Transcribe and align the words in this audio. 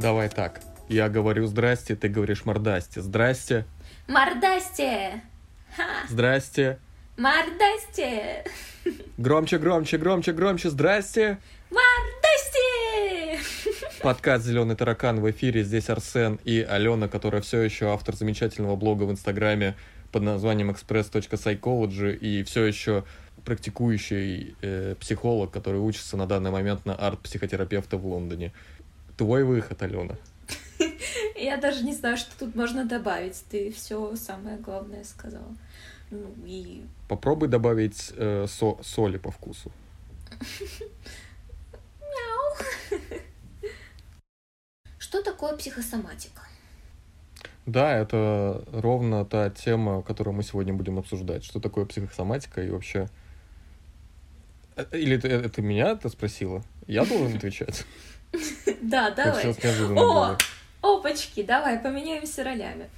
Давай 0.00 0.30
так. 0.30 0.62
Я 0.88 1.10
говорю 1.10 1.46
здрасте, 1.46 1.94
ты 1.94 2.08
говоришь 2.08 2.46
мордасте. 2.46 3.02
Здрасте. 3.02 3.66
Мордасте! 4.08 5.20
Ха! 5.76 6.06
Здрасте. 6.08 6.78
Мордасте! 7.18 8.44
Громче, 9.18 9.58
громче, 9.58 9.98
громче, 9.98 10.32
громче. 10.32 10.70
Здрасте. 10.70 11.38
Мордасте! 11.70 13.40
Подкаст 14.02 14.46
«Зеленый 14.46 14.74
таракан» 14.74 15.20
в 15.20 15.30
эфире. 15.32 15.64
Здесь 15.64 15.90
Арсен 15.90 16.40
и 16.44 16.62
Алена, 16.62 17.06
которая 17.06 17.42
все 17.42 17.60
еще 17.60 17.92
автор 17.92 18.16
замечательного 18.16 18.76
блога 18.76 19.02
в 19.02 19.10
Инстаграме 19.10 19.76
под 20.12 20.22
названием 20.22 20.70
express.psychology 20.70 22.16
и 22.16 22.42
все 22.44 22.64
еще 22.64 23.04
практикующий 23.44 24.56
э, 24.62 24.94
психолог, 24.98 25.50
который 25.50 25.80
учится 25.80 26.16
на 26.16 26.26
данный 26.26 26.50
момент 26.50 26.86
на 26.86 26.94
арт-психотерапевта 26.94 27.98
в 27.98 28.06
Лондоне. 28.06 28.52
Твой 29.20 29.44
выход, 29.44 29.82
Алена. 29.82 30.16
Я 31.36 31.58
даже 31.58 31.84
не 31.84 31.92
знаю, 31.92 32.16
что 32.16 32.30
тут 32.38 32.54
можно 32.54 32.86
добавить. 32.86 33.44
Ты 33.50 33.70
все 33.70 34.16
самое 34.16 34.56
главное 34.56 35.04
сказала. 35.04 35.54
Ну 36.10 36.34
и 36.46 36.86
Попробуй 37.06 37.48
добавить 37.48 38.14
э, 38.16 38.46
со- 38.48 38.82
соли 38.82 39.18
по 39.18 39.30
вкусу. 39.30 39.70
что 44.98 45.22
такое 45.22 45.54
психосоматика? 45.58 46.40
Да, 47.66 47.94
это 47.94 48.64
ровно 48.72 49.26
та 49.26 49.50
тема, 49.50 50.02
которую 50.02 50.34
мы 50.34 50.42
сегодня 50.42 50.72
будем 50.72 50.98
обсуждать. 50.98 51.44
Что 51.44 51.60
такое 51.60 51.84
психосоматика 51.84 52.62
и 52.62 52.70
вообще... 52.70 53.10
Э, 54.76 54.86
Или 54.92 55.18
это, 55.18 55.28
это 55.28 55.60
меня 55.60 55.94
ты 55.94 56.08
спросила? 56.08 56.64
Я 56.86 57.04
должен 57.04 57.36
отвечать? 57.36 57.84
Да, 58.82 59.10
давай. 59.10 59.54
О, 59.96 60.36
опачки, 60.82 61.42
давай, 61.42 61.78
поменяемся 61.78 62.44
ролями. 62.44 62.88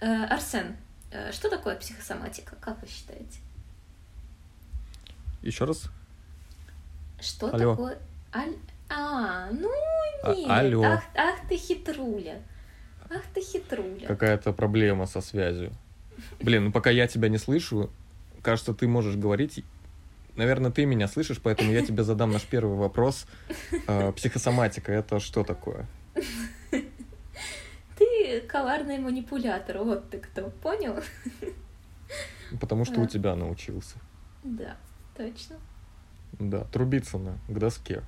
Э, 0.00 0.24
Арсен, 0.26 0.76
э, 1.10 1.32
что 1.32 1.48
такое 1.50 1.76
психосоматика? 1.76 2.56
Как 2.60 2.80
вы 2.80 2.88
считаете? 2.88 3.40
Еще 5.42 5.64
раз? 5.64 5.90
Что 7.20 7.46
Алло. 7.52 7.72
такое... 7.72 7.98
Аль- 8.34 8.56
А, 8.88 9.48
ну 9.50 9.70
А- 10.22 10.34
нет. 10.34 10.50
алло. 10.50 10.82
Ах, 10.84 11.02
ах 11.14 11.48
ты 11.48 11.56
хитруля. 11.56 12.40
Ах 13.10 13.22
ты 13.34 13.40
хитруля. 13.40 14.06
Какая-то 14.06 14.52
проблема 14.52 15.06
со 15.06 15.20
связью. 15.20 15.72
Блин, 16.40 16.66
ну 16.66 16.72
пока 16.72 16.90
я 16.90 17.06
тебя 17.06 17.28
не 17.28 17.38
слышу, 17.38 17.90
кажется, 18.42 18.72
ты 18.74 18.86
можешь 18.86 19.16
говорить. 19.16 19.64
Наверное, 20.36 20.70
ты 20.70 20.84
меня 20.84 21.06
слышишь, 21.06 21.40
поэтому 21.40 21.72
я 21.72 21.84
тебе 21.84 22.02
задам 22.02 22.30
наш 22.32 22.42
первый 22.42 22.76
вопрос. 22.76 23.26
Э, 23.86 24.12
Психосоматика— 24.12 24.92
это 24.92 25.20
что 25.20 25.44
такое? 25.44 25.86
Ты 27.96 28.40
коварный 28.48 28.98
манипулятор, 28.98 29.78
вот 29.78 30.10
ты 30.10 30.18
кто, 30.18 30.50
понял? 30.50 30.96
Потому 32.60 32.84
что 32.84 33.00
у 33.00 33.06
тебя 33.06 33.36
научился. 33.36 33.96
Да, 34.42 34.76
точно. 35.16 35.56
Да, 36.32 36.64
Трубицына 36.64 37.38
к 37.48 37.58
доске. 37.58 38.02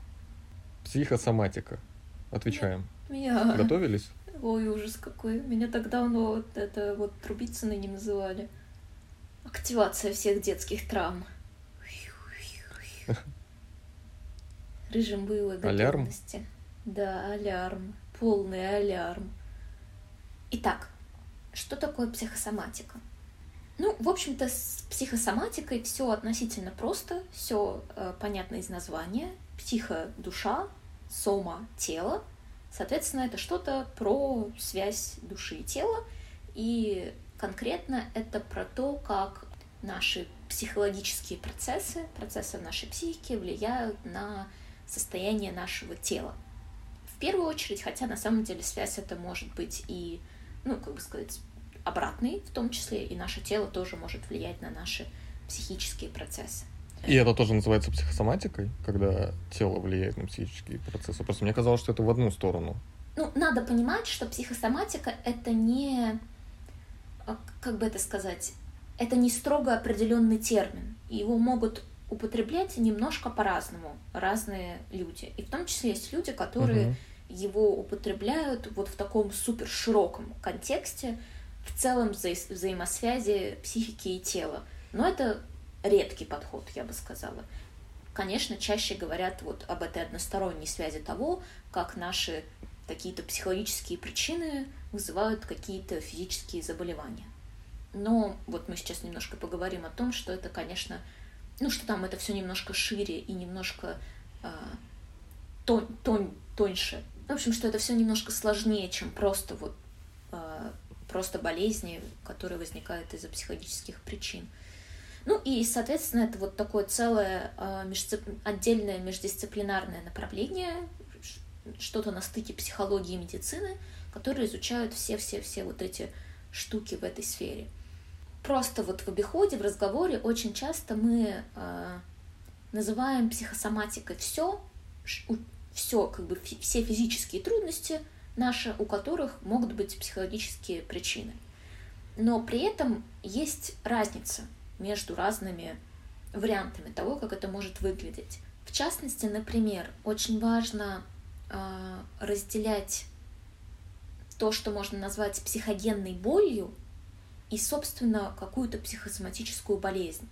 Психосоматика. 0.84 1.78
Отвечаем. 2.32 2.86
Меня... 3.08 3.54
Готовились? 3.56 4.10
Ой, 4.42 4.68
ужас 4.68 4.96
какой. 4.96 5.40
Меня 5.40 5.68
так 5.68 5.88
давно 5.88 6.26
вот 6.26 6.56
это 6.56 6.94
вот 6.96 7.12
Трубицыной 7.20 7.76
не 7.76 7.88
называли. 7.88 8.48
Активация 9.44 10.12
всех 10.12 10.42
детских 10.42 10.88
травм. 10.88 11.24
Режим 14.90 15.26
боевой 15.26 15.58
Алярм? 15.60 16.00
готовности. 16.00 16.46
Да, 16.84 17.32
алярм. 17.32 17.94
Полный 18.18 18.76
алярм. 18.76 19.30
Итак, 20.52 20.88
что 21.52 21.76
такое 21.76 22.10
психосоматика? 22.10 22.98
Ну, 23.78 23.94
в 23.98 24.08
общем-то, 24.08 24.48
с 24.48 24.86
психосоматикой 24.88 25.82
все 25.82 26.10
относительно 26.10 26.70
просто, 26.70 27.22
все 27.32 27.84
понятно 28.20 28.56
из 28.56 28.68
названия. 28.70 29.28
Психо– 29.58 30.10
душа, 30.18 30.68
сома– 31.10 31.66
тело. 31.76 32.24
Соответственно, 32.70 33.22
это 33.22 33.36
что-то 33.36 33.86
про 33.96 34.50
связь 34.58 35.16
души 35.22 35.56
и 35.56 35.62
тела. 35.62 36.04
И 36.54 37.12
конкретно 37.36 38.04
это 38.14 38.40
про 38.40 38.64
то, 38.64 38.94
как 38.96 39.46
наши 39.82 40.26
психологические 40.48 41.38
процессы, 41.38 42.06
процессы 42.16 42.58
в 42.58 42.62
нашей 42.62 42.88
психике 42.88 43.36
влияют 43.36 43.96
на 44.04 44.46
состояние 44.86 45.52
нашего 45.52 45.96
тела. 45.96 46.34
В 47.14 47.18
первую 47.18 47.46
очередь, 47.46 47.82
хотя 47.82 48.06
на 48.06 48.16
самом 48.16 48.44
деле 48.44 48.62
связь 48.62 48.98
это 48.98 49.16
может 49.16 49.52
быть 49.54 49.84
и, 49.88 50.20
ну, 50.64 50.76
как 50.76 50.94
бы 50.94 51.00
сказать, 51.00 51.40
обратной, 51.84 52.42
в 52.46 52.50
том 52.50 52.70
числе 52.70 53.06
и 53.06 53.16
наше 53.16 53.40
тело 53.40 53.66
тоже 53.66 53.96
может 53.96 54.28
влиять 54.28 54.60
на 54.60 54.70
наши 54.70 55.06
психические 55.48 56.10
процессы. 56.10 56.64
И 57.06 57.14
это 57.14 57.34
тоже 57.34 57.54
называется 57.54 57.90
психосоматикой, 57.90 58.70
когда 58.84 59.32
тело 59.50 59.78
влияет 59.78 60.16
на 60.16 60.26
психические 60.26 60.80
процессы. 60.80 61.22
Просто 61.22 61.44
мне 61.44 61.52
казалось, 61.52 61.80
что 61.80 61.92
это 61.92 62.02
в 62.02 62.10
одну 62.10 62.30
сторону. 62.30 62.76
Ну, 63.16 63.30
надо 63.34 63.62
понимать, 63.62 64.06
что 64.06 64.26
психосоматика 64.26 65.14
это 65.24 65.52
не, 65.52 66.18
а, 67.26 67.38
как 67.60 67.78
бы 67.78 67.86
это 67.86 67.98
сказать, 67.98 68.52
это 68.98 69.16
не 69.16 69.30
строго 69.30 69.74
определенный 69.74 70.38
термин. 70.38 70.96
Его 71.08 71.38
могут 71.38 71.82
употреблять 72.10 72.76
немножко 72.78 73.30
по-разному 73.30 73.96
разные 74.12 74.78
люди. 74.90 75.32
И 75.36 75.42
в 75.42 75.50
том 75.50 75.66
числе 75.66 75.90
есть 75.90 76.12
люди, 76.12 76.32
которые 76.32 76.86
Мгм. 76.86 76.96
его 77.28 77.78
употребляют 77.78 78.68
вот 78.76 78.88
в 78.88 78.96
таком 78.96 79.32
супер 79.32 79.66
широком 79.66 80.32
контексте, 80.40 81.18
в 81.66 81.76
целом 81.78 82.08
вза- 82.10 82.52
взаимосвязи 82.54 83.58
психики 83.62 84.08
и 84.08 84.20
тела. 84.20 84.62
Но 84.92 85.06
это 85.08 85.40
редкий 85.82 86.24
подход, 86.24 86.64
я 86.74 86.84
бы 86.84 86.92
сказала. 86.92 87.44
Конечно, 88.14 88.56
чаще 88.56 88.94
говорят 88.94 89.42
вот 89.42 89.64
об 89.68 89.82
этой 89.82 90.02
односторонней 90.02 90.66
связи 90.66 91.00
того, 91.00 91.42
как 91.72 91.96
наши 91.96 92.44
какие-то 92.86 93.22
психологические 93.24 93.98
причины 93.98 94.66
вызывают 94.92 95.44
какие-то 95.44 96.00
физические 96.00 96.62
заболевания. 96.62 97.24
Но 97.96 98.36
вот 98.46 98.68
мы 98.68 98.76
сейчас 98.76 99.02
немножко 99.02 99.36
поговорим 99.36 99.86
о 99.86 99.90
том, 99.90 100.12
что 100.12 100.32
это, 100.32 100.48
конечно, 100.50 101.00
ну 101.60 101.70
что 101.70 101.86
там 101.86 102.04
это 102.04 102.18
все 102.18 102.34
немножко 102.34 102.74
шире 102.74 103.18
и 103.18 103.32
немножко 103.32 103.96
а, 104.42 104.70
тон, 105.64 105.86
тон- 106.04 106.34
тоньше. 106.56 107.02
В 107.26 107.32
общем, 107.32 107.52
что 107.52 107.68
это 107.68 107.78
все 107.78 107.94
немножко 107.94 108.32
сложнее, 108.32 108.90
чем 108.90 109.10
просто 109.10 109.54
вот 109.54 109.74
а, 110.30 110.72
просто 111.08 111.38
болезни, 111.38 112.02
которые 112.24 112.58
возникают 112.58 113.14
из-за 113.14 113.28
психологических 113.28 114.00
причин. 114.02 114.46
Ну 115.24 115.40
и, 115.42 115.64
соответственно, 115.64 116.22
это 116.24 116.38
вот 116.38 116.56
такое 116.56 116.84
целое 116.84 117.50
а, 117.56 117.84
междисцип- 117.84 118.38
отдельное 118.44 118.98
междисциплинарное 118.98 120.02
направление, 120.02 120.86
что-то 121.78 122.12
на 122.12 122.20
стыке 122.20 122.52
психологии 122.52 123.14
и 123.14 123.18
медицины, 123.18 123.78
которые 124.12 124.46
изучают 124.46 124.92
все-все-все 124.92 125.64
вот 125.64 125.80
эти 125.80 126.10
штуки 126.52 126.94
в 126.94 127.02
этой 127.02 127.24
сфере. 127.24 127.68
Просто 128.46 128.84
вот 128.84 129.00
в 129.00 129.08
обиходе, 129.08 129.56
в 129.56 129.62
разговоре 129.62 130.18
очень 130.18 130.54
часто 130.54 130.94
мы 130.94 131.42
а, 131.56 132.00
называем 132.70 133.28
психосоматикой 133.28 134.14
все, 134.16 134.60
все, 135.72 136.06
как 136.06 136.26
бы 136.26 136.38
все 136.60 136.84
физические 136.84 137.42
трудности 137.42 138.00
наши, 138.36 138.76
у 138.78 138.84
которых 138.84 139.42
могут 139.42 139.72
быть 139.72 139.98
психологические 139.98 140.82
причины. 140.82 141.32
Но 142.16 142.40
при 142.40 142.60
этом 142.60 143.02
есть 143.24 143.74
разница 143.82 144.42
между 144.78 145.16
разными 145.16 145.76
вариантами 146.32 146.92
того, 146.92 147.16
как 147.16 147.32
это 147.32 147.48
может 147.48 147.80
выглядеть. 147.80 148.38
В 148.64 148.70
частности, 148.70 149.26
например, 149.26 149.90
очень 150.04 150.38
важно 150.38 151.02
а, 151.50 152.04
разделять 152.20 153.06
то, 154.38 154.52
что 154.52 154.70
можно 154.70 154.98
назвать 155.00 155.42
психогенной 155.42 156.12
болью, 156.12 156.72
и, 157.50 157.58
собственно, 157.58 158.34
какую-то 158.38 158.78
психосоматическую 158.78 159.78
болезнь. 159.78 160.28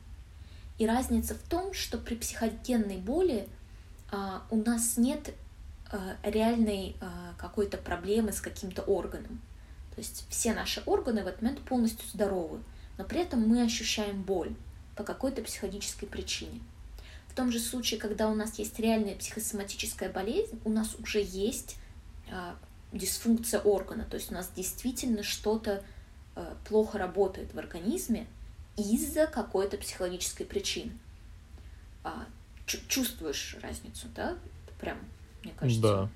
И 0.78 0.86
разница 0.86 1.34
в 1.34 1.42
том, 1.48 1.72
что 1.72 1.98
при 1.98 2.16
психогенной 2.16 2.96
боли 2.96 3.48
а, 4.10 4.44
у 4.50 4.56
нас 4.56 4.96
нет 4.96 5.34
а, 5.90 6.16
реальной 6.24 6.96
а, 7.00 7.34
какой-то 7.38 7.76
проблемы 7.76 8.32
с 8.32 8.40
каким-то 8.40 8.82
органом. 8.82 9.40
То 9.94 10.00
есть 10.00 10.26
все 10.28 10.52
наши 10.52 10.82
органы 10.86 11.22
в 11.22 11.28
этот 11.28 11.42
момент 11.42 11.60
полностью 11.60 12.08
здоровы, 12.08 12.58
но 12.98 13.04
при 13.04 13.20
этом 13.20 13.46
мы 13.46 13.62
ощущаем 13.62 14.22
боль 14.22 14.54
по 14.96 15.04
какой-то 15.04 15.42
психологической 15.42 16.08
причине. 16.08 16.60
В 17.28 17.34
том 17.34 17.52
же 17.52 17.60
случае, 17.60 18.00
когда 18.00 18.28
у 18.28 18.34
нас 18.34 18.58
есть 18.58 18.78
реальная 18.78 19.16
психосоматическая 19.16 20.10
болезнь, 20.12 20.60
у 20.64 20.70
нас 20.70 20.94
уже 20.96 21.20
есть 21.22 21.76
а, 22.30 22.56
дисфункция 22.92 23.60
органа, 23.60 24.04
то 24.04 24.16
есть 24.16 24.30
у 24.30 24.34
нас 24.34 24.50
действительно 24.54 25.22
что-то 25.22 25.82
плохо 26.68 26.98
работает 26.98 27.54
в 27.54 27.58
организме 27.58 28.26
из-за 28.76 29.26
какой-то 29.26 29.76
психологической 29.78 30.46
причины. 30.46 30.92
А, 32.02 32.24
чу- 32.66 32.78
чувствуешь 32.88 33.56
разницу, 33.62 34.08
да? 34.14 34.36
Прям, 34.80 34.98
мне 35.42 35.52
кажется, 35.56 35.80
Да. 35.82 36.08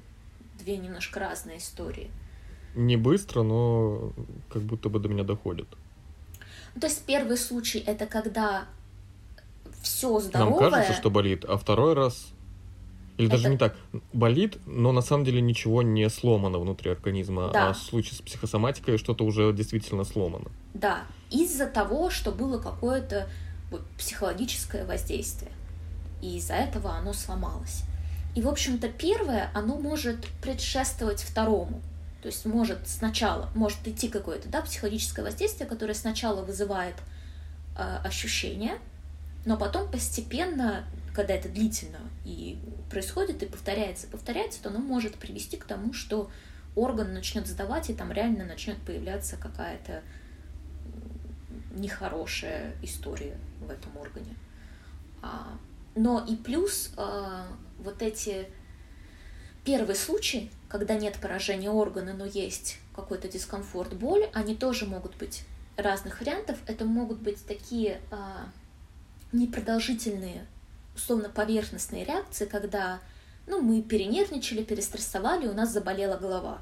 две 0.59 0.65
две 0.65 0.77
немножко 0.79 1.21
разные 1.21 1.59
истории. 1.59 2.11
Не 2.75 2.97
быстро, 2.97 3.43
но 3.43 4.13
как 4.51 4.63
будто 4.63 4.89
бы 4.89 4.99
до 4.99 5.09
меня 5.09 5.25
доходит. 5.25 5.69
Ну, 6.75 6.81
то 6.81 6.87
есть 6.89 7.05
первый 7.05 7.37
случай 7.37 7.79
это 7.79 8.07
когда 8.07 8.67
все 9.83 10.19
здоровое. 10.21 10.61
Нам 10.61 10.71
кажется, 10.71 10.93
что 11.01 11.11
болит, 11.11 11.45
а 11.45 11.57
второй 11.57 11.95
раз 11.95 12.33
или 13.19 13.27
это... 13.27 13.37
даже 13.37 13.49
не 13.49 13.59
так, 13.59 13.77
болит, 14.13 14.59
но 14.67 14.93
на 14.93 15.03
самом 15.03 15.25
деле 15.25 15.41
ничего 15.41 15.83
не 15.83 16.09
сломано 16.09 16.59
внутри 16.59 16.91
организма, 16.91 17.51
да. 17.53 17.69
а 17.69 17.73
в 17.73 17.79
случае 17.79 18.15
с 18.15 18.23
психосоматикой 18.23 18.97
что-то 18.97 19.25
уже 19.25 19.53
действительно 19.53 20.05
сломано. 20.05 20.51
Да, 20.73 21.03
из-за 21.31 21.67
того, 21.67 22.11
что 22.11 22.31
было 22.31 22.59
какое-то 22.59 23.29
психологическое 23.99 24.87
воздействие, 24.87 25.51
и 26.23 26.37
из-за 26.37 26.55
этого 26.55 26.93
оно 26.93 27.13
сломалось. 27.13 27.83
И, 28.35 28.41
в 28.41 28.49
общем-то, 28.49 28.89
первое, 28.89 29.51
оно 29.53 29.77
может 29.77 30.27
предшествовать 30.41 31.21
второму. 31.21 31.83
То 32.23 32.29
есть 32.29 32.47
может 32.47 32.89
сначала, 32.89 33.49
может 33.55 33.87
идти 33.87 34.09
какое-то 34.09 34.49
да, 34.49 34.63
психологическое 34.63 35.23
воздействие, 35.23 35.69
которое 35.69 35.95
сначала 35.95 36.43
вызывает 36.43 36.97
э, 37.77 37.99
ощущение, 38.05 38.79
но 39.45 39.57
потом 39.57 39.91
постепенно, 39.91 40.85
когда 41.15 41.35
это 41.35 41.49
длительно 41.49 42.01
и 42.25 42.59
происходит, 42.91 43.43
и 43.43 43.47
повторяется, 43.47 44.07
повторяется, 44.07 44.63
то 44.63 44.69
оно 44.69 44.79
может 44.79 45.17
привести 45.17 45.57
к 45.57 45.65
тому, 45.65 45.93
что 45.93 46.31
орган 46.75 47.13
начнет 47.13 47.47
сдавать, 47.47 47.91
и 47.91 47.95
там 47.95 48.13
реально 48.13 48.45
начнет 48.45 48.77
появляться 48.79 49.37
какая-то 49.37 50.03
нехорошая 51.73 52.75
история 52.83 53.39
в 53.61 53.71
этом 53.71 53.97
органе. 53.97 54.35
А, 55.23 55.59
но 55.95 56.25
и 56.25 56.37
плюс 56.37 56.93
а, 56.97 57.47
вот 57.79 58.03
эти 58.03 58.49
первые 59.65 59.97
случаи, 59.97 60.51
когда 60.69 60.95
нет 60.95 61.19
поражения 61.21 61.71
органа, 61.71 62.15
но 62.15 62.25
есть 62.25 62.79
какой-то 62.95 63.29
дискомфорт, 63.29 63.95
боль, 63.95 64.29
они 64.33 64.55
тоже 64.55 64.87
могут 64.87 65.17
быть 65.17 65.45
разных 65.77 66.21
вариантов. 66.21 66.59
Это 66.67 66.85
могут 66.85 67.19
быть 67.19 67.45
такие 67.47 68.01
а, 68.11 68.49
непродолжительные, 69.33 70.47
условно 70.95 71.29
поверхностные 71.29 72.05
реакции, 72.05 72.47
когда 72.47 73.01
ну, 73.47 73.61
мы 73.61 73.83
перенервничали, 73.83 74.63
перестрессовали, 74.63 75.47
у 75.47 75.55
нас 75.55 75.73
заболела 75.73 76.17
голова. 76.17 76.59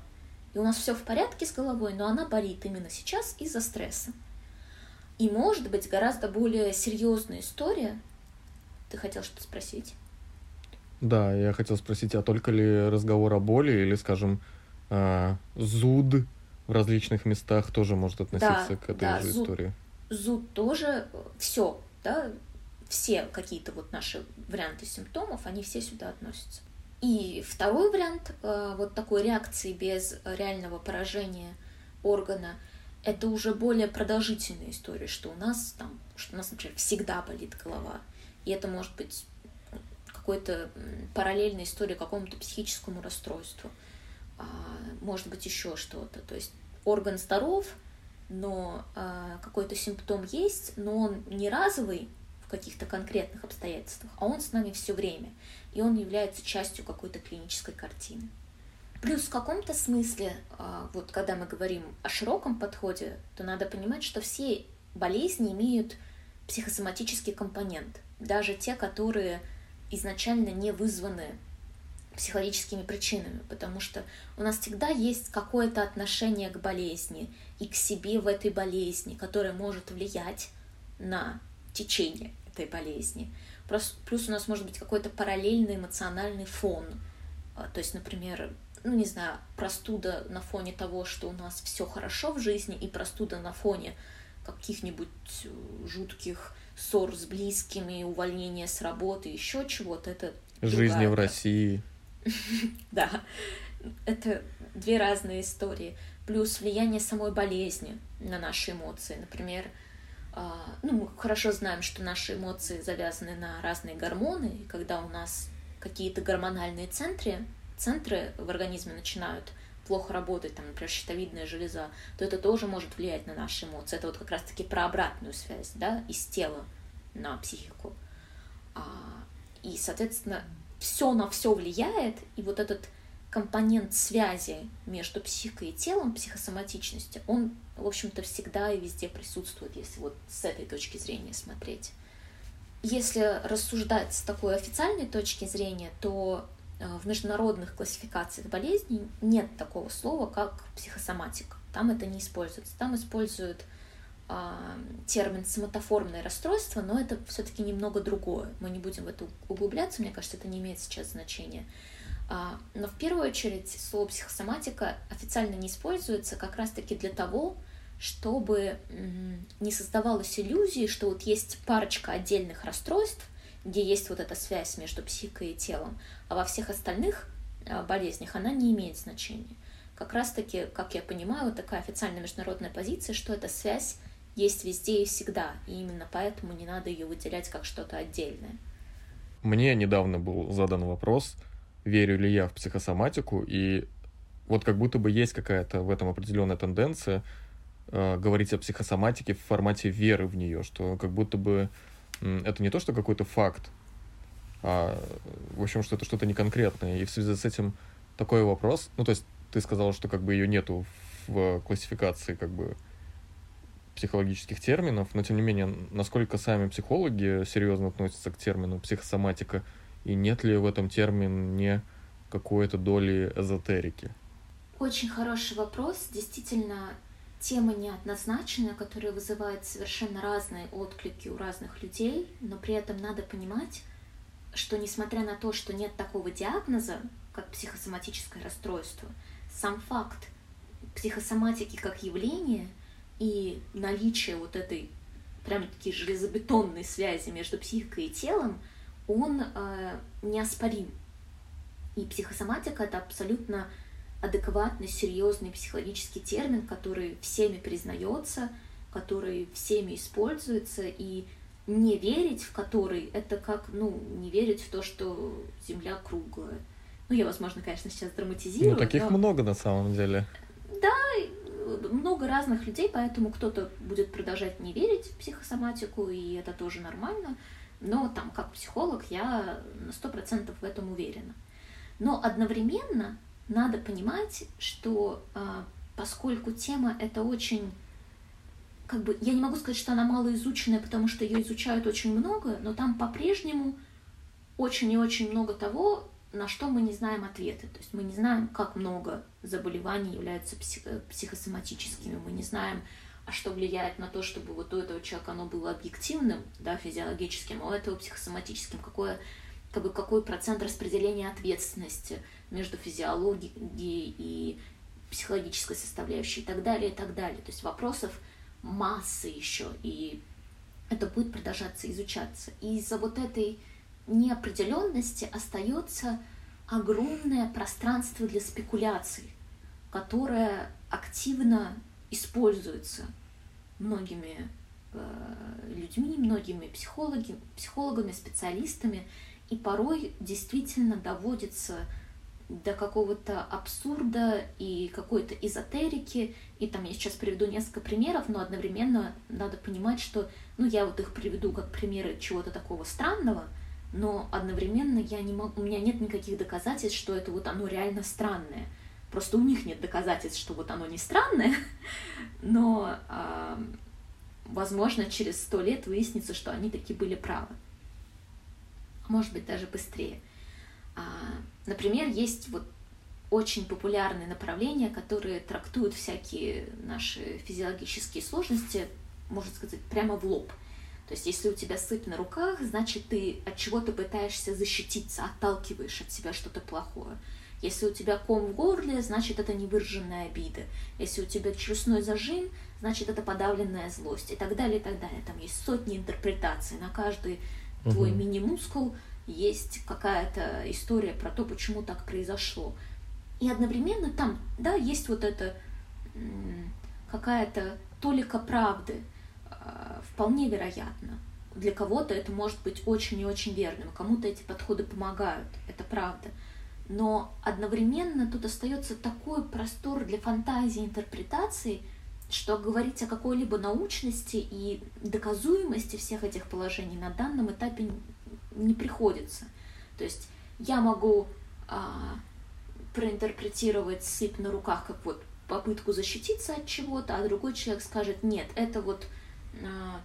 И 0.55 0.59
у 0.59 0.63
нас 0.63 0.77
все 0.77 0.95
в 0.95 1.03
порядке 1.03 1.45
с 1.45 1.53
головой, 1.53 1.95
но 1.95 2.07
она 2.07 2.27
болит 2.27 2.65
именно 2.65 2.89
сейчас 2.89 3.37
из-за 3.39 3.61
стресса. 3.61 4.13
И 5.19 5.29
может 5.29 5.71
быть 5.71 5.89
гораздо 5.89 6.29
более 6.29 6.73
серьезная 6.73 7.41
история. 7.41 7.99
Ты 8.91 8.99
хотел 8.99 9.23
что-то 9.23 9.43
спросить? 9.43 9.95
Да, 11.01 11.35
я 11.35 11.53
хотел 11.53 11.77
спросить, 11.77 12.15
а 12.15 12.23
только 12.23 12.51
ли 12.51 12.89
разговор 12.89 13.35
о 13.35 13.41
боли 13.41 13.73
или, 13.73 13.95
скажем, 13.97 14.41
э, 14.91 15.35
зуд 15.57 16.25
в 16.67 16.73
различных 16.73 17.25
местах 17.25 17.71
тоже 17.71 17.97
может 17.97 18.21
относиться 18.21 18.71
да, 18.71 18.77
к 18.77 18.91
этой 18.91 19.01
да, 19.01 19.21
же 19.21 19.31
зуд, 19.31 19.43
истории? 19.43 19.73
Зуд 20.09 20.51
тоже 20.53 21.07
все, 21.39 21.81
да, 22.03 22.31
все 22.89 23.23
какие-то 23.33 23.73
вот 23.73 23.93
наши 23.93 24.25
варианты 24.49 24.87
симптомов, 24.87 25.47
они 25.47 25.63
все 25.63 25.81
сюда 25.81 26.11
относятся. 26.11 26.61
И 27.03 27.45
второй 27.47 27.91
вариант 27.91 28.35
э, 28.43 28.75
вот 28.77 28.95
такой 28.95 29.23
реакции 29.23 29.73
без 29.73 30.19
реального 30.25 30.79
поражения 30.79 31.55
органа– 32.03 32.57
это 33.07 33.29
уже 33.29 33.55
более 33.55 33.87
продолжительная 33.87 34.71
история, 34.71 35.07
что 35.07 35.31
у 35.31 35.35
нас 35.37 35.77
там, 35.79 35.99
что 36.17 36.35
у 36.35 36.37
нас, 36.37 36.51
например, 36.51 36.77
всегда 36.77 37.23
болит 37.23 37.57
голова, 37.63 38.01
и 38.45 38.51
это 38.51 38.67
может 38.67 38.95
быть 38.97 39.25
какой-то 40.13 40.71
параллельной 41.15 41.63
истории 41.63 41.95
какому-то 41.95 42.37
психическому 42.37 43.01
расстройству, 43.01 43.71
а, 44.39 44.45
может 45.01 45.29
быть 45.29 45.47
еще 45.47 45.77
что-то. 45.77 46.19
То 46.21 46.35
есть 46.35 46.51
орган 46.85 47.17
здоров, 47.17 47.67
но 48.29 48.85
а, 48.97 49.39
какой-то 49.41 49.77
симптом 49.77 50.25
есть, 50.25 50.73
но 50.77 50.99
он 50.99 51.23
не 51.29 51.49
разовый 51.49 52.09
в 52.47 52.51
каких-то 52.51 52.87
конкретных 52.87 53.43
обстоятельствах, 53.45 54.13
а 54.19 54.27
он 54.27 54.41
с 54.41 54.53
нами 54.53 54.71
все 54.71 54.93
время, 54.93 55.31
и 55.73 55.81
он 55.81 55.97
является 55.97 56.45
частью 56.45 56.85
какой-то 56.85 57.19
клинической 57.19 57.75
картины. 57.75 58.29
Плюс 59.03 59.23
в 59.23 59.31
каком-то 59.31 59.75
смысле, 59.75 60.37
а, 60.59 60.89
вот 60.95 61.11
когда 61.13 61.37
мы 61.37 61.47
говорим 61.47 61.83
о 62.03 62.09
широком 62.09 62.59
подходе, 62.59 63.19
то 63.37 63.45
надо 63.45 63.67
понимать, 63.67 64.03
что 64.03 64.21
все 64.21 64.65
болезни 64.95 65.53
имеют 65.53 65.97
психосоматический 66.47 67.33
компонент, 67.33 68.01
даже 68.21 68.55
те, 68.55 68.75
которые 68.75 69.41
изначально 69.91 70.51
не 70.51 70.73
вызваны 70.73 71.37
психологическими 72.17 72.83
причинами, 72.83 73.41
потому 73.49 73.81
что 73.81 74.03
у 74.39 74.43
нас 74.43 74.59
всегда 74.59 74.89
есть 74.89 75.31
какое-то 75.31 75.83
отношение 75.83 76.49
к 76.49 76.59
болезни 76.59 77.31
и 77.59 77.69
к 77.69 77.75
себе 77.75 78.19
в 78.19 78.27
этой 78.27 78.51
болезни, 78.51 79.15
которое 79.15 79.53
может 79.53 79.91
влиять 79.91 80.49
на 80.99 81.41
течение 81.77 82.33
этой 82.53 82.67
болезни. 82.67 83.33
Плюс 83.69 84.29
у 84.29 84.33
нас 84.33 84.49
может 84.49 84.65
быть 84.65 84.79
какой-то 84.79 85.11
параллельный 85.11 85.77
эмоциональный 85.77 86.45
фон. 86.45 86.87
А, 87.55 87.69
то 87.69 87.79
есть, 87.79 87.95
например, 87.95 88.53
ну 88.85 88.95
не 88.95 89.05
знаю, 89.05 89.39
простуда 89.57 90.25
на 90.31 90.41
фоне 90.41 90.73
того, 90.73 91.05
что 91.05 91.29
у 91.29 91.33
нас 91.33 91.61
все 91.63 91.87
хорошо 91.87 92.33
в 92.33 92.39
жизни, 92.39 92.77
и 92.77 92.87
простуда 92.87 93.41
на 93.41 93.53
фоне 93.53 93.95
каких-нибудь 94.45 95.09
э, 95.45 95.49
жутких 95.89 96.55
ссор 96.77 97.15
с 97.15 97.25
близкими, 97.25 98.05
увольнение 98.05 98.69
с 98.69 98.81
работы, 98.81 99.29
еще 99.29 99.67
чего-то. 99.67 100.11
Это 100.11 100.33
Жизни 100.63 100.87
другая... 100.87 101.11
в 101.11 101.15
России. 101.15 101.83
Да, 102.93 103.11
это 104.05 104.43
две 104.75 104.99
разные 104.99 105.41
истории. 105.41 105.97
Плюс 106.27 106.61
влияние 106.61 107.01
самой 107.01 107.33
болезни 107.33 107.99
на 108.21 108.39
наши 108.39 108.73
эмоции. 108.73 109.17
Например, 109.17 109.65
ну, 110.83 110.93
мы 110.93 111.09
хорошо 111.17 111.53
знаем, 111.53 111.83
что 111.83 112.03
наши 112.03 112.35
эмоции 112.35 112.81
завязаны 112.81 113.35
на 113.37 113.61
разные 113.63 113.97
гормоны, 113.97 114.47
и 114.47 114.65
когда 114.65 115.01
у 115.01 115.09
нас 115.09 115.49
какие-то 115.81 116.21
гормональные 116.21 116.89
центры, 116.89 117.45
центры 117.77 118.33
в 118.37 118.51
организме 118.51 118.93
начинают 118.93 119.53
плохо 119.87 120.13
работать, 120.13 120.55
там, 120.55 120.67
например, 120.67 120.91
щитовидная 120.91 121.47
железа, 121.47 121.89
то 122.19 122.25
это 122.25 122.39
тоже 122.39 122.67
может 122.67 122.97
влиять 122.97 123.27
на 123.27 123.35
наши 123.35 123.67
эмоции. 123.67 123.97
Это 123.97 124.09
вот 124.09 124.19
как 124.19 124.31
раз-таки 124.31 124.65
про 124.65 124.85
обратную 124.85 125.33
связь, 125.33 125.73
да, 125.75 126.05
из 126.09 126.27
тела 126.27 126.65
на 127.15 127.37
психику. 127.39 127.95
А, 128.75 128.83
и, 129.63 129.77
соответственно, 129.79 130.43
все 130.79 131.13
на 131.13 131.31
все 131.31 131.55
влияет, 131.55 132.17
и 132.37 132.43
вот 132.43 132.61
этот 132.61 132.89
компонент 133.41 133.93
связи 133.93 134.69
между 134.87 135.21
психикой 135.21 135.69
и 135.69 135.73
телом, 135.73 136.15
психосоматичности, 136.15 137.23
он, 137.27 137.55
в 137.77 137.87
общем-то, 137.87 138.23
всегда 138.23 138.73
и 138.73 138.81
везде 138.81 139.09
присутствует, 139.09 139.77
если 139.77 140.01
вот 140.01 140.17
с 140.29 140.45
этой 140.45 140.65
точки 140.65 140.97
зрения 140.97 141.35
смотреть. 141.35 141.93
Если 142.83 143.41
рассуждать 143.45 144.15
с 144.15 144.23
такой 144.23 144.57
официальной 144.57 145.07
точки 145.07 145.45
зрения, 145.47 145.91
то 146.01 146.49
Э, 146.79 146.99
в 146.99 147.07
международных 147.07 147.75
классификациях 147.75 148.49
болезней 148.49 149.09
нет 149.23 149.57
такого 149.57 149.89
слова, 149.89 150.27
как 150.27 150.63
психосоматика. 150.77 151.57
Там 151.73 151.91
это 151.91 152.07
не 152.07 152.19
используется. 152.19 152.73
Там 152.79 152.95
используют 152.95 153.65
э, 154.29 154.57
термин 155.07 155.45
соматоформное 155.45 156.23
расстройство, 156.23 156.83
но 156.83 157.01
это 157.01 157.19
все-таки 157.27 157.63
немного 157.63 158.01
другое. 158.01 158.53
Мы 158.61 158.71
не 158.71 158.79
будем 158.79 159.05
в 159.05 159.09
это 159.09 159.27
углубляться, 159.49 160.03
мне 160.03 160.11
кажется, 160.11 160.37
это 160.37 160.49
не 160.49 160.59
имеет 160.59 160.79
сейчас 160.79 161.13
значения. 161.13 161.65
А, 162.29 162.59
но 162.75 162.89
в 162.89 162.95
первую 162.99 163.29
очередь 163.29 163.71
слово 163.71 164.07
психосоматика 164.07 164.97
официально 165.11 165.55
не 165.55 165.69
используется 165.69 166.37
как 166.37 166.57
раз-таки 166.57 166.95
для 166.97 167.11
того, 167.11 167.57
чтобы 167.99 168.79
не 169.61 169.71
создавалось 169.71 170.39
иллюзии, 170.39 170.87
что 170.87 171.09
вот 171.09 171.23
есть 171.23 171.59
парочка 171.65 172.13
отдельных 172.13 172.65
расстройств, 172.65 173.25
где 173.65 173.85
есть 173.85 174.11
вот 174.11 174.21
эта 174.21 174.35
связь 174.35 174.77
между 174.77 175.03
психикой 175.03 175.53
и 175.53 175.55
телом, 175.55 175.99
а 176.29 176.35
во 176.35 176.45
всех 176.45 176.71
остальных 176.71 177.29
а, 177.69 177.83
болезнях 177.83 178.37
она 178.37 178.51
не 178.51 178.73
имеет 178.73 178.97
значения. 178.97 179.57
Как 179.95 180.13
раз-таки, 180.13 180.67
как 180.75 180.95
я 180.95 181.03
понимаю, 181.03 181.53
такая 181.53 181.81
официальная 181.81 182.21
международная 182.21 182.71
позиция, 182.71 183.15
что 183.15 183.33
эта 183.33 183.49
связь 183.49 183.97
есть 184.35 184.65
везде 184.65 185.03
и 185.03 185.07
всегда, 185.07 185.53
и 185.67 185.81
именно 185.81 186.07
поэтому 186.13 186.53
не 186.53 186.67
надо 186.67 186.91
ее 186.91 187.07
выделять 187.07 187.49
как 187.49 187.65
что-то 187.65 187.97
отдельное. 187.97 188.57
Мне 189.43 189.75
недавно 189.75 190.19
был 190.19 190.53
задан 190.53 190.85
вопрос, 190.85 191.37
верю 191.87 192.19
ли 192.19 192.31
я 192.31 192.49
в 192.49 192.53
психосоматику, 192.53 193.45
и 193.47 193.89
вот 194.49 194.65
как 194.65 194.77
будто 194.77 194.99
бы 194.99 195.11
есть 195.11 195.33
какая-то 195.33 195.81
в 195.81 195.91
этом 195.91 196.09
определенная 196.09 196.57
тенденция 196.57 197.23
э, 197.89 198.19
говорить 198.19 198.53
о 198.53 198.59
психосоматике 198.59 199.35
в 199.35 199.41
формате 199.41 199.89
веры 199.89 200.27
в 200.27 200.37
нее, 200.37 200.63
что 200.63 200.97
как 200.97 201.11
будто 201.11 201.37
бы 201.39 201.71
это 202.21 202.63
не 202.63 202.71
то, 202.71 202.81
что 202.81 202.93
какой-то 202.93 203.25
факт, 203.25 203.71
а, 204.63 204.99
в 205.55 205.63
общем, 205.63 205.83
что 205.83 205.97
это 205.97 206.05
что-то 206.05 206.27
неконкретное. 206.27 206.99
И 206.99 207.05
в 207.05 207.11
связи 207.11 207.35
с 207.35 207.45
этим 207.45 207.75
такой 208.17 208.43
вопрос, 208.43 208.91
ну, 208.97 209.05
то 209.05 209.11
есть 209.11 209.25
ты 209.53 209.61
сказал, 209.61 209.93
что 209.93 210.09
как 210.09 210.23
бы 210.23 210.33
ее 210.33 210.49
нету 210.49 210.87
в 211.29 211.61
классификации 211.61 212.35
как 212.35 212.51
бы 212.51 212.77
психологических 213.95 214.61
терминов, 214.61 215.09
но 215.15 215.23
тем 215.23 215.37
не 215.37 215.43
менее, 215.43 215.73
насколько 215.91 216.39
сами 216.39 216.69
психологи 216.69 217.45
серьезно 217.45 217.89
относятся 217.89 218.31
к 218.31 218.37
термину 218.37 218.79
психосоматика, 218.79 219.63
и 220.07 220.15
нет 220.15 220.45
ли 220.45 220.57
в 220.57 220.65
этом 220.65 220.89
термине 220.89 221.83
какой-то 222.31 222.79
доли 222.79 223.33
эзотерики? 223.35 224.11
Очень 224.79 225.09
хороший 225.09 225.57
вопрос. 225.57 226.09
Действительно, 226.13 226.91
тема 227.41 227.75
неоднозначная, 227.75 228.75
которая 228.75 229.11
вызывает 229.11 229.65
совершенно 229.65 230.21
разные 230.21 230.69
отклики 230.71 231.29
у 231.29 231.37
разных 231.37 231.83
людей, 231.83 232.29
но 232.41 232.57
при 232.57 232.75
этом 232.75 232.99
надо 232.99 233.23
понимать, 233.23 233.83
что 234.55 234.79
несмотря 234.79 235.25
на 235.25 235.35
то, 235.35 235.53
что 235.53 235.75
нет 235.75 235.97
такого 235.97 236.31
диагноза, 236.31 236.99
как 237.33 237.51
психосоматическое 237.51 238.45
расстройство, 238.45 239.09
сам 239.53 239.81
факт 239.81 240.29
психосоматики 240.95 241.77
как 241.77 242.05
явление 242.05 242.69
и 243.19 243.61
наличие 243.75 244.37
вот 244.37 244.55
этой 244.55 244.89
прям-таки 245.45 245.93
железобетонной 245.93 246.85
связи 246.85 247.31
между 247.31 247.59
психикой 247.59 248.05
и 248.05 248.11
телом, 248.11 248.61
он 249.09 249.43
э, 249.43 249.99
неоспорим. 250.23 250.91
И 251.97 252.03
психосоматика 252.05 252.85
это 252.85 252.99
абсолютно 252.99 253.67
адекватный, 254.23 254.89
серьезный 254.89 255.51
психологический 255.51 256.21
термин, 256.21 256.63
который 256.67 257.17
всеми 257.21 257.59
признается, 257.59 258.49
который 258.93 259.49
всеми 259.55 259.95
используется, 259.95 260.83
и 260.85 261.25
не 261.67 261.99
верить 261.99 262.43
в 262.43 262.53
который, 262.53 263.11
это 263.13 263.37
как, 263.37 263.65
ну, 263.73 263.99
не 264.19 264.31
верить 264.31 264.63
в 264.63 264.71
то, 264.71 264.83
что 264.83 265.33
Земля 265.67 265.97
круглая. 266.05 266.59
Ну, 267.09 267.15
я, 267.17 267.25
возможно, 267.25 267.63
конечно, 267.63 267.91
сейчас 267.91 268.11
драматизирую. 268.13 268.73
Ну, 268.73 268.79
таких 268.79 269.03
но... 269.03 269.19
много 269.19 269.43
на 269.43 269.55
самом 269.55 269.95
деле. 269.95 270.27
Да, 270.81 270.93
много 271.91 272.27
разных 272.27 272.67
людей, 272.67 272.91
поэтому 272.93 273.31
кто-то 273.31 273.71
будет 273.81 274.13
продолжать 274.13 274.61
не 274.61 274.73
верить 274.73 275.07
в 275.07 275.17
психосоматику, 275.17 276.09
и 276.09 276.35
это 276.35 276.53
тоже 276.53 276.81
нормально. 276.81 277.37
Но 277.87 278.09
там, 278.09 278.31
как 278.31 278.53
психолог, 278.53 279.05
я 279.11 279.61
на 279.81 279.93
сто 279.93 280.09
процентов 280.09 280.57
в 280.61 280.65
этом 280.65 280.93
уверена. 280.93 281.35
Но 281.99 282.21
одновременно 282.23 283.17
надо 283.49 283.79
понимать, 283.79 284.45
что 284.59 285.25
а, 285.35 285.65
поскольку 285.97 286.53
тема 286.53 286.97
это 287.01 287.23
очень 287.23 287.71
как 288.87 289.03
бы 289.03 289.17
я 289.21 289.33
не 289.33 289.41
могу 289.41 289.57
сказать, 289.57 289.77
что 289.77 289.93
она 289.93 290.05
малоизученная, 290.05 290.79
потому 290.79 291.09
что 291.09 291.25
ее 291.25 291.43
изучают 291.43 291.87
очень 291.87 292.17
много, 292.17 292.59
но 292.63 292.73
там 292.73 292.95
по-прежнему 292.95 293.77
очень 294.57 294.93
и 294.93 294.97
очень 294.97 295.31
много 295.31 295.55
того, 295.55 296.09
на 296.33 296.49
что 296.49 296.69
мы 296.69 296.83
не 296.83 296.93
знаем 296.93 297.25
ответы. 297.25 297.67
То 297.69 297.79
есть 297.79 297.93
мы 297.93 298.05
не 298.05 298.15
знаем, 298.15 298.49
как 298.49 298.77
много 298.77 299.25
заболеваний 299.43 300.13
являются 300.13 300.57
псих- 300.57 301.01
психосоматическими, 301.11 302.17
мы 302.25 302.31
не 302.31 302.43
знаем, 302.43 302.83
что 303.33 303.51
влияет 303.51 303.99
на 303.99 304.07
то, 304.07 304.23
чтобы 304.23 304.53
вот 304.53 304.73
у 304.73 304.79
этого 304.79 305.01
человека 305.01 305.33
оно 305.33 305.47
было 305.47 305.73
объективным, 305.73 306.43
да, 306.61 306.77
физиологическим, 306.77 307.61
а 307.63 307.69
у 307.69 307.71
этого 307.71 307.97
психосоматическим, 307.97 308.79
какое, 308.79 309.19
как 309.73 309.83
бы, 309.83 309.91
какой 309.91 310.23
процент 310.23 310.63
распределения 310.63 311.29
ответственности 311.29 312.23
между 312.51 312.77
физиологией 312.77 314.15
и 314.19 314.61
психологической 315.11 315.77
составляющей 315.77 316.43
и 316.43 316.45
так 316.45 316.63
далее, 316.63 316.91
и 316.91 316.95
так 316.95 317.15
далее. 317.15 317.39
То 317.39 317.51
есть 317.51 317.63
вопросов 317.63 318.13
массы 318.63 319.29
еще, 319.29 319.69
и 319.83 320.21
это 320.89 321.07
будет 321.07 321.33
продолжаться 321.33 321.91
изучаться. 321.91 322.53
И 322.61 322.79
из-за 322.79 322.99
вот 322.99 323.19
этой 323.19 323.59
неопределенности 324.07 325.29
остается 325.33 326.21
огромное 326.69 327.49
пространство 327.53 328.27
для 328.27 328.41
спекуляций, 328.41 329.31
которое 329.91 330.71
активно 330.91 331.77
используется 332.11 333.07
многими 333.79 334.49
э, 334.93 335.73
людьми, 335.75 336.17
многими 336.19 336.69
психологи, 336.69 337.37
психологами, 337.57 338.13
специалистами, 338.13 339.07
и 339.51 339.57
порой 339.57 340.13
действительно 340.21 340.97
доводится 340.97 341.81
до 342.49 342.75
какого-то 342.75 343.43
абсурда 343.43 344.45
и 344.59 344.89
какой-то 344.95 345.35
эзотерики. 345.35 346.35
И 346.59 346.67
там 346.69 346.85
я 346.85 346.93
сейчас 346.93 347.15
приведу 347.15 347.47
несколько 347.47 347.81
примеров, 347.81 348.29
но 348.29 348.41
одновременно 348.41 349.15
надо 349.29 349.57
понимать, 349.57 350.01
что, 350.01 350.31
ну, 350.57 350.67
я 350.67 350.87
вот 350.87 351.01
их 351.01 351.13
приведу 351.13 351.53
как 351.53 351.73
примеры 351.73 352.19
чего-то 352.21 352.51
такого 352.51 352.85
странного, 352.85 353.45
но 353.93 354.29
одновременно 354.31 354.99
я 354.99 355.23
не 355.23 355.33
могу, 355.33 355.61
у 355.61 355.65
меня 355.65 355.81
нет 355.81 356.01
никаких 356.01 356.39
доказательств, 356.39 356.99
что 356.99 357.15
это 357.15 357.31
вот 357.31 357.47
оно 357.49 357.67
реально 357.67 358.03
странное. 358.03 358.67
Просто 359.11 359.37
у 359.37 359.41
них 359.41 359.65
нет 359.65 359.81
доказательств, 359.81 360.41
что 360.41 360.55
вот 360.55 360.71
оно 360.71 360.87
не 360.87 360.99
странное, 360.99 361.55
но, 362.43 362.99
возможно, 364.45 365.07
через 365.07 365.41
сто 365.41 365.61
лет 365.61 365.87
выяснится, 365.87 366.35
что 366.35 366.51
они 366.51 366.71
таки 366.71 366.93
были 366.93 367.15
правы. 367.15 367.55
Может 369.09 369.33
быть, 369.33 369.47
даже 369.47 369.67
быстрее. 369.67 370.21
А, 370.97 371.03
например, 371.67 372.09
есть 372.09 372.49
вот 372.49 372.65
очень 373.31 373.67
популярные 373.67 374.27
направления, 374.27 374.89
которые 374.89 375.41
трактуют 375.41 375.95
всякие 375.95 376.69
наши 376.85 377.39
физиологические 377.39 378.23
сложности, 378.23 378.87
можно 379.31 379.53
сказать, 379.53 379.81
прямо 379.91 380.17
в 380.17 380.25
лоб. 380.25 380.49
То 381.09 381.15
есть, 381.15 381.27
если 381.27 381.49
у 381.49 381.53
тебя 381.53 381.79
сыпь 381.79 382.07
на 382.07 382.17
руках, 382.17 382.61
значит, 382.61 383.09
ты 383.09 383.41
от 383.47 383.57
чего-то 383.57 383.93
пытаешься 383.93 384.55
защититься, 384.55 385.25
отталкиваешь 385.25 386.01
от 386.01 386.11
себя 386.11 386.33
что-то 386.33 386.61
плохое. 386.61 387.17
Если 387.63 387.87
у 387.87 387.93
тебя 387.93 388.19
ком 388.19 388.47
в 388.47 388.55
горле, 388.55 389.01
значит, 389.01 389.39
это 389.39 389.55
невыраженная 389.55 390.27
обида. 390.27 390.63
Если 390.99 391.23
у 391.23 391.27
тебя 391.27 391.53
челюстной 391.53 392.03
зажим, 392.03 392.49
значит, 392.81 393.09
это 393.09 393.23
подавленная 393.23 393.91
злость 393.91 394.31
и 394.31 394.37
так 394.37 394.57
далее, 394.57 394.79
и 394.79 394.83
так 394.83 395.01
далее. 395.01 395.23
Там 395.27 395.39
есть 395.39 395.65
сотни 395.65 395.97
интерпретаций. 395.97 396.79
На 396.79 396.91
каждый 396.91 397.41
угу. 397.85 397.93
твой 397.93 398.11
мини-мускул 398.11 398.95
есть 399.27 399.85
какая-то 399.87 400.71
история 400.71 401.13
про 401.13 401.31
то, 401.31 401.45
почему 401.45 401.83
так 401.83 402.05
произошло. 402.05 402.75
И 403.41 403.51
одновременно 403.51 404.11
там, 404.11 404.39
да, 404.59 404.75
есть 404.75 405.09
вот 405.09 405.25
это 405.25 405.55
какая-то 407.11 407.77
толика 408.01 408.39
правды, 408.39 409.03
а, 409.51 410.01
вполне 410.13 410.49
вероятно. 410.49 411.19
Для 411.55 411.73
кого-то 411.73 412.15
это 412.15 412.33
может 412.33 412.59
быть 412.63 412.83
очень 412.87 413.21
и 413.21 413.25
очень 413.25 413.55
верным, 413.55 413.91
кому-то 413.93 414.29
эти 414.29 414.43
подходы 414.43 414.85
помогают, 414.85 415.49
это 415.69 415.85
правда. 415.85 416.29
Но 416.89 417.35
одновременно 417.43 418.31
тут 418.31 418.45
остается 418.45 418.95
такой 418.95 419.43
простор 419.43 420.05
для 420.05 420.19
фантазии 420.19 420.85
интерпретации, 420.85 421.83
что 422.31 422.59
говорить 422.59 423.03
о 423.03 423.07
какой-либо 423.07 423.59
научности 423.59 424.37
и 424.37 424.83
доказуемости 425.03 425.97
всех 425.97 426.25
этих 426.25 426.47
положений 426.47 426.99
на 426.99 427.11
данном 427.11 427.51
этапе 427.51 427.91
не 428.53 428.75
приходится. 428.75 429.47
То 429.99 430.05
есть 430.05 430.29
я 430.59 430.81
могу 430.81 431.27
а, 431.69 432.17
проинтерпретировать 432.95 434.05
сыпь 434.05 434.39
на 434.39 434.51
руках 434.51 434.87
как 434.87 435.05
вот 435.05 435.23
попытку 435.49 435.93
защититься 435.93 436.55
от 436.55 436.67
чего-то, 436.67 437.17
а 437.17 437.23
другой 437.23 437.55
человек 437.55 437.83
скажет, 437.83 438.23
нет, 438.23 438.47
это 438.55 438.81
вот, 438.81 439.07
а, 439.63 440.01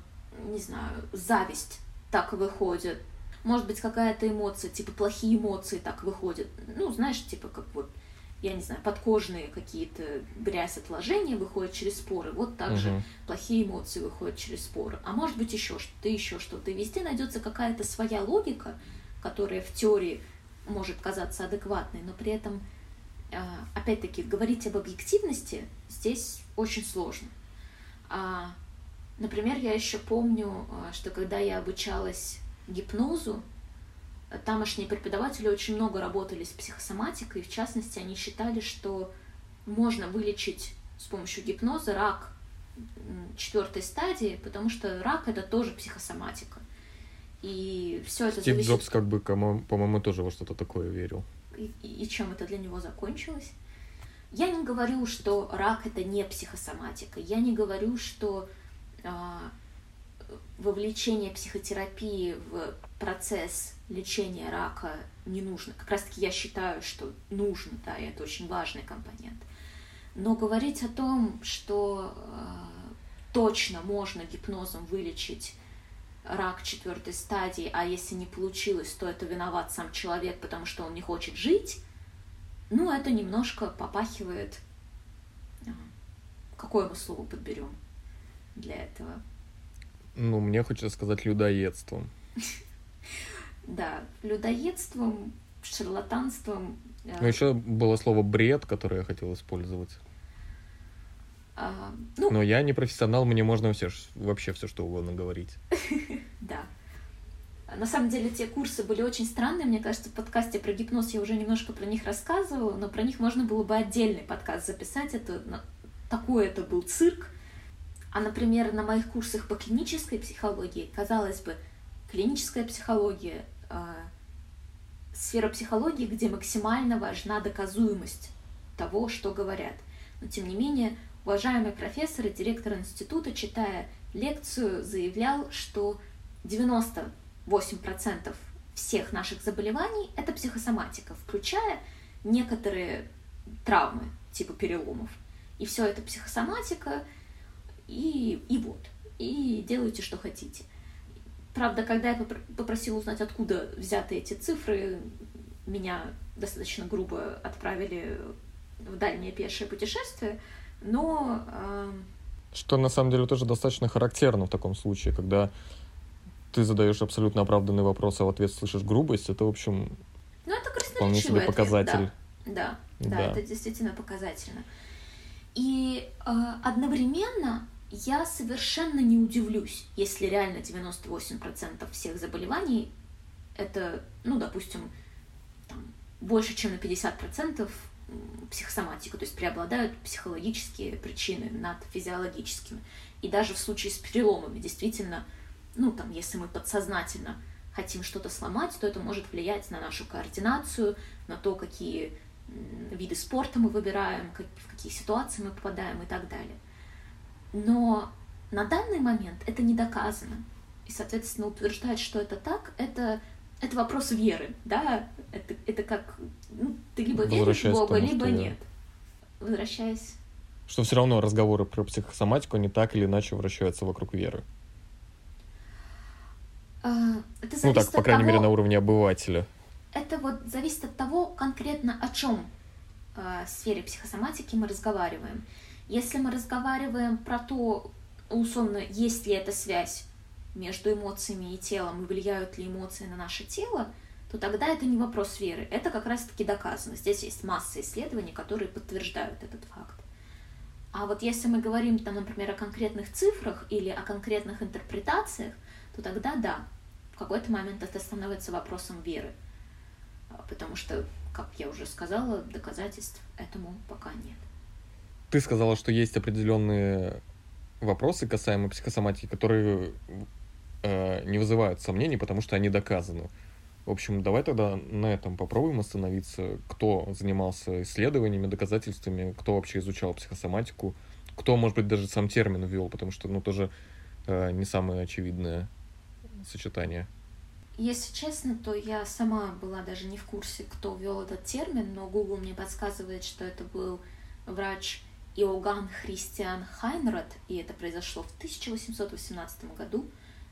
не 0.46 0.60
знаю, 0.60 1.04
зависть 1.14 1.80
так 2.12 2.34
выходит. 2.34 3.02
Может 3.44 3.68
быть, 3.68 3.80
какая-то 3.80 4.28
эмоция, 4.28 4.70
типа 4.70 4.92
плохие 4.92 5.38
эмоции 5.38 5.78
так 5.78 6.04
выходят. 6.04 6.48
Ну, 6.76 6.92
знаешь, 6.92 7.26
типа 7.26 7.48
как 7.48 7.66
вот, 7.74 7.90
я 8.42 8.54
не 8.54 8.62
знаю, 8.62 8.82
подкожные 8.84 9.48
какие-то 9.48 10.04
грязь 10.38 10.78
отложения 10.78 11.36
выходят 11.36 11.74
через 11.74 11.98
споры. 11.98 12.32
Вот 12.32 12.58
так 12.58 12.78
же 12.78 12.92
угу. 12.92 13.04
плохие 13.28 13.66
эмоции 13.66 14.00
выходят 14.00 14.38
через 14.38 14.64
споры. 14.64 15.00
А 15.04 15.14
может 15.14 15.38
быть 15.38 15.54
еще 15.54 15.80
что-то, 15.80 16.10
еще 16.10 16.40
что-то. 16.40 16.72
И 16.72 16.74
везде 16.74 17.02
найдется 17.02 17.40
какая-то 17.40 17.84
своя 17.84 18.22
логика, 18.22 18.76
которая 19.22 19.62
в 19.62 19.74
теории 19.74 20.22
может 20.68 20.98
казаться 21.02 21.46
адекватной, 21.46 22.02
но 22.04 22.14
при 22.14 22.32
этом 22.32 22.62
а, 23.34 23.66
опять-таки, 23.76 24.24
говорить 24.24 24.68
об 24.68 24.78
объективности 24.78 25.66
здесь 25.90 26.42
очень 26.56 26.84
сложно. 26.84 27.28
А, 28.10 28.54
например, 29.20 29.58
я 29.58 29.74
еще 29.74 29.98
помню, 29.98 30.66
а, 30.70 30.92
что 30.92 31.12
когда 31.12 31.40
я 31.40 31.60
обучалась 31.60 32.40
гипнозу, 32.72 33.42
тамошние 34.46 34.88
преподаватели 34.88 35.48
очень 35.48 35.75
много 35.75 36.00
работали 36.00 36.44
с 36.44 36.50
психосоматикой, 36.50 37.42
в 37.42 37.50
частности, 37.50 38.00
они 38.00 38.16
считали, 38.16 38.60
что 38.60 39.13
можно 39.66 40.08
вылечить 40.08 40.74
с 40.98 41.06
помощью 41.06 41.44
гипноза 41.44 41.94
рак 41.94 42.32
четвертой 43.38 43.82
стадии, 43.82 44.40
потому 44.44 44.70
что 44.70 45.01
рак 45.04 45.28
это 45.28 45.42
тоже 45.42 45.72
психосоматика. 45.72 46.60
И 47.42 48.04
все 48.06 48.28
это 48.28 48.42
Стив 48.42 48.54
зависит... 48.54 48.70
Джобс, 48.70 48.90
как 48.90 49.06
бы, 49.06 49.20
по-моему, 49.20 50.00
тоже 50.00 50.24
во 50.24 50.32
что-то 50.32 50.54
такое 50.54 50.90
верил 50.90 51.24
и, 51.58 52.04
и 52.04 52.08
чем 52.08 52.32
это 52.32 52.46
для 52.46 52.58
него 52.58 52.80
закончилось. 52.80 53.51
Я 54.32 54.50
не 54.50 54.63
говорю, 54.63 55.06
что 55.06 55.50
рак 55.51 55.86
это 55.86 56.04
не 56.04 56.24
психосоматика. 56.24 57.20
Я 57.20 57.38
не 57.38 57.54
говорю, 57.54 57.98
что 57.98 58.48
э, 59.04 59.10
вовлечение 60.62 61.32
психотерапии 61.32 62.36
в 62.51 62.74
процесс 63.00 63.74
лечения 63.89 64.50
рака 64.50 64.96
не 65.25 65.41
нужно. 65.41 65.74
Как 65.74 65.89
раз 65.89 66.03
таки 66.03 66.22
я 66.22 66.32
считаю, 66.32 66.82
что 66.82 67.12
нужно, 67.30 67.77
да, 67.86 67.96
и 67.96 68.06
это 68.06 68.24
очень 68.24 68.48
важный 68.48 68.84
компонент. 68.84 69.41
Но 70.15 70.36
говорить 70.36 70.84
о 70.84 70.88
том, 70.88 71.39
что 71.41 72.13
э, 72.15 72.94
точно 73.34 73.82
можно 73.82 74.22
гипнозом 74.22 74.86
вылечить 74.86 75.56
рак 76.24 76.62
четвертой 76.63 77.13
стадии, 77.13 77.70
а 77.74 77.86
если 77.86 78.15
не 78.15 78.25
получилось, 78.25 78.91
то 78.94 79.08
это 79.08 79.25
виноват 79.25 79.72
сам 79.72 79.91
человек, 79.91 80.39
потому 80.39 80.65
что 80.65 80.84
он 80.84 80.94
не 80.94 81.01
хочет 81.01 81.36
жить, 81.36 81.82
Ну, 82.70 82.89
это 82.91 83.12
немножко 83.12 83.68
попахивает... 83.68 84.60
а, 85.68 85.72
Какое 86.56 86.88
мы 86.88 86.96
слово 86.96 87.25
подберем 87.25 87.75
для 88.56 88.75
этого? 88.75 89.22
Ну, 90.15 90.39
мне 90.39 90.63
хочется 90.63 90.89
сказать 90.89 91.25
людоедством. 91.25 92.10
Да, 93.68 94.01
людоедством, 94.24 95.32
шарлатанством. 95.63 96.77
э, 97.06 97.15
Но 97.22 97.27
еще 97.27 97.53
было 97.53 97.96
слово 97.96 98.22
бред, 98.24 98.65
которое 98.65 98.98
я 98.98 99.03
хотел 99.03 99.34
использовать. 99.34 99.91
а, 101.56 101.94
ну, 102.18 102.32
Но 102.32 102.41
я 102.41 102.62
не 102.62 102.74
профессионал, 102.74 103.24
мне 103.25 103.44
можно 103.44 103.72
все, 103.74 103.89
вообще 104.15 104.51
все 104.53 104.68
что 104.68 104.86
угодно 104.86 105.13
говорить. 105.13 105.56
Да. 106.41 106.63
На 107.77 107.86
самом 107.86 108.10
деле, 108.10 108.30
те 108.30 108.48
курсы 108.48 108.84
были 108.84 109.01
очень 109.01 109.25
странные. 109.25 109.65
Мне 109.65 109.80
кажется, 109.80 110.10
в 110.10 110.13
подкасте 110.13 110.60
про 110.60 110.74
гипноз 110.74 111.12
я 111.13 111.22
уже 111.22 111.36
немножко 111.36 111.72
про 111.72 111.86
них 111.86 112.03
рассказывала, 112.03 112.75
но 112.75 112.89
про 112.89 113.03
них 113.03 113.20
можно 113.20 113.46
было 113.46 113.63
бы 113.63 113.75
отдельный 113.77 114.24
подкаст 114.24 114.68
записать. 114.68 115.13
Это 115.13 115.41
такой 116.10 116.48
это 116.48 116.63
был 116.63 116.82
цирк. 116.82 117.27
А, 118.12 118.20
например, 118.20 118.74
на 118.74 118.84
моих 118.84 119.10
курсах 119.12 119.48
по 119.48 119.56
клинической 119.56 120.20
психологии, 120.20 120.91
казалось 120.94 121.39
бы, 121.41 121.56
клиническая 122.12 122.65
психология, 122.65 123.46
а, 123.70 123.96
сфера 125.13 125.48
психологии, 125.50 126.06
где 126.06 126.30
максимально 126.30 126.98
важна 126.98 127.39
доказуемость 127.39 128.32
того, 128.77 129.08
что 129.08 129.34
говорят. 129.34 129.75
Но, 130.20 130.27
тем 130.27 130.48
не 130.48 130.56
менее, 130.56 130.98
уважаемый 131.24 131.72
профессор 131.72 132.25
и 132.27 132.34
директор 132.34 132.74
института, 132.74 133.32
читая 133.32 133.88
лекцию, 134.13 134.84
заявлял, 134.84 135.50
что 135.51 136.00
98% 136.44 138.36
всех 138.74 139.13
наших 139.13 139.41
заболеваний– 139.41 140.10
это 140.18 140.34
психосоматика, 140.34 141.15
включая 141.15 141.80
некоторые 142.24 143.08
травмы, 143.63 144.03
типа 144.32 144.53
переломов. 144.53 145.10
И 145.60 145.65
все 145.65 145.86
это 145.86 146.01
психосоматика, 146.01 147.03
и, 147.92 148.42
и 148.48 148.58
вот. 148.58 148.80
И 149.20 149.64
делайте, 149.68 150.02
что 150.02 150.18
хотите. 150.18 150.64
Правда, 151.54 151.84
когда 151.84 152.10
я 152.12 152.18
попр- 152.18 152.42
попросила 152.56 152.98
узнать, 153.00 153.20
откуда 153.20 153.70
взяты 153.76 154.16
эти 154.16 154.34
цифры, 154.34 155.00
меня 155.68 156.06
достаточно 156.38 156.86
грубо 156.86 157.40
отправили 157.44 158.20
в 158.80 158.98
дальнее 158.98 159.32
пешее 159.32 159.68
путешествие, 159.68 160.40
но 160.82 161.44
эм, 161.54 162.06
Что 162.54 162.78
на 162.78 162.90
самом 162.90 163.12
деле 163.12 163.28
тоже 163.28 163.46
достаточно 163.46 163.88
характерно 163.90 164.46
в 164.46 164.50
таком 164.50 164.74
случае, 164.74 165.14
когда 165.14 165.52
ты 166.54 166.64
задаешь 166.64 167.02
абсолютно 167.02 167.42
оправданный 167.42 167.84
вопрос, 167.84 168.22
а 168.22 168.26
в 168.26 168.30
ответ 168.30 168.52
слышишь 168.52 168.82
грубость, 168.84 169.30
это, 169.30 169.44
в 169.44 169.50
общем, 169.50 169.96
ну, 170.46 170.54
это 170.54 170.70
вполне 170.80 171.22
себе 171.22 171.40
ответ, 171.40 171.46
показатель. 171.48 172.12
Да, 172.46 172.78
да, 173.00 173.10
да, 173.10 173.18
Да. 173.18 173.32
это 173.32 173.42
действительно 173.42 173.92
показательно. 173.94 174.64
И 175.54 176.08
э, 176.26 176.32
одновременно 176.64 177.68
я 177.92 178.26
совершенно 178.26 179.00
не 179.00 179.18
удивлюсь, 179.18 179.86
если 179.96 180.26
реально 180.26 180.58
98% 180.58 181.92
всех 181.92 182.18
заболеваний 182.18 182.92
это, 183.58 184.04
ну, 184.24 184.40
допустим, 184.40 184.90
там, 185.68 185.84
больше, 186.22 186.56
чем 186.56 186.72
на 186.72 186.78
50% 186.78 187.70
м, 188.10 188.48
психосоматика, 188.50 189.18
то 189.18 189.26
есть 189.26 189.36
преобладают 189.36 189.96
психологические 190.00 190.96
причины 190.98 191.50
над 191.50 191.78
физиологическими. 191.92 192.82
И 193.22 193.28
даже 193.28 193.54
в 193.54 193.58
случае 193.58 193.92
с 193.92 193.98
переломами, 193.98 194.60
действительно, 194.60 195.25
ну, 195.75 195.92
там, 195.92 196.12
если 196.12 196.38
мы 196.38 196.48
подсознательно 196.48 197.42
хотим 197.74 198.04
что-то 198.04 198.30
сломать, 198.30 198.75
то 198.80 198.88
это 198.88 199.00
может 199.00 199.32
влиять 199.32 199.70
на 199.70 199.80
нашу 199.80 200.06
координацию, 200.06 200.96
на 201.27 201.38
то, 201.38 201.56
какие 201.56 202.12
виды 202.92 203.16
спорта 203.16 203.60
мы 203.60 203.70
выбираем, 203.70 204.32
в 204.32 204.72
какие 204.72 204.92
ситуации 204.92 205.44
мы 205.44 205.51
попадаем 205.51 206.01
и 206.01 206.06
так 206.06 206.27
далее. 206.27 206.58
Но 207.53 208.09
на 208.51 208.66
данный 208.66 209.00
момент 209.00 209.42
это 209.46 209.61
не 209.61 209.74
доказано. 209.74 210.35
И, 210.87 210.92
соответственно, 210.92 211.48
утверждать, 211.48 212.00
что 212.00 212.20
это 212.20 212.35
так, 212.35 212.74
это, 212.77 213.22
это 213.61 213.75
вопрос 213.75 214.11
веры, 214.11 214.53
да? 214.66 215.07
Это, 215.31 215.55
это 215.66 215.83
как, 215.83 216.16
ну, 216.50 216.75
ты 216.96 217.03
либо 217.03 217.24
веришь 217.25 217.64
в 217.64 217.72
Бога, 217.72 217.96
тому, 217.96 218.07
либо 218.07 218.25
что 218.25 218.35
нет. 218.35 218.57
Возвращаясь 219.40 220.16
Что 220.68 220.83
все 220.83 220.96
равно 220.96 221.20
разговоры 221.22 221.66
про 221.66 221.83
психосоматику 221.83 222.57
не 222.57 222.70
так 222.70 222.96
или 222.96 223.05
иначе 223.05 223.35
вращаются 223.35 223.85
вокруг 223.85 224.14
веры. 224.14 224.44
А, 226.83 227.18
Это 227.42 227.57
Ну 227.64 227.74
так, 227.74 227.92
по 227.92 228.01
крайней 228.01 228.24
мере, 228.24 228.37
того- 228.37 228.44
на 228.48 228.50
уровне 228.50 228.77
обывателя. 228.77 229.46
Это 229.94 230.18
вот 230.18 230.42
зависит 230.46 230.85
от 230.85 230.96
того, 230.96 231.25
конкретно 231.27 231.98
о 232.01 232.09
чем 232.09 232.46
в 233.16 233.46
сфере 233.48 233.83
психосоматики 233.83 234.55
мы 234.55 234.68
разговариваем. 234.68 235.44
Если 235.92 236.20
мы 236.20 236.32
разговариваем 236.32 237.18
про 237.18 237.38
то, 237.38 237.92
условно, 238.30 238.77
есть 238.77 239.27
ли 239.27 239.34
эта 239.34 239.51
связь 239.51 240.06
между 240.56 240.94
эмоциями 240.94 241.54
и 241.54 241.58
телом, 241.58 242.01
и 242.01 242.06
влияют 242.06 242.58
ли 242.58 242.68
эмоции 242.68 243.08
на 243.08 243.18
наше 243.18 243.44
тело, 243.44 243.92
то 244.32 244.38
тогда 244.38 244.68
это 244.68 244.86
не 244.86 244.96
вопрос 244.96 245.42
веры, 245.42 245.68
это 245.70 245.90
как 245.90 246.06
раз-таки 246.06 246.46
доказано. 246.46 246.96
Здесь 246.96 247.24
есть 247.24 247.44
масса 247.44 247.82
исследований, 247.82 248.32
которые 248.32 248.70
подтверждают 248.70 249.44
этот 249.44 249.66
факт. 249.66 249.96
А 250.94 251.08
вот 251.08 251.24
если 251.24 251.50
мы 251.50 251.60
говорим, 251.60 252.00
там, 252.00 252.16
например, 252.16 252.51
о 252.51 252.54
конкретных 252.54 253.12
цифрах 253.12 253.68
или 253.70 253.90
о 253.90 254.01
конкретных 254.01 254.64
интерпретациях, 254.64 255.54
то 255.94 256.01
тогда 256.01 256.38
да, 256.38 256.60
в 257.14 257.18
какой-то 257.18 257.51
момент 257.51 257.84
это 257.84 258.00
становится 258.00 258.54
вопросом 258.54 259.01
веры. 259.01 259.34
Потому 260.48 260.77
что, 260.77 261.04
как 261.34 261.50
я 261.58 261.68
уже 261.68 261.86
сказала, 261.86 262.44
доказательств 262.44 263.20
этому 263.38 263.75
пока 263.90 264.14
нет. 264.14 264.38
Ты 265.31 265.39
сказала, 265.39 265.77
что 265.77 265.94
есть 265.94 266.17
определенные 266.17 267.22
вопросы 267.79 268.27
касаемо 268.27 268.70
психосоматики, 268.70 269.27
которые 269.27 269.94
э, 270.83 271.24
не 271.24 271.37
вызывают 271.37 271.79
сомнений, 271.79 272.17
потому 272.17 272.41
что 272.41 272.57
они 272.57 272.70
доказаны. 272.70 273.29
В 273.85 273.91
общем, 273.91 274.24
давай 274.24 274.44
тогда 274.44 274.75
на 274.75 275.07
этом 275.07 275.37
попробуем 275.37 275.79
остановиться. 275.79 276.59
Кто 276.67 277.13
занимался 277.17 277.81
исследованиями, 277.81 278.48
доказательствами, 278.48 279.33
кто 279.37 279.55
вообще 279.55 279.79
изучал 279.79 280.13
психосоматику, 280.13 280.94
кто, 281.37 281.55
может 281.55 281.77
быть, 281.77 281.87
даже 281.87 282.07
сам 282.07 282.27
термин 282.27 282.65
ввел, 282.65 282.89
потому 282.89 283.11
что, 283.11 283.29
ну, 283.29 283.39
тоже 283.41 283.72
э, 284.27 284.51
не 284.51 284.65
самое 284.65 285.03
очевидное 285.03 285.70
сочетание. 286.46 287.07
Если 287.77 288.13
честно, 288.13 288.57
то 288.57 288.75
я 288.75 289.05
сама 289.05 289.53
была 289.61 289.81
даже 289.81 290.07
не 290.07 290.17
в 290.17 290.25
курсе, 290.25 290.65
кто 290.70 290.94
ввел 290.94 291.22
этот 291.22 291.46
термин, 291.46 291.94
но 291.96 292.07
Google 292.07 292.35
мне 292.35 292.53
подсказывает, 292.53 293.24
что 293.24 293.46
это 293.46 293.63
был 293.63 294.01
врач 294.46 295.01
Иоганн 295.35 295.87
Христиан 296.01 296.65
Хайнрад, 296.65 297.31
и 297.48 297.57
это 297.57 297.74
произошло 297.74 298.24
в 298.24 298.31
1818 298.37 299.75
году 299.75 300.05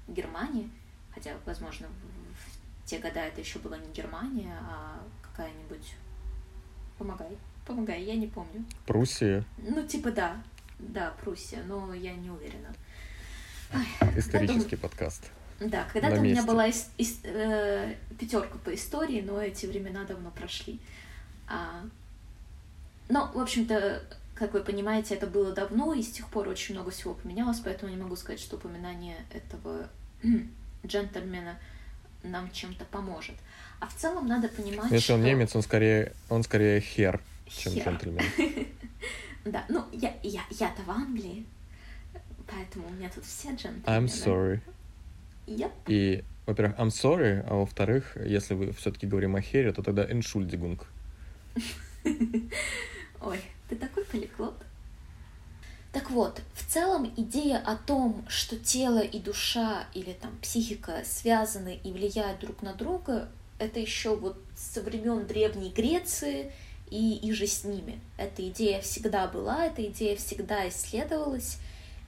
в 0.07 0.13
Германии, 0.13 0.69
хотя, 1.13 1.35
возможно, 1.45 1.87
в, 1.87 2.85
те 2.87 2.99
года 2.99 3.19
это 3.19 3.41
еще 3.41 3.59
была 3.59 3.77
не 3.77 3.91
Германия, 3.91 4.55
а 4.61 4.99
какая-нибудь... 5.21 5.93
Помогай, 6.97 7.37
помогай, 7.65 8.03
я 8.03 8.15
не 8.15 8.27
помню. 8.27 8.65
Пруссия, 8.85 9.43
Ну, 9.57 9.85
типа 9.85 10.11
да, 10.11 10.41
да, 10.79 11.13
Пруссия, 11.21 11.63
но 11.63 11.93
я 11.93 12.13
не 12.13 12.29
уверена. 12.29 12.73
исторический 14.17 14.75
подкаст. 14.75 15.29
Да, 15.59 15.85
когда-то 15.91 16.19
у 16.19 16.23
меня 16.23 16.43
была 16.45 16.69
ис- 16.69 16.87
ис- 16.97 17.19
э, 17.23 17.95
пятерка 18.17 18.57
по 18.59 18.73
истории, 18.73 19.21
но 19.21 19.41
эти 19.41 19.65
времена 19.65 20.05
давно 20.05 20.31
прошли. 20.31 20.79
А, 21.49 21.83
но, 23.09 23.29
в 23.33 23.39
общем-то, 23.39 24.01
как 24.39 24.53
вы 24.53 24.61
понимаете, 24.61 25.15
это 25.15 25.27
было 25.27 25.51
давно, 25.51 25.93
и 25.93 26.01
с 26.01 26.09
тех 26.09 26.29
пор 26.29 26.47
очень 26.47 26.73
много 26.73 26.91
всего 26.91 27.13
поменялось, 27.13 27.59
поэтому 27.59 27.91
не 27.91 28.01
могу 28.01 28.15
сказать, 28.15 28.39
что 28.39 28.55
упоминание 28.55 29.17
этого 29.31 29.89
джентльмена 30.87 31.59
нам 32.23 32.49
чем-то 32.51 32.85
поможет. 32.85 33.35
А 33.81 33.87
в 33.87 33.95
целом 33.95 34.27
надо 34.27 34.47
понимать, 34.47 34.91
Если 34.91 35.11
он 35.11 35.19
что... 35.19 35.29
немец, 35.29 35.55
он 35.55 35.61
скорее, 35.61 36.13
он 36.29 36.43
скорее 36.43 36.79
хер, 36.79 37.21
чем 37.47 37.73
Хер. 37.73 37.83
джентльмен. 37.83 38.25
Да, 39.45 39.65
ну, 39.69 39.85
я, 39.93 40.13
я, 40.21 40.41
я-то 40.51 40.81
в 40.83 40.91
Англии, 40.91 41.45
поэтому 42.45 42.87
у 42.87 42.91
меня 42.91 43.09
тут 43.09 43.23
все 43.23 43.55
джентльмены. 43.55 43.85
I'm 43.85 44.05
sorry. 44.05 44.59
Yep. 45.47 45.71
И, 45.87 46.23
во-первых, 46.45 46.77
I'm 46.77 46.89
sorry, 46.89 47.41
а 47.47 47.55
во-вторых, 47.55 48.17
если 48.17 48.53
вы 48.53 48.73
все-таки 48.73 49.07
говорим 49.07 49.37
о 49.37 49.41
хере, 49.41 49.71
то 49.71 49.81
тогда 49.81 50.05
Entschuldigung. 50.05 50.81
Ой, 53.21 53.39
ты 53.69 53.75
такой 53.75 54.03
полиглот. 54.05 54.55
Так 55.91 56.11
вот, 56.11 56.41
в 56.53 56.71
целом 56.71 57.11
идея 57.17 57.57
о 57.57 57.75
том, 57.75 58.23
что 58.27 58.57
тело 58.57 58.99
и 58.99 59.19
душа 59.19 59.85
или 59.93 60.13
там 60.13 60.37
психика 60.37 61.01
связаны 61.03 61.79
и 61.83 61.91
влияют 61.91 62.39
друг 62.39 62.61
на 62.61 62.73
друга, 62.73 63.29
это 63.57 63.79
еще 63.79 64.15
вот 64.15 64.37
со 64.55 64.81
времен 64.81 65.25
Древней 65.25 65.71
Греции 65.71 66.51
и, 66.91 67.15
и 67.15 67.31
же 67.33 67.47
с 67.47 67.63
ними. 67.63 67.99
Эта 68.17 68.47
идея 68.49 68.81
всегда 68.81 69.27
была, 69.27 69.65
эта 69.65 69.83
идея 69.85 70.15
всегда 70.15 70.67
исследовалась. 70.69 71.57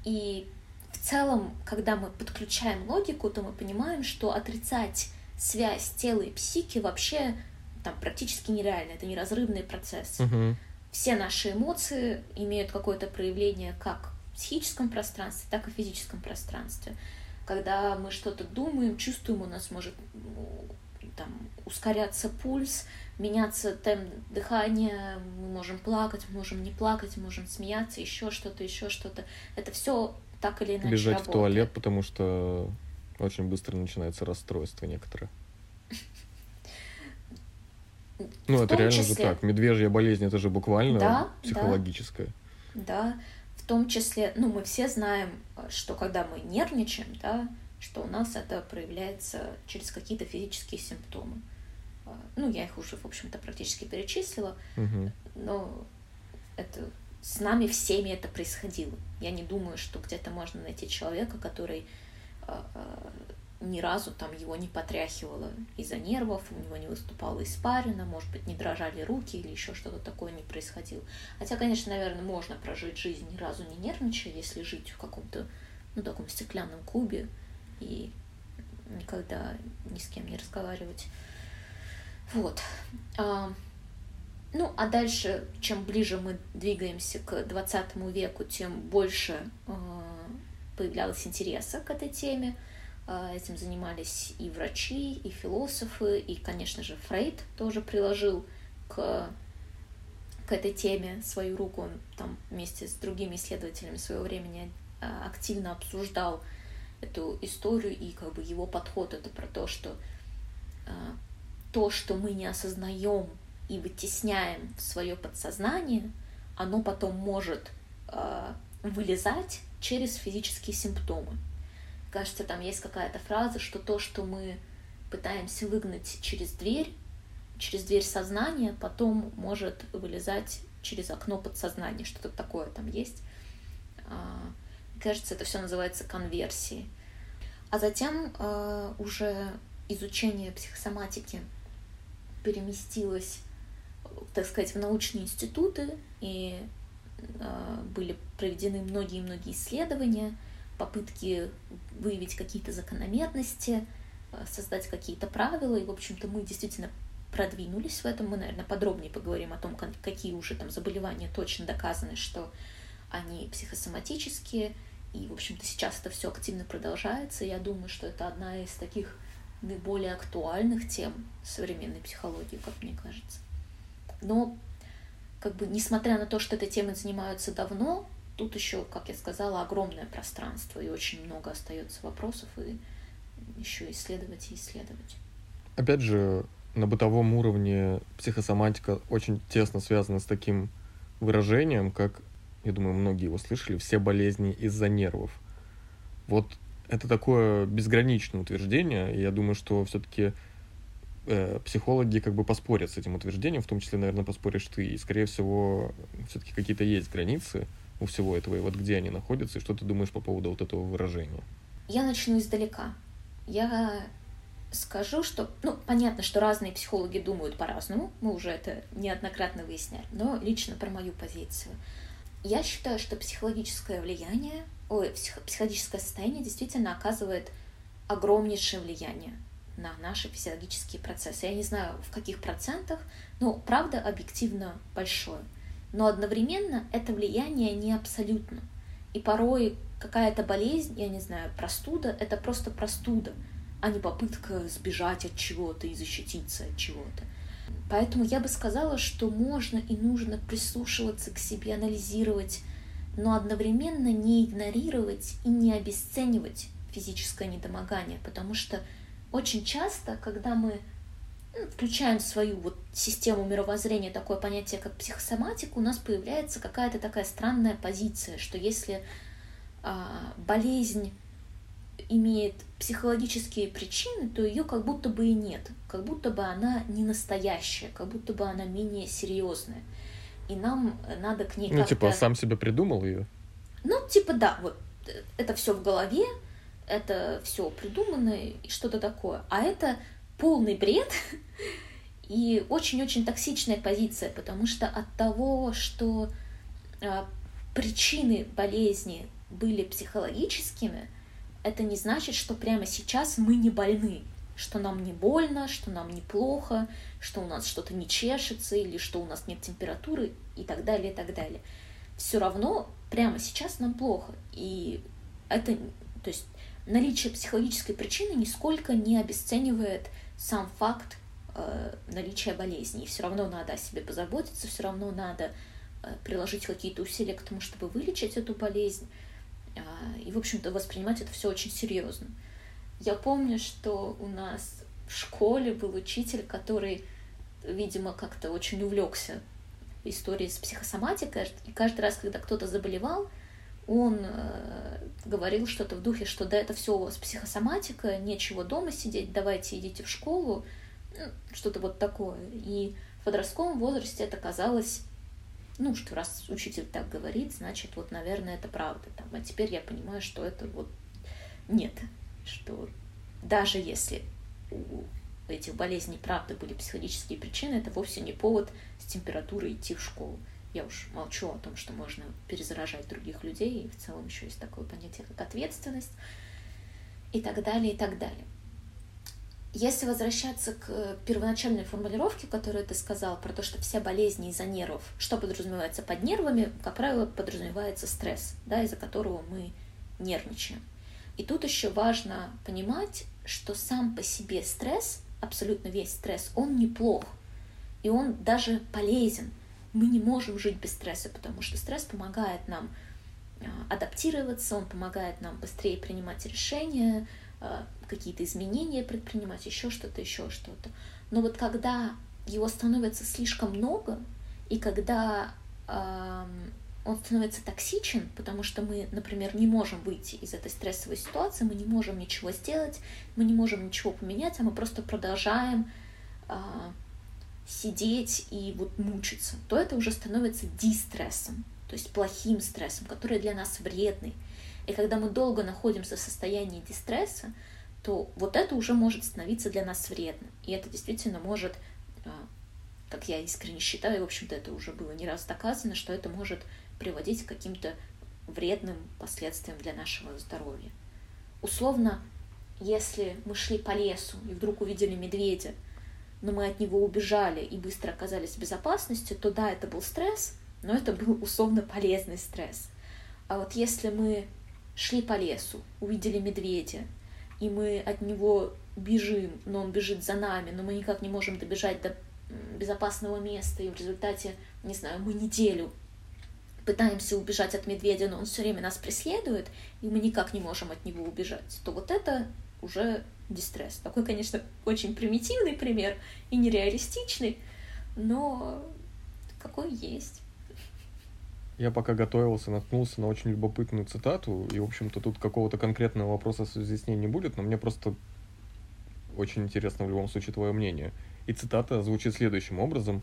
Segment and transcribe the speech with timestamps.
[0.03, 0.47] И
[0.91, 6.77] в целом, когда мы подключаем логику, то мы понимаем, что отрицать связь тела и психики
[6.77, 7.35] вообще
[7.83, 10.19] там практически нереально, это неразрывный процесс.
[10.19, 10.55] Мгм.
[10.91, 16.95] Все наши эмоции имеют какое-то проявление как в психическом пространстве, так и в физическом пространстве.
[17.45, 20.65] Когда мы что-то думаем, чувствуем, у нас может ну,
[21.15, 21.29] там,
[21.65, 22.85] ускоряться пульс,
[23.17, 29.23] меняться темп дыхания, мы можем плакать, можем не плакать, можем смеяться, еще что-то, еще что-то.
[29.55, 31.33] Это все так или иначе Бежать в работает.
[31.33, 32.69] туалет, потому что
[33.19, 35.29] очень быстро начинается расстройство некоторое.
[38.47, 39.43] Ну, это реально же числе- так.
[39.43, 41.29] Медвежья болезнь, это же буквально Да, да.
[41.43, 42.27] психологическое.
[42.73, 43.19] Да,
[43.57, 45.29] в том числе, ну, мы все знаем,
[45.69, 47.47] что когда мы нервничаем, да,
[47.79, 51.41] что у нас это проявляется через какие-то физические симптомы.
[52.05, 55.11] А, Ну, я их уже, в общем-то, практически перечислила, Мгм.
[55.35, 55.83] но
[56.57, 56.79] это
[57.21, 58.93] с нами всеми это происходило.
[59.19, 61.85] Я не думаю, что где-то можно найти человека, который
[62.47, 63.11] а, а,
[63.61, 68.47] ни разу там его не потряхивало из-за нервов, у него не выступала испарина, может быть,
[68.47, 71.03] не дрожали руки или еще что-то такое не происходило.
[71.37, 75.47] Хотя, конечно, наверное, можно прожить жизнь ни разу не нервничая, если жить в каком-то,
[75.95, 77.27] ну, таком стеклянном кубе
[77.79, 78.11] и
[78.99, 79.53] никогда
[79.89, 81.07] ни с кем не разговаривать.
[82.33, 82.61] Вот.
[83.17, 83.51] А,
[84.53, 90.03] ну, а дальше, чем ближе мы двигаемся к 20 веку, тем больше а,
[90.77, 92.55] появлялось интереса к этой теме.
[93.13, 98.45] А, Этим занимались и врачи, и философы, и, конечно же, Фрейд тоже приложил
[98.87, 99.29] к,
[100.47, 101.81] к этой теме свою руку.
[101.81, 104.71] Он там вместе с другими исследователями своего времени
[105.01, 106.41] а, активно обсуждал
[107.01, 109.93] эту историю, и как бы его подход это про то, что
[110.87, 111.13] а,
[111.73, 113.27] то, что мы не осознаем
[113.67, 116.09] и вытесняем в свое подсознание,
[116.55, 117.71] оно потом может
[118.83, 121.37] вылезать через физические симптомы.
[122.11, 124.57] Кажется, там есть какая-то фраза, что то, что мы
[125.09, 126.93] пытаемся выгнать через дверь,
[127.57, 133.21] через дверь сознания, потом может вылезать через окно подсознания, что-то такое там есть.
[134.07, 134.51] А,
[135.01, 136.87] Кажется, это все называется конверсией.
[137.71, 139.51] А затем а, уже
[139.89, 141.39] изучение психосоматики
[142.43, 143.39] переместилось,
[144.33, 146.59] так сказать, в научные институты, и
[147.39, 150.35] а, были проведены многие-многие исследования,
[150.81, 151.51] попытки
[151.99, 153.85] выявить какие-то закономерности,
[154.31, 156.89] а, создать какие-то правила, и, в общем-то, мы действительно
[157.31, 158.27] продвинулись в этом.
[158.27, 162.51] Мы, наверное, подробнее поговорим о том, как- какие уже там заболевания точно доказаны, что
[163.11, 164.73] они психосоматические,
[165.13, 167.45] и, в общем-то, сейчас это все активно продолжается.
[167.45, 169.15] Я думаю, что это одна из таких
[169.61, 171.13] наиболее актуальных тем
[171.43, 173.39] современной психологии, как мне кажется.
[174.21, 174.57] Но,
[175.39, 178.09] как бы, несмотря на то, что этой темой занимаются давно,
[178.41, 182.77] тут еще, как я сказала, огромное пространство, и очень много остается вопросов, и
[183.59, 185.15] еще исследовать и исследовать.
[185.75, 190.69] Опять же, на бытовом уровне психосоматика очень тесно связана с таким
[191.19, 192.21] выражением, как,
[192.63, 195.31] я думаю, многие его слышали, все болезни из-за нервов.
[196.27, 196.47] Вот
[196.89, 200.33] это такое безграничное утверждение, и я думаю, что все-таки
[201.63, 205.27] психологи как бы поспорят с этим утверждением, в том числе, наверное, поспоришь ты, и, скорее
[205.27, 205.93] всего,
[206.27, 207.67] все-таки какие-то есть границы
[208.01, 210.61] у всего этого, и вот где они находятся, и что ты думаешь по поводу вот
[210.61, 211.43] этого выражения?
[211.87, 212.93] Я начну издалека.
[213.47, 214.03] Я
[214.71, 220.37] скажу, что, ну, понятно, что разные психологи думают по-разному, мы уже это неоднократно выясняли, но
[220.41, 221.75] лично про мою позицию.
[222.43, 227.51] Я считаю, что психологическое влияние, ой, псих- психологическое состояние действительно оказывает
[228.07, 229.33] огромнейшее влияние
[229.77, 231.45] на наши физиологические процессы.
[231.45, 232.99] Я не знаю, в каких процентах,
[233.39, 235.41] но правда объективно большое.
[235.93, 238.59] Но одновременно это влияние не абсолютно.
[239.13, 243.33] И порой какая-то болезнь, я не знаю, простуда, это просто простуда,
[243.81, 247.23] а не попытка сбежать от чего-то и защититься от чего-то.
[247.89, 252.61] Поэтому я бы сказала, что можно и нужно прислушиваться к себе, анализировать,
[253.17, 258.79] но одновременно не игнорировать и не обесценивать физическое недомогание, потому что
[259.31, 260.79] очень часто, когда мы
[261.71, 267.25] включаем в свою вот систему мировоззрения такое понятие, как психосоматика, у нас появляется какая-то такая
[267.25, 269.03] странная позиция, что если
[269.83, 271.13] а, болезнь
[272.09, 277.03] имеет психологические причины, то ее как будто бы и нет, как будто бы она не
[277.03, 279.81] настоящая, как будто бы она менее серьезная.
[280.49, 283.25] И нам надо к ней Ну, типа, сам себе придумал ее?
[283.83, 286.25] Ну, типа, да, вот э, это все в голове,
[286.87, 289.43] это все придумано и что-то такое.
[289.49, 289.97] А это
[290.41, 291.13] полный бред
[292.27, 296.31] и очень-очень токсичная позиция, потому что от того, что
[296.99, 297.29] а,
[297.75, 301.07] причины болезни были психологическими,
[301.63, 304.23] это не значит, что прямо сейчас мы не больны.
[304.55, 306.87] что нам не больно, что нам неплохо,
[307.19, 311.13] что у нас что-то не чешется или что у нас нет температуры и так далее,
[311.13, 311.61] и так далее.
[312.17, 314.33] Все равно прямо сейчас нам плохо.
[314.53, 315.01] И
[315.49, 315.75] это,
[316.23, 316.45] то есть
[316.85, 320.09] наличие психологической причины нисколько не обесценивает
[320.41, 321.17] сам факт
[321.53, 323.03] э, наличия болезни.
[323.03, 325.51] И все равно надо о себе позаботиться, все равно надо
[326.01, 329.07] э, приложить какие-то усилия к тому, чтобы вылечить эту болезнь.
[329.75, 329.81] Э,
[330.19, 332.27] и, в общем-то, воспринимать это все очень серьезно.
[332.99, 337.05] Я помню, что у нас в школе был учитель, который,
[337.63, 339.41] видимо, как-то очень увлекся
[340.03, 343.29] историей с психосоматикой, и каждый раз, когда кто-то заболевал,
[343.87, 348.91] он э, говорил что-то в духе, что да, это все у вас психосоматика, нечего дома
[348.91, 350.65] сидеть, давайте идите в школу,
[351.17, 352.37] ну, что-то вот такое.
[352.53, 355.01] И в подростковом возрасте это казалось,
[355.77, 359.07] ну, что раз учитель так говорит, значит, вот, наверное, это правда.
[359.17, 360.87] Там, а теперь я понимаю, что это вот
[361.67, 361.93] нет,
[362.45, 362.89] что
[363.41, 364.23] даже если
[364.69, 365.03] у
[365.47, 370.37] этих болезней правда были психологические причины, это вовсе не повод с температурой идти в школу.
[370.73, 374.59] Я уж молчу о том, что можно перезаражать других людей, и в целом еще есть
[374.59, 376.11] такое понятие, как ответственность,
[377.33, 378.45] и так далее, и так далее.
[379.73, 385.01] Если возвращаться к первоначальной формулировке, которую ты сказал, про то, что все болезни из-за нервов,
[385.17, 389.71] что подразумевается под нервами, как правило, подразумевается стресс, да, из-за которого мы
[390.19, 390.81] нервничаем.
[391.37, 397.23] И тут еще важно понимать, что сам по себе стресс, абсолютно весь стресс, он неплох,
[398.03, 399.51] и он даже полезен
[399.93, 402.89] мы не можем жить без стресса, потому что стресс помогает нам
[403.61, 407.27] а, адаптироваться, он помогает нам быстрее принимать решения,
[407.59, 410.89] а, какие-то изменения предпринимать, еще что-то, еще что-то.
[411.29, 412.11] Но вот когда
[412.47, 414.19] его становится слишком много,
[414.69, 415.53] и когда
[417.03, 421.73] он становится токсичен, потому что мы, например, не можем выйти из этой стрессовой ситуации, мы
[421.73, 422.99] не можем ничего сделать,
[423.35, 425.91] мы не можем ничего поменять, а мы просто продолжаем
[426.47, 426.53] э,
[427.67, 433.53] сидеть и вот мучиться, то это уже становится дистрессом, то есть плохим стрессом, который для
[433.53, 434.33] нас вредный.
[434.87, 437.53] И когда мы долго находимся в состоянии дистресса,
[438.03, 440.47] то вот это уже может становиться для нас вредно.
[440.65, 441.75] И это действительно может,
[442.25, 442.31] а,
[443.09, 446.29] как я искренне считаю, и, в общем-то, это уже было не раз доказано, что это
[446.29, 446.59] может
[446.99, 447.93] приводить к каким-то
[448.47, 450.91] вредным последствиям для нашего здоровья.
[451.61, 452.21] Условно,
[452.79, 455.73] если мы шли по лесу и вдруг увидели медведя,
[456.41, 460.55] но мы от него убежали и быстро оказались в безопасности, то да, это был стресс,
[460.83, 462.89] но это был условно полезный стресс.
[463.47, 464.45] А вот если мы
[464.95, 466.99] шли по лесу, увидели медведя,
[467.59, 471.57] и мы от него бежим, но он бежит за нами, но мы никак не можем
[471.59, 472.15] добежать до
[472.77, 475.91] безопасного места, и в результате, не знаю, мы неделю
[476.85, 479.67] пытаемся убежать от медведя, но он все время нас преследует,
[480.01, 482.47] и мы никак не можем от него убежать, то вот это
[482.81, 483.23] уже
[483.53, 483.97] дистресс.
[483.97, 486.15] Такой, конечно, очень примитивный пример
[486.49, 487.57] и нереалистичный,
[488.15, 488.81] но
[489.61, 490.41] какой есть.
[491.77, 496.63] Я пока готовился, наткнулся на очень любопытную цитату, и, в общем-то, тут какого-то конкретного вопроса
[496.63, 498.13] в с ней не будет, но мне просто
[499.35, 501.11] очень интересно в любом случае твое мнение.
[501.47, 503.21] И цитата звучит следующим образом.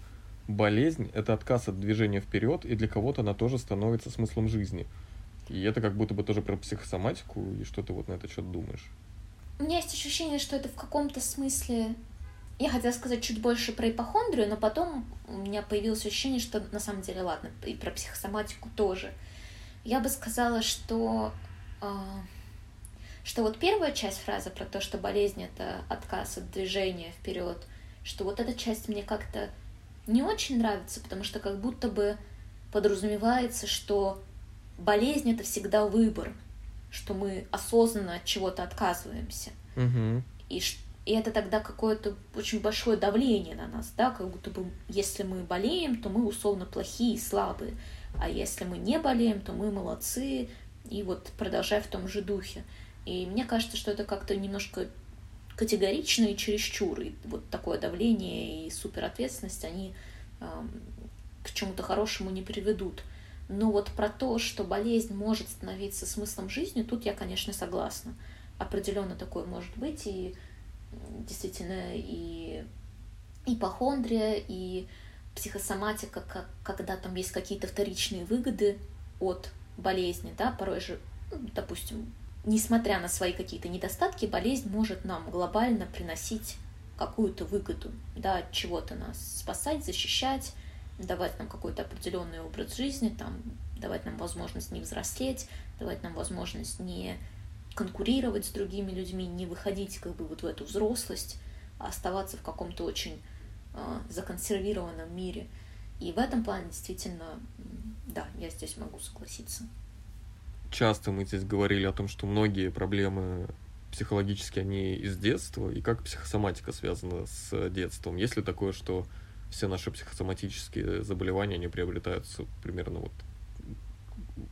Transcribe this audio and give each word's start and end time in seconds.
«Болезнь– 0.48 1.10
это 1.14 1.34
отказ 1.34 1.68
от 1.68 1.78
движения 1.78 2.20
вперед, 2.20 2.64
и 2.64 2.74
для 2.74 2.88
кого-то 2.88 3.20
она 3.20 3.34
тоже 3.34 3.58
становится 3.58 4.10
смыслом 4.10 4.48
жизни». 4.48 4.86
И 5.48 5.62
это 5.62 5.80
как 5.80 5.94
будто 5.94 6.14
бы 6.14 6.22
тоже 6.22 6.42
про 6.42 6.56
психосоматику, 6.56 7.42
и 7.60 7.64
что 7.64 7.82
ты 7.82 7.92
вот 7.92 8.08
на 8.08 8.14
это 8.14 8.28
счет 8.28 8.50
думаешь? 8.50 8.90
У 9.58 9.64
меня 9.64 9.76
есть 9.78 9.92
ощущение, 9.92 10.38
что 10.38 10.56
это 10.56 10.68
в 10.68 10.74
каком-то 10.74 11.20
смысле... 11.20 11.94
Я 12.58 12.70
хотела 12.70 12.92
сказать 12.92 13.22
чуть 13.22 13.40
больше 13.40 13.72
про 13.72 13.88
ипохондрию, 13.88 14.48
но 14.48 14.56
потом 14.56 15.06
у 15.28 15.36
меня 15.36 15.62
появилось 15.62 16.04
ощущение, 16.04 16.40
что 16.40 16.60
на 16.72 16.80
самом 16.80 17.02
деле, 17.02 17.22
ладно, 17.22 17.50
и 17.64 17.74
про 17.74 17.92
психосоматику 17.92 18.68
тоже. 18.74 19.12
Я 19.84 20.00
бы 20.00 20.08
сказала, 20.08 20.60
что, 20.60 21.32
э, 21.80 21.86
что 23.22 23.42
вот 23.42 23.58
первая 23.58 23.92
часть 23.92 24.18
фразы 24.18 24.50
про 24.50 24.64
то, 24.64 24.80
что 24.80 24.98
болезнь 24.98 25.44
это 25.44 25.82
отказ 25.88 26.38
от 26.38 26.50
движения 26.50 27.12
вперед, 27.12 27.64
что 28.02 28.24
вот 28.24 28.40
эта 28.40 28.54
часть 28.54 28.88
мне 28.88 29.04
как-то 29.04 29.50
не 30.08 30.24
очень 30.24 30.58
нравится, 30.58 31.00
потому 31.00 31.22
что 31.22 31.38
как 31.38 31.60
будто 31.60 31.88
бы 31.88 32.16
подразумевается, 32.72 33.68
что 33.68 34.20
болезнь 34.78 35.30
это 35.32 35.44
всегда 35.44 35.86
выбор, 35.86 36.32
что 36.90 37.14
мы 37.14 37.46
осознанно 37.50 38.14
от 38.16 38.24
чего-то 38.24 38.62
отказываемся. 38.62 39.50
Угу. 39.76 40.22
И, 40.48 40.62
и 41.04 41.12
это 41.12 41.30
тогда 41.30 41.60
какое-то 41.60 42.14
очень 42.34 42.60
большое 42.60 42.96
давление 42.96 43.54
на 43.54 43.66
нас, 43.66 43.92
да, 43.96 44.10
как 44.10 44.28
будто 44.28 44.50
бы 44.50 44.66
если 44.88 45.22
мы 45.22 45.42
болеем, 45.42 46.02
то 46.02 46.08
мы 46.08 46.26
условно 46.26 46.64
плохие 46.64 47.14
и 47.14 47.20
слабые, 47.20 47.74
а 48.18 48.28
если 48.28 48.64
мы 48.64 48.78
не 48.78 48.98
болеем, 48.98 49.40
то 49.40 49.52
мы 49.52 49.70
молодцы, 49.70 50.48
и 50.88 51.02
вот 51.02 51.30
продолжая 51.38 51.82
в 51.82 51.86
том 51.86 52.08
же 52.08 52.22
духе. 52.22 52.64
И 53.04 53.26
мне 53.26 53.44
кажется, 53.44 53.76
что 53.76 53.90
это 53.90 54.04
как-то 54.04 54.34
немножко 54.34 54.88
категорично 55.56 56.24
и 56.24 56.36
чересчур, 56.36 57.00
и 57.00 57.12
вот 57.24 57.48
такое 57.50 57.78
давление 57.78 58.66
и 58.66 58.70
суперответственность, 58.70 59.64
они 59.64 59.94
э, 60.40 60.46
к 61.42 61.52
чему-то 61.52 61.82
хорошему 61.82 62.30
не 62.30 62.42
приведут. 62.42 63.02
Но 63.48 63.70
вот 63.70 63.88
про 63.88 64.08
то, 64.08 64.38
что 64.38 64.62
болезнь 64.62 65.14
может 65.14 65.48
становиться 65.48 66.06
смыслом 66.06 66.50
жизни, 66.50 66.82
тут 66.82 67.04
я, 67.06 67.14
конечно, 67.14 67.52
согласна. 67.52 68.14
Определенно 68.58 69.14
такое 69.14 69.46
может 69.46 69.74
быть, 69.76 70.06
и 70.06 70.34
действительно 71.26 71.94
и 71.94 72.64
ипохондрия, 73.46 74.42
и 74.46 74.86
психосоматика, 75.34 76.20
как, 76.20 76.48
когда 76.62 76.96
там 76.96 77.14
есть 77.14 77.32
какие-то 77.32 77.66
вторичные 77.66 78.24
выгоды 78.24 78.78
от 79.20 79.50
болезни, 79.76 80.34
да, 80.36 80.50
порой 80.50 80.80
же, 80.80 80.98
ну, 81.30 81.38
допустим, 81.54 82.12
несмотря 82.44 83.00
на 83.00 83.08
свои 83.08 83.32
какие-то 83.32 83.68
недостатки, 83.68 84.26
болезнь 84.26 84.68
может 84.68 85.04
нам 85.04 85.30
глобально 85.30 85.86
приносить 85.86 86.56
какую-то 86.96 87.44
выгоду, 87.44 87.92
да, 88.16 88.38
от 88.38 88.50
чего-то 88.52 88.94
нас 88.96 89.38
спасать, 89.38 89.84
защищать, 89.84 90.52
давать 90.98 91.38
нам 91.38 91.48
какой-то 91.48 91.82
определенный 91.82 92.40
образ 92.40 92.76
жизни, 92.76 93.08
там, 93.08 93.40
давать 93.76 94.04
нам 94.04 94.16
возможность 94.16 94.72
не 94.72 94.80
взрослеть, 94.80 95.48
давать 95.78 96.02
нам 96.02 96.14
возможность 96.14 96.80
не 96.80 97.16
конкурировать 97.74 98.44
с 98.44 98.50
другими 98.50 98.90
людьми, 98.90 99.26
не 99.26 99.46
выходить 99.46 99.98
как 99.98 100.16
бы 100.16 100.26
вот 100.26 100.42
в 100.42 100.46
эту 100.46 100.64
взрослость, 100.64 101.38
а 101.78 101.88
оставаться 101.88 102.36
в 102.36 102.42
каком-то 102.42 102.84
очень 102.84 103.20
э, 103.74 103.98
законсервированном 104.10 105.14
мире. 105.14 105.46
И 106.00 106.10
в 106.12 106.18
этом 106.18 106.42
плане 106.42 106.66
действительно, 106.66 107.38
да, 108.06 108.26
я 108.38 108.50
здесь 108.50 108.76
могу 108.76 108.98
согласиться. 108.98 109.64
Часто 110.70 111.12
мы 111.12 111.24
здесь 111.24 111.44
говорили 111.44 111.84
о 111.86 111.92
том, 111.92 112.08
что 112.08 112.26
многие 112.26 112.70
проблемы 112.70 113.48
психологически 113.92 114.58
они 114.58 114.94
из 114.96 115.16
детства, 115.16 115.70
и 115.70 115.80
как 115.80 116.02
психосоматика 116.02 116.72
связана 116.72 117.26
с 117.26 117.70
детством. 117.70 118.16
Есть 118.16 118.36
ли 118.36 118.42
такое, 118.42 118.72
что 118.72 119.06
все 119.50 119.68
наши 119.68 119.90
психосоматические 119.90 121.02
заболевания, 121.02 121.56
они 121.56 121.68
приобретаются 121.68 122.44
примерно 122.62 123.00
вот, 123.00 123.12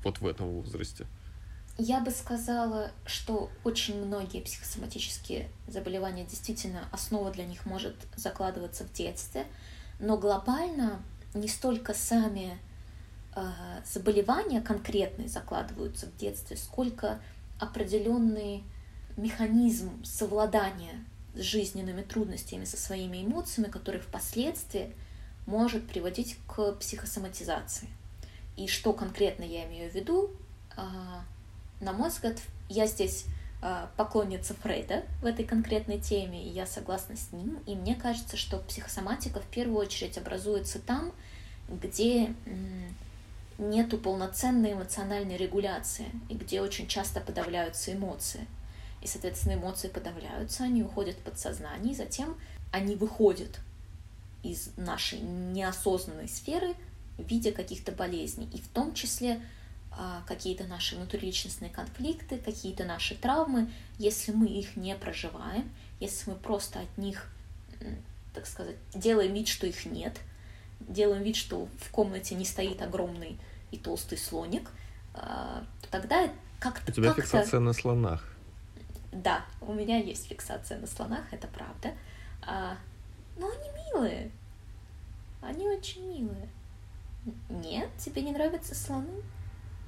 вот 0.02 0.18
в 0.20 0.26
этом 0.26 0.48
возрасте? 0.48 1.06
Я 1.78 2.00
бы 2.00 2.11
сказала, 2.11 2.90
что 3.04 3.50
очень 3.62 4.02
многие 4.02 4.40
психосоматические 4.40 5.50
заболевания 5.68 6.24
действительно 6.24 6.88
основа 6.90 7.30
для 7.30 7.44
них 7.44 7.66
может 7.66 7.94
закладываться 8.16 8.85
в 8.85 8.92
детстве, 8.92 9.46
но 10.00 10.16
глобально 10.16 11.02
не 11.35 11.48
столько 11.48 11.92
сами 11.92 12.59
э, 13.35 13.42
заболевания 13.85 14.62
конкретные 14.62 15.28
закладываются 15.28 16.06
в 16.06 16.16
детстве, 16.16 16.56
сколько 16.56 17.20
определенный 17.59 18.64
механизм 19.18 20.02
совладания 20.02 21.04
жизненными 21.37 22.03
трудностями, 22.03 22.64
со 22.64 22.77
своими 22.77 23.25
эмоциями, 23.25 23.70
который 23.70 24.01
впоследствии 24.01 24.92
может 25.46 25.87
приводить 25.87 26.37
к 26.46 26.72
психосоматизации. 26.72 27.88
И 28.57 28.66
что 28.68 28.92
конкретно 28.92 29.44
я 29.44 29.66
имею 29.66 29.90
в 29.90 29.94
виду? 29.94 30.31
А, 30.77 31.25
на 31.81 31.92
мой 31.92 32.09
взгляд, 32.09 32.38
я 32.68 32.87
здесь 32.87 33.27
а, 33.62 33.90
поклонница 33.96 34.55
Фрейда 34.55 35.05
в 35.22 35.27
этой 35.27 35.44
конкретной 35.44 35.99
теме, 36.01 36.44
и 36.44 36.49
я 36.49 36.66
согласна 36.66 37.16
с 37.16 37.33
ним. 37.33 37.59
И 37.66 37.75
мне 37.75 37.94
кажется, 37.94 38.37
что 38.37 38.59
психосоматика 38.59 39.40
в 39.40 39.46
первую 39.46 39.79
очередь 39.79 40.18
образуется 40.18 40.79
там, 40.79 41.12
где 41.68 42.35
нету 43.59 43.99
полноценной 43.99 44.72
эмоциональной 44.72 45.37
регуляции, 45.37 46.07
и 46.29 46.35
где 46.35 46.61
очень 46.61 46.87
часто 46.87 47.20
подавляются 47.20 47.92
эмоции. 47.92 48.46
И, 49.07 49.09
соответственно, 49.09 49.55
эмоции 49.55 49.87
подавляются, 49.87 50.64
они 50.64 50.83
уходят 50.83 51.14
в 51.14 51.21
подсознание, 51.21 51.92
и 51.92 51.97
затем 51.97 52.35
они 52.73 52.97
выходят 52.97 53.61
из 54.42 54.71
нашей 54.77 55.21
неосознанной 55.21 56.29
сферы 56.29 56.75
в 57.16 57.23
виде 57.23 57.53
каких-то 57.53 57.92
болезней. 57.92 58.51
И 58.53 58.61
в 58.61 58.66
том 58.66 58.95
числе 58.95 59.40
а, 59.92 60.25
какие-то 60.27 60.64
наши 60.64 60.97
внутриличностные 60.97 61.71
конфликты, 61.71 62.38
какие-то 62.38 62.85
наши 62.85 63.14
травмы, 63.14 63.71
если 63.97 64.33
мы 64.33 64.49
их 64.49 64.75
не 64.75 64.97
проживаем, 64.97 65.71
если 66.01 66.31
мы 66.31 66.37
просто 66.37 66.81
от 66.81 66.99
них, 66.99 67.31
так 68.35 68.45
сказать, 68.45 68.75
делаем 68.92 69.33
вид, 69.35 69.47
что 69.47 69.69
их 69.69 69.87
нет, 69.87 70.19
делаем 70.81 71.23
вид, 71.23 71.37
что 71.37 71.69
в 71.79 71.90
комнате 71.92 72.35
не 72.35 72.45
стоит 72.45 72.83
огромный 72.83 73.38
и 73.71 73.77
толстый 73.77 74.19
слоник, 74.19 74.69
а, 75.14 75.64
то 75.83 75.90
тогда 75.92 76.29
как-то... 76.59 76.90
У 76.90 76.95
тебя 76.97 77.14
как 77.14 77.25
фиксация 77.25 77.61
на 77.61 77.73
слонах. 77.73 78.36
Да, 79.12 79.45
у 79.61 79.73
меня 79.73 79.99
есть 79.99 80.29
фиксация 80.29 80.79
на 80.79 80.87
слонах, 80.87 81.33
это 81.33 81.47
правда. 81.49 81.92
А, 82.42 82.77
но 83.38 83.49
они 83.49 83.71
милые. 83.87 84.31
Они 85.40 85.69
очень 85.69 86.03
милые. 86.07 86.49
Нет, 87.49 87.88
тебе 87.99 88.23
не 88.23 88.33
нравятся 88.33 88.75
слоны? 88.75 89.23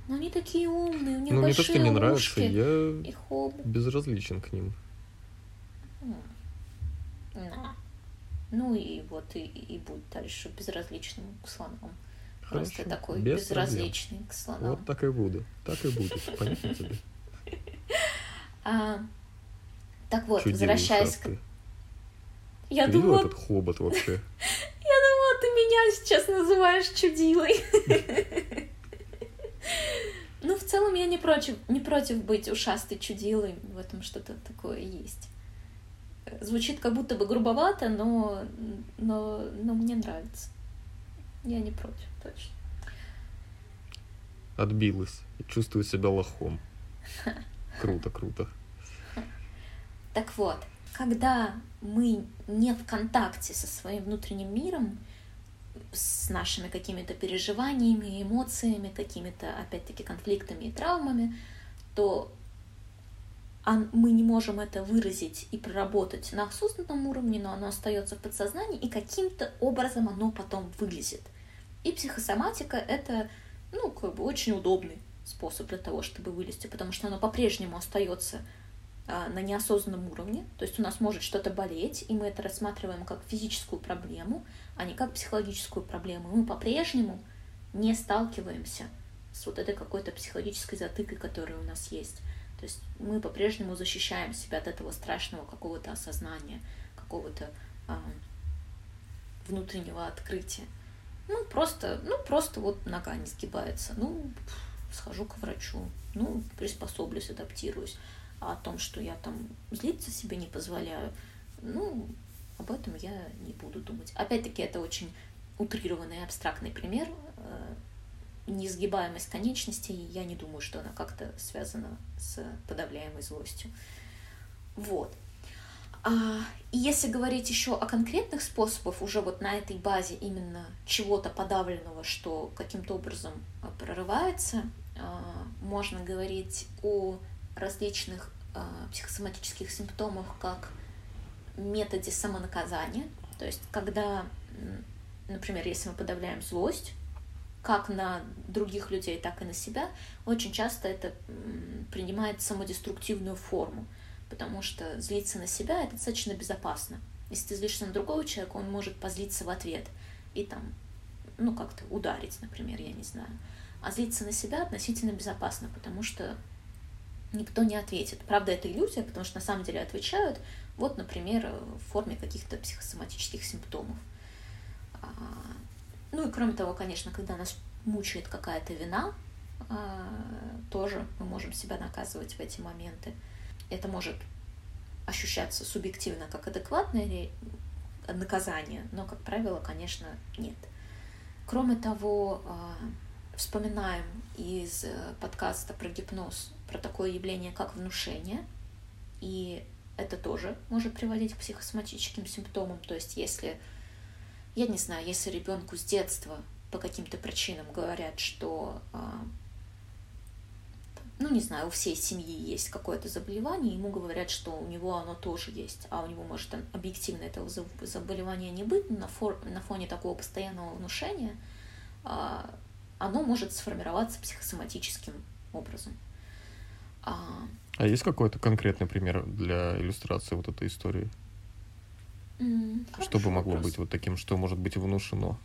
Но 0.08 0.14
они 0.14 0.30
такие 0.30 0.68
умные, 0.68 1.18
у 1.18 1.20
них 1.20 1.34
ну, 1.34 1.42
большие 1.42 1.44
не 1.44 1.54
то, 1.54 1.62
что 1.62 1.78
не 1.78 1.90
нравятся, 1.90 2.40
я 2.40 3.08
и 3.08 3.12
хоб. 3.12 3.54
безразличен 3.64 4.40
к 4.40 4.52
ним. 4.52 4.72
Да. 7.34 7.74
Ну 8.50 8.74
и 8.74 9.02
вот 9.10 9.24
и, 9.34 9.44
и 9.44 9.78
будь 9.78 10.08
дальше 10.10 10.50
безразличным 10.56 11.26
к 11.44 11.48
слонам. 11.48 11.92
Хорошо, 12.40 12.70
Просто 12.72 12.88
такой 12.88 13.20
без 13.20 13.40
безразличный 13.40 14.18
проблем. 14.18 14.28
к 14.28 14.32
слонам. 14.32 14.70
Вот 14.70 14.86
так 14.86 15.04
и 15.04 15.08
буду. 15.10 15.44
Так 15.66 15.84
и 15.84 15.88
будет. 15.90 16.38
Понятно 16.38 16.74
тебе? 16.74 16.96
А, 18.70 19.00
так 20.10 20.28
вот, 20.28 20.42
Чудило 20.42 20.58
возвращаясь 20.58 21.16
к... 21.16 21.30
Я 22.68 22.84
Ты 22.84 22.92
видел 22.92 23.02
думала, 23.02 23.20
этот 23.20 23.34
хобот 23.34 23.80
вообще? 23.80 24.12
я 24.12 24.96
думала, 25.08 25.40
ты 25.40 25.46
меня 25.46 25.90
сейчас 25.92 26.28
называешь 26.28 26.88
чудилой. 26.88 27.54
Ну, 30.40 30.56
в 30.56 30.62
целом, 30.62 30.94
я 30.94 31.06
не 31.06 31.18
против, 31.18 31.56
не 31.68 31.80
против 31.80 32.24
быть 32.24 32.48
ушастой 32.48 32.96
чудилой. 32.96 33.56
В 33.74 33.76
этом 33.76 34.02
что-то 34.02 34.34
такое 34.46 34.78
есть. 34.78 35.28
Звучит 36.40 36.78
как 36.78 36.94
будто 36.94 37.16
бы 37.16 37.26
грубовато, 37.26 37.88
но, 37.88 38.44
но, 38.98 39.42
но 39.62 39.74
мне 39.74 39.96
нравится. 39.96 40.48
Я 41.42 41.58
не 41.58 41.72
против, 41.72 42.06
точно. 42.22 42.52
Отбилась. 44.56 45.20
Чувствую 45.48 45.82
себя 45.82 46.08
лохом. 46.08 46.60
Круто, 47.80 48.08
круто. 48.10 48.48
Так 50.14 50.36
вот, 50.36 50.58
когда 50.92 51.54
мы 51.80 52.24
не 52.46 52.74
в 52.74 52.84
контакте 52.84 53.54
со 53.54 53.66
своим 53.66 54.04
внутренним 54.04 54.52
миром, 54.54 54.98
с 55.92 56.28
нашими 56.28 56.68
какими-то 56.68 57.14
переживаниями, 57.14 58.22
эмоциями, 58.22 58.92
какими-то, 58.94 59.54
опять-таки, 59.58 60.02
конфликтами 60.02 60.66
и 60.66 60.72
травмами, 60.72 61.36
то 61.94 62.30
мы 63.92 64.12
не 64.12 64.22
можем 64.22 64.60
это 64.60 64.82
выразить 64.82 65.46
и 65.50 65.58
проработать 65.58 66.32
на 66.32 66.44
осознанном 66.44 67.06
уровне, 67.06 67.38
но 67.38 67.52
оно 67.52 67.68
остается 67.68 68.16
в 68.16 68.20
подсознании, 68.20 68.78
и 68.78 68.88
каким-то 68.88 69.52
образом 69.60 70.08
оно 70.08 70.30
потом 70.30 70.72
вылезет. 70.78 71.20
И 71.84 71.92
психосоматика— 71.92 72.76
это, 72.88 73.28
ну, 73.72 73.90
как 73.90 74.14
бы 74.14 74.24
очень 74.24 74.52
удобный 74.52 74.98
способ 75.24 75.68
для 75.68 75.78
того, 75.78 76.02
чтобы 76.02 76.32
вылезти, 76.32 76.66
потому 76.66 76.92
что 76.92 77.08
оно 77.08 77.18
по-прежнему 77.18 77.76
остается 77.76 78.40
на 79.08 79.40
неосознанном 79.40 80.10
уровне, 80.10 80.44
то 80.58 80.66
есть 80.66 80.78
у 80.78 80.82
нас 80.82 81.00
может 81.00 81.22
что-то 81.22 81.48
болеть, 81.50 82.04
и 82.08 82.12
мы 82.12 82.26
это 82.26 82.42
рассматриваем 82.42 83.06
как 83.06 83.22
физическую 83.26 83.80
проблему, 83.80 84.44
а 84.76 84.84
не 84.84 84.94
как 84.94 85.14
психологическую 85.14 85.84
проблему. 85.84 86.28
Мы 86.28 86.44
по-прежнему 86.44 87.18
не 87.72 87.94
сталкиваемся 87.94 88.84
с 89.32 89.46
вот 89.46 89.58
этой 89.58 89.74
какой-то 89.74 90.12
психологической 90.12 90.78
затыкой, 90.78 91.16
которая 91.16 91.58
у 91.58 91.62
нас 91.62 91.90
есть. 91.90 92.18
То 92.58 92.64
есть 92.64 92.80
мы 92.98 93.20
по-прежнему 93.20 93.76
защищаем 93.76 94.34
себя 94.34 94.58
от 94.58 94.66
этого 94.66 94.90
страшного 94.90 95.46
какого-то 95.46 95.92
осознания, 95.92 96.60
какого-то 96.96 97.50
э, 97.88 97.94
внутреннего 99.46 100.06
открытия. 100.06 100.64
Ну, 101.28 101.44
просто, 101.44 102.00
ну, 102.04 102.18
просто 102.26 102.60
вот 102.60 102.84
нога 102.84 103.14
не 103.14 103.26
сгибается. 103.26 103.94
Ну, 103.96 104.30
схожу 104.92 105.24
к 105.24 105.38
врачу, 105.38 105.84
ну, 106.14 106.42
приспособлюсь, 106.58 107.30
адаптируюсь. 107.30 107.96
А 108.40 108.52
о 108.52 108.56
том, 108.56 108.78
что 108.78 109.00
я 109.00 109.16
там 109.16 109.48
злиться 109.70 110.10
себе 110.10 110.36
не 110.36 110.46
позволяю, 110.46 111.12
ну, 111.62 112.06
об 112.58 112.70
этом 112.70 112.94
я 112.96 113.28
не 113.40 113.52
буду 113.52 113.80
думать. 113.80 114.12
Опять-таки, 114.14 114.62
это 114.62 114.80
очень 114.80 115.12
утрированный 115.58 116.22
абстрактный 116.22 116.70
пример. 116.70 117.08
Э, 117.38 117.74
Неизгибаемость 118.46 119.28
конечностей, 119.28 119.92
я 119.92 120.24
не 120.24 120.34
думаю, 120.34 120.60
что 120.60 120.80
она 120.80 120.90
как-то 120.96 121.32
связана 121.38 121.98
с 122.18 122.42
подавляемой 122.66 123.20
злостью. 123.20 123.70
Вот. 124.74 125.12
А, 126.02 126.40
и 126.72 126.78
если 126.78 127.08
говорить 127.08 127.50
еще 127.50 127.76
о 127.76 127.84
конкретных 127.84 128.40
способах, 128.40 129.02
уже 129.02 129.20
вот 129.20 129.42
на 129.42 129.54
этой 129.54 129.76
базе 129.76 130.14
именно 130.14 130.64
чего-то 130.86 131.28
подавленного, 131.28 132.04
что 132.04 132.50
каким-то 132.56 132.94
образом 132.94 133.32
а, 133.62 133.70
прорывается, 133.78 134.62
а, 134.98 135.44
можно 135.60 136.02
говорить 136.02 136.66
о 136.82 137.18
различных 137.58 138.32
психосоматических 138.92 139.70
симптомах, 139.70 140.26
как 140.40 140.68
методе 141.56 142.10
самонаказания, 142.10 143.04
то 143.38 143.44
есть 143.44 143.60
когда, 143.70 144.24
например, 145.28 145.66
если 145.66 145.88
мы 145.90 145.94
подавляем 145.94 146.42
злость, 146.42 146.92
как 147.62 147.88
на 147.88 148.22
других 148.46 148.90
людей, 148.90 149.18
так 149.18 149.42
и 149.42 149.44
на 149.44 149.52
себя, 149.52 149.90
очень 150.24 150.52
часто 150.52 150.88
это 150.88 151.12
принимает 151.92 152.40
самодеструктивную 152.40 153.36
форму, 153.36 153.84
потому 154.30 154.62
что 154.62 155.00
злиться 155.00 155.38
на 155.38 155.46
себя 155.46 155.82
это 155.82 155.92
достаточно 155.92 156.32
безопасно. 156.32 156.98
Если 157.30 157.48
ты 157.48 157.56
злишься 157.56 157.86
на 157.86 157.92
другого 157.92 158.24
человека, 158.24 158.56
он 158.56 158.70
может 158.70 158.96
позлиться 158.96 159.44
в 159.44 159.50
ответ 159.50 159.86
и 160.34 160.44
там, 160.44 160.72
ну, 161.36 161.54
как-то 161.54 161.84
ударить, 161.90 162.40
например, 162.40 162.80
я 162.80 162.92
не 162.92 163.02
знаю. 163.02 163.28
А 163.82 163.90
злиться 163.90 164.24
на 164.24 164.32
себя 164.32 164.62
относительно 164.62 165.10
безопасно, 165.10 165.68
потому 165.74 166.02
что 166.02 166.36
никто 167.32 167.62
не 167.62 167.76
ответит. 167.76 168.20
Правда, 168.20 168.52
это 168.52 168.70
иллюзия, 168.70 169.02
потому 169.02 169.24
что 169.24 169.38
на 169.38 169.44
самом 169.44 169.64
деле 169.64 169.80
отвечают, 169.80 170.40
вот, 170.76 170.96
например, 170.96 171.50
в 171.76 171.92
форме 171.92 172.16
каких-то 172.16 172.56
психосоматических 172.56 173.44
симптомов. 173.44 173.96
А, 175.02 175.08
ну 176.12 176.28
и 176.28 176.30
кроме 176.30 176.52
того, 176.52 176.74
конечно, 176.74 177.10
когда 177.10 177.36
нас 177.36 177.56
мучает 177.84 178.28
какая-то 178.28 178.72
вина, 178.72 179.14
а, 179.68 180.08
тоже 180.70 181.06
мы 181.18 181.26
можем 181.26 181.52
себя 181.52 181.78
наказывать 181.78 182.34
в 182.34 182.40
эти 182.40 182.60
моменты. 182.60 183.12
Это 183.70 183.88
может 183.88 184.16
ощущаться 185.06 185.64
субъективно 185.64 186.26
как 186.30 186.46
адекватное 186.46 187.28
наказание, 188.06 188.86
но, 188.92 189.04
как 189.04 189.18
правило, 189.20 189.60
конечно, 189.60 190.06
нет. 190.38 190.56
Кроме 191.46 191.76
того, 191.76 192.42
а, 192.46 192.76
вспоминаем 193.36 194.04
из 194.36 194.84
э, 194.84 195.14
подкаста 195.20 195.72
про 195.72 195.88
гипноз 195.88 196.52
про 196.68 196.78
такое 196.78 197.10
явление, 197.10 197.52
как 197.52 197.74
внушение, 197.74 198.44
и 199.20 199.64
это 199.96 200.16
тоже 200.16 200.56
может 200.70 200.94
приводить 200.94 201.34
к 201.34 201.38
психосоматическим 201.38 202.26
симптомам. 202.26 202.78
То 202.78 202.94
есть, 202.94 203.16
если, 203.16 203.58
я 204.54 204.66
не 204.66 204.78
знаю, 204.78 205.04
если 205.06 205.30
ребенку 205.30 205.76
с 205.76 205.82
детства 205.82 206.40
по 206.70 206.78
каким-то 206.78 207.16
причинам 207.16 207.66
говорят, 207.72 208.20
что, 208.20 208.80
а, 208.92 209.20
ну, 211.18 211.30
не 211.30 211.40
знаю, 211.40 211.66
у 211.66 211.70
всей 211.70 211.96
семьи 211.96 212.50
есть 212.50 212.68
какое-то 212.68 213.08
заболевание, 213.08 213.74
ему 213.74 213.90
говорят, 213.90 214.30
что 214.30 214.52
у 214.52 214.66
него 214.68 214.96
оно 214.96 215.14
тоже 215.14 215.50
есть, 215.50 215.88
а 215.90 216.02
у 216.02 216.06
него 216.06 216.22
может 216.22 216.54
объективно 216.72 217.24
этого 217.24 217.48
заболевания 217.48 218.50
не 218.50 218.62
быть, 218.62 218.88
но 218.90 219.08
на, 219.44 219.60
фоне 219.62 219.86
такого 219.88 220.14
постоянного 220.14 220.74
внушения 220.74 221.36
а, 222.04 222.48
оно 222.98 223.22
может 223.22 223.52
сформироваться 223.52 224.20
психосоматическим 224.20 225.14
образом. 225.52 225.96
А, 227.02 227.16
а 227.76 227.86
есть 227.86 228.02
какой-то 228.02 228.38
конкретный 228.38 228.86
пример 228.86 229.24
для 229.24 229.78
иллюстрации 229.78 230.34
вот 230.34 230.48
этой 230.48 230.68
истории? 230.68 231.08
Mm, 232.38 232.86
что 233.02 233.18
бы 233.18 233.30
могло 233.30 233.52
вопрос. 233.52 233.70
быть 233.70 233.78
вот 233.78 233.90
таким, 233.90 234.16
что 234.16 234.36
может 234.36 234.58
быть 234.58 234.76
внушено? 234.76 235.38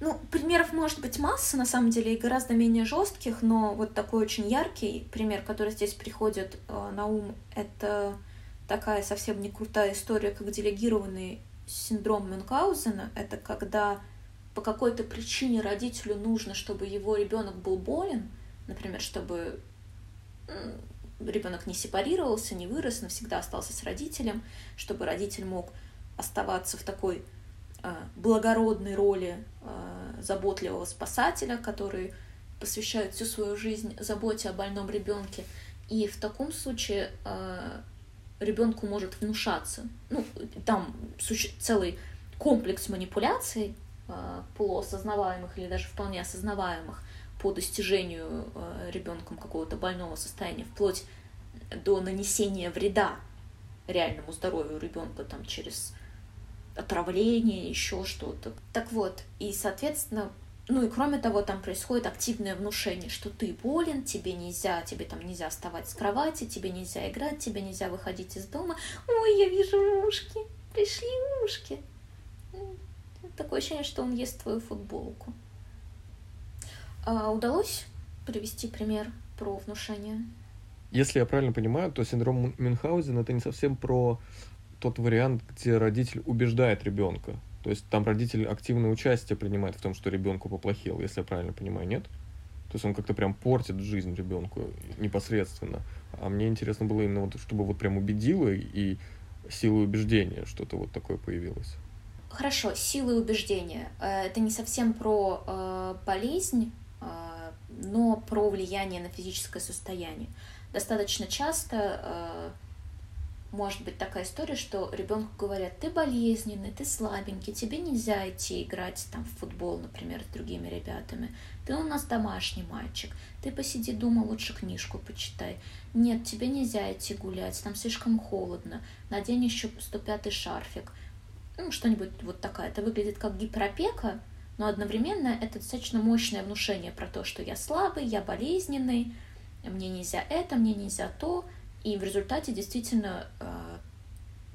Ну, 0.00 0.18
примеров 0.32 0.72
может 0.72 1.00
быть 1.00 1.20
масса, 1.20 1.56
на 1.56 1.64
самом 1.64 1.90
деле, 1.90 2.14
и 2.14 2.18
гораздо 2.18 2.54
менее 2.54 2.84
жестких, 2.84 3.42
но 3.42 3.74
вот 3.74 3.94
такой 3.94 4.24
очень 4.24 4.48
яркий 4.48 5.06
пример, 5.12 5.42
который 5.42 5.70
здесь 5.72 5.94
приходит 5.94 6.58
э, 6.66 6.90
на 6.96 7.06
ум, 7.06 7.36
это 7.54 8.16
такая 8.66 9.02
совсем 9.04 9.40
не 9.40 9.48
крутая 9.48 9.92
история, 9.92 10.32
как 10.32 10.50
делегированный 10.50 11.40
синдром 11.66 12.28
Мюнхгаузена. 12.30 13.10
Это 13.14 13.36
когда 13.36 14.00
по 14.54 14.60
какой-то 14.60 15.04
причине 15.04 15.60
родителю 15.60 16.16
нужно, 16.16 16.54
чтобы 16.54 16.86
его 16.86 17.16
ребенок 17.16 17.54
был 17.56 17.76
болен, 17.76 18.28
например, 18.66 19.00
чтобы 19.00 19.60
ребенок 21.20 21.66
не 21.66 21.74
сепарировался, 21.74 22.54
не 22.54 22.66
вырос, 22.66 23.02
навсегда 23.02 23.38
остался 23.38 23.72
с 23.72 23.82
родителем, 23.84 24.42
чтобы 24.76 25.06
родитель 25.06 25.44
мог 25.44 25.70
оставаться 26.16 26.76
в 26.76 26.82
такой 26.82 27.22
э, 27.82 27.94
благородной 28.16 28.94
роли 28.94 29.42
э, 29.62 30.20
заботливого 30.20 30.84
спасателя, 30.84 31.56
который 31.56 32.12
посвящает 32.60 33.14
всю 33.14 33.24
свою 33.24 33.56
жизнь 33.56 33.96
заботе 33.98 34.50
о 34.50 34.52
больном 34.52 34.88
ребенке. 34.90 35.44
И 35.88 36.06
в 36.06 36.18
таком 36.18 36.52
случае 36.52 37.10
э, 37.24 37.80
ребенку 38.40 38.86
может 38.86 39.20
внушаться. 39.20 39.82
Ну, 40.10 40.24
там 40.64 40.94
целый 41.58 41.98
комплекс 42.38 42.88
манипуляций, 42.88 43.74
э, 44.08 44.42
полуосознаваемых 44.56 45.58
или 45.58 45.68
даже 45.68 45.88
вполне 45.88 46.20
осознаваемых, 46.20 47.02
по 47.42 47.52
достижению 47.52 48.46
э, 48.54 48.90
ребенком 48.92 49.36
какого-то 49.36 49.76
больного 49.76 50.14
состояния, 50.14 50.64
вплоть 50.64 51.04
до 51.84 52.00
нанесения 52.00 52.70
вреда 52.70 53.16
реальному 53.88 54.32
здоровью 54.32 54.78
ребенка 54.78 55.24
там 55.24 55.44
через 55.44 55.92
отравление, 56.76 57.68
еще 57.68 58.04
что-то. 58.04 58.52
Так 58.72 58.92
вот, 58.92 59.24
и, 59.40 59.52
соответственно, 59.52 60.30
ну 60.68 60.86
и 60.86 60.88
кроме 60.88 61.18
того, 61.18 61.42
там 61.42 61.60
происходит 61.60 62.06
активное 62.06 62.54
внушение, 62.54 63.10
что 63.10 63.28
ты 63.28 63.56
болен, 63.62 64.04
тебе 64.04 64.32
нельзя, 64.32 64.82
тебе 64.82 65.04
там 65.04 65.20
нельзя 65.26 65.50
вставать 65.50 65.88
с 65.90 65.94
кровати, 65.94 66.46
тебе 66.46 66.70
нельзя 66.70 67.10
играть, 67.10 67.40
тебе 67.40 67.60
нельзя 67.60 67.88
выходить 67.88 68.36
из 68.36 68.46
дома. 68.46 68.76
Ой, 69.08 69.38
я 69.38 69.48
вижу 69.48 70.06
ушки, 70.06 70.38
пришли 70.72 71.08
ушки. 71.44 71.80
Такое 73.36 73.58
ощущение, 73.58 73.84
что 73.84 74.02
он 74.02 74.14
ест 74.14 74.40
твою 74.40 74.60
футболку. 74.60 75.32
А 77.04 77.30
удалось 77.30 77.86
привести 78.26 78.68
пример 78.68 79.10
про 79.38 79.56
внушение? 79.56 80.20
Если 80.90 81.18
я 81.18 81.26
правильно 81.26 81.52
понимаю, 81.52 81.90
то 81.90 82.04
синдром 82.04 82.54
Мюнхгаузена 82.58 83.20
это 83.20 83.32
не 83.32 83.40
совсем 83.40 83.76
про 83.76 84.20
тот 84.78 84.98
вариант, 84.98 85.42
где 85.50 85.78
родитель 85.78 86.22
убеждает 86.26 86.84
ребенка. 86.84 87.36
То 87.64 87.70
есть 87.70 87.86
там 87.88 88.04
родитель 88.04 88.46
активное 88.46 88.90
участие 88.90 89.36
принимает 89.36 89.76
в 89.76 89.80
том, 89.80 89.94
что 89.94 90.10
ребенку 90.10 90.48
поплохело, 90.48 91.00
если 91.00 91.20
я 91.20 91.24
правильно 91.24 91.52
понимаю, 91.52 91.88
нет? 91.88 92.04
То 92.68 92.76
есть 92.76 92.84
он 92.84 92.94
как-то 92.94 93.14
прям 93.14 93.34
портит 93.34 93.78
жизнь 93.80 94.14
ребенку 94.14 94.62
непосредственно. 94.98 95.82
А 96.20 96.28
мне 96.28 96.48
интересно 96.48 96.86
было 96.86 97.02
именно 97.02 97.20
вот, 97.20 97.38
чтобы 97.38 97.64
вот 97.64 97.78
прям 97.78 97.96
убедило 97.96 98.48
и 98.48 98.96
силой 99.50 99.84
убеждения 99.84 100.44
что-то 100.46 100.76
вот 100.76 100.90
такое 100.92 101.16
появилось. 101.16 101.76
Хорошо, 102.30 102.74
силы 102.74 103.20
убеждения. 103.20 103.90
Э, 104.00 104.26
это 104.26 104.40
не 104.40 104.50
совсем 104.50 104.94
про 104.94 105.44
э, 105.46 105.94
болезнь, 106.06 106.72
но 107.68 108.16
про 108.16 108.50
влияние 108.50 109.00
на 109.00 109.08
физическое 109.08 109.60
состояние. 109.60 110.28
Достаточно 110.72 111.26
часто 111.26 112.00
э, 112.02 112.50
может 113.52 113.82
быть 113.82 113.98
такая 113.98 114.24
история, 114.24 114.56
что 114.56 114.90
ребенку 114.94 115.30
говорят, 115.38 115.78
ты 115.78 115.90
болезненный, 115.90 116.70
ты 116.70 116.86
слабенький, 116.86 117.52
тебе 117.52 117.78
нельзя 117.78 118.28
идти 118.30 118.62
играть 118.62 119.06
там 119.12 119.24
в 119.24 119.38
футбол, 119.38 119.78
например, 119.78 120.22
с 120.22 120.32
другими 120.32 120.68
ребятами. 120.68 121.34
Ты 121.66 121.74
у 121.76 121.82
нас 121.82 122.04
домашний 122.04 122.62
мальчик, 122.62 123.14
ты 123.42 123.52
посиди 123.52 123.92
дома, 123.92 124.22
лучше 124.22 124.54
книжку 124.54 124.98
почитай. 124.98 125.58
Нет, 125.92 126.24
тебе 126.24 126.46
нельзя 126.46 126.90
идти 126.92 127.14
гулять, 127.14 127.62
там 127.62 127.74
слишком 127.74 128.18
холодно, 128.18 128.82
надень 129.10 129.44
еще 129.44 129.68
105-й 129.68 130.30
шарфик. 130.30 130.90
Ну, 131.58 131.70
что-нибудь 131.70 132.10
вот 132.22 132.40
такая. 132.40 132.70
Это 132.70 132.80
выглядит 132.80 133.18
как 133.18 133.36
гиперопека, 133.36 134.20
но 134.62 134.68
одновременно 134.68 135.36
это 135.40 135.58
достаточно 135.58 135.98
мощное 135.98 136.44
внушение 136.44 136.92
про 136.92 137.08
то, 137.08 137.24
что 137.24 137.42
я 137.42 137.56
слабый, 137.56 138.04
я 138.04 138.20
болезненный, 138.20 139.12
мне 139.64 139.88
нельзя 139.88 140.24
это, 140.30 140.54
мне 140.54 140.72
нельзя 140.72 141.10
то, 141.18 141.44
и 141.82 141.96
в 141.96 142.04
результате 142.04 142.52
действительно 142.52 143.26
э, 143.40 143.78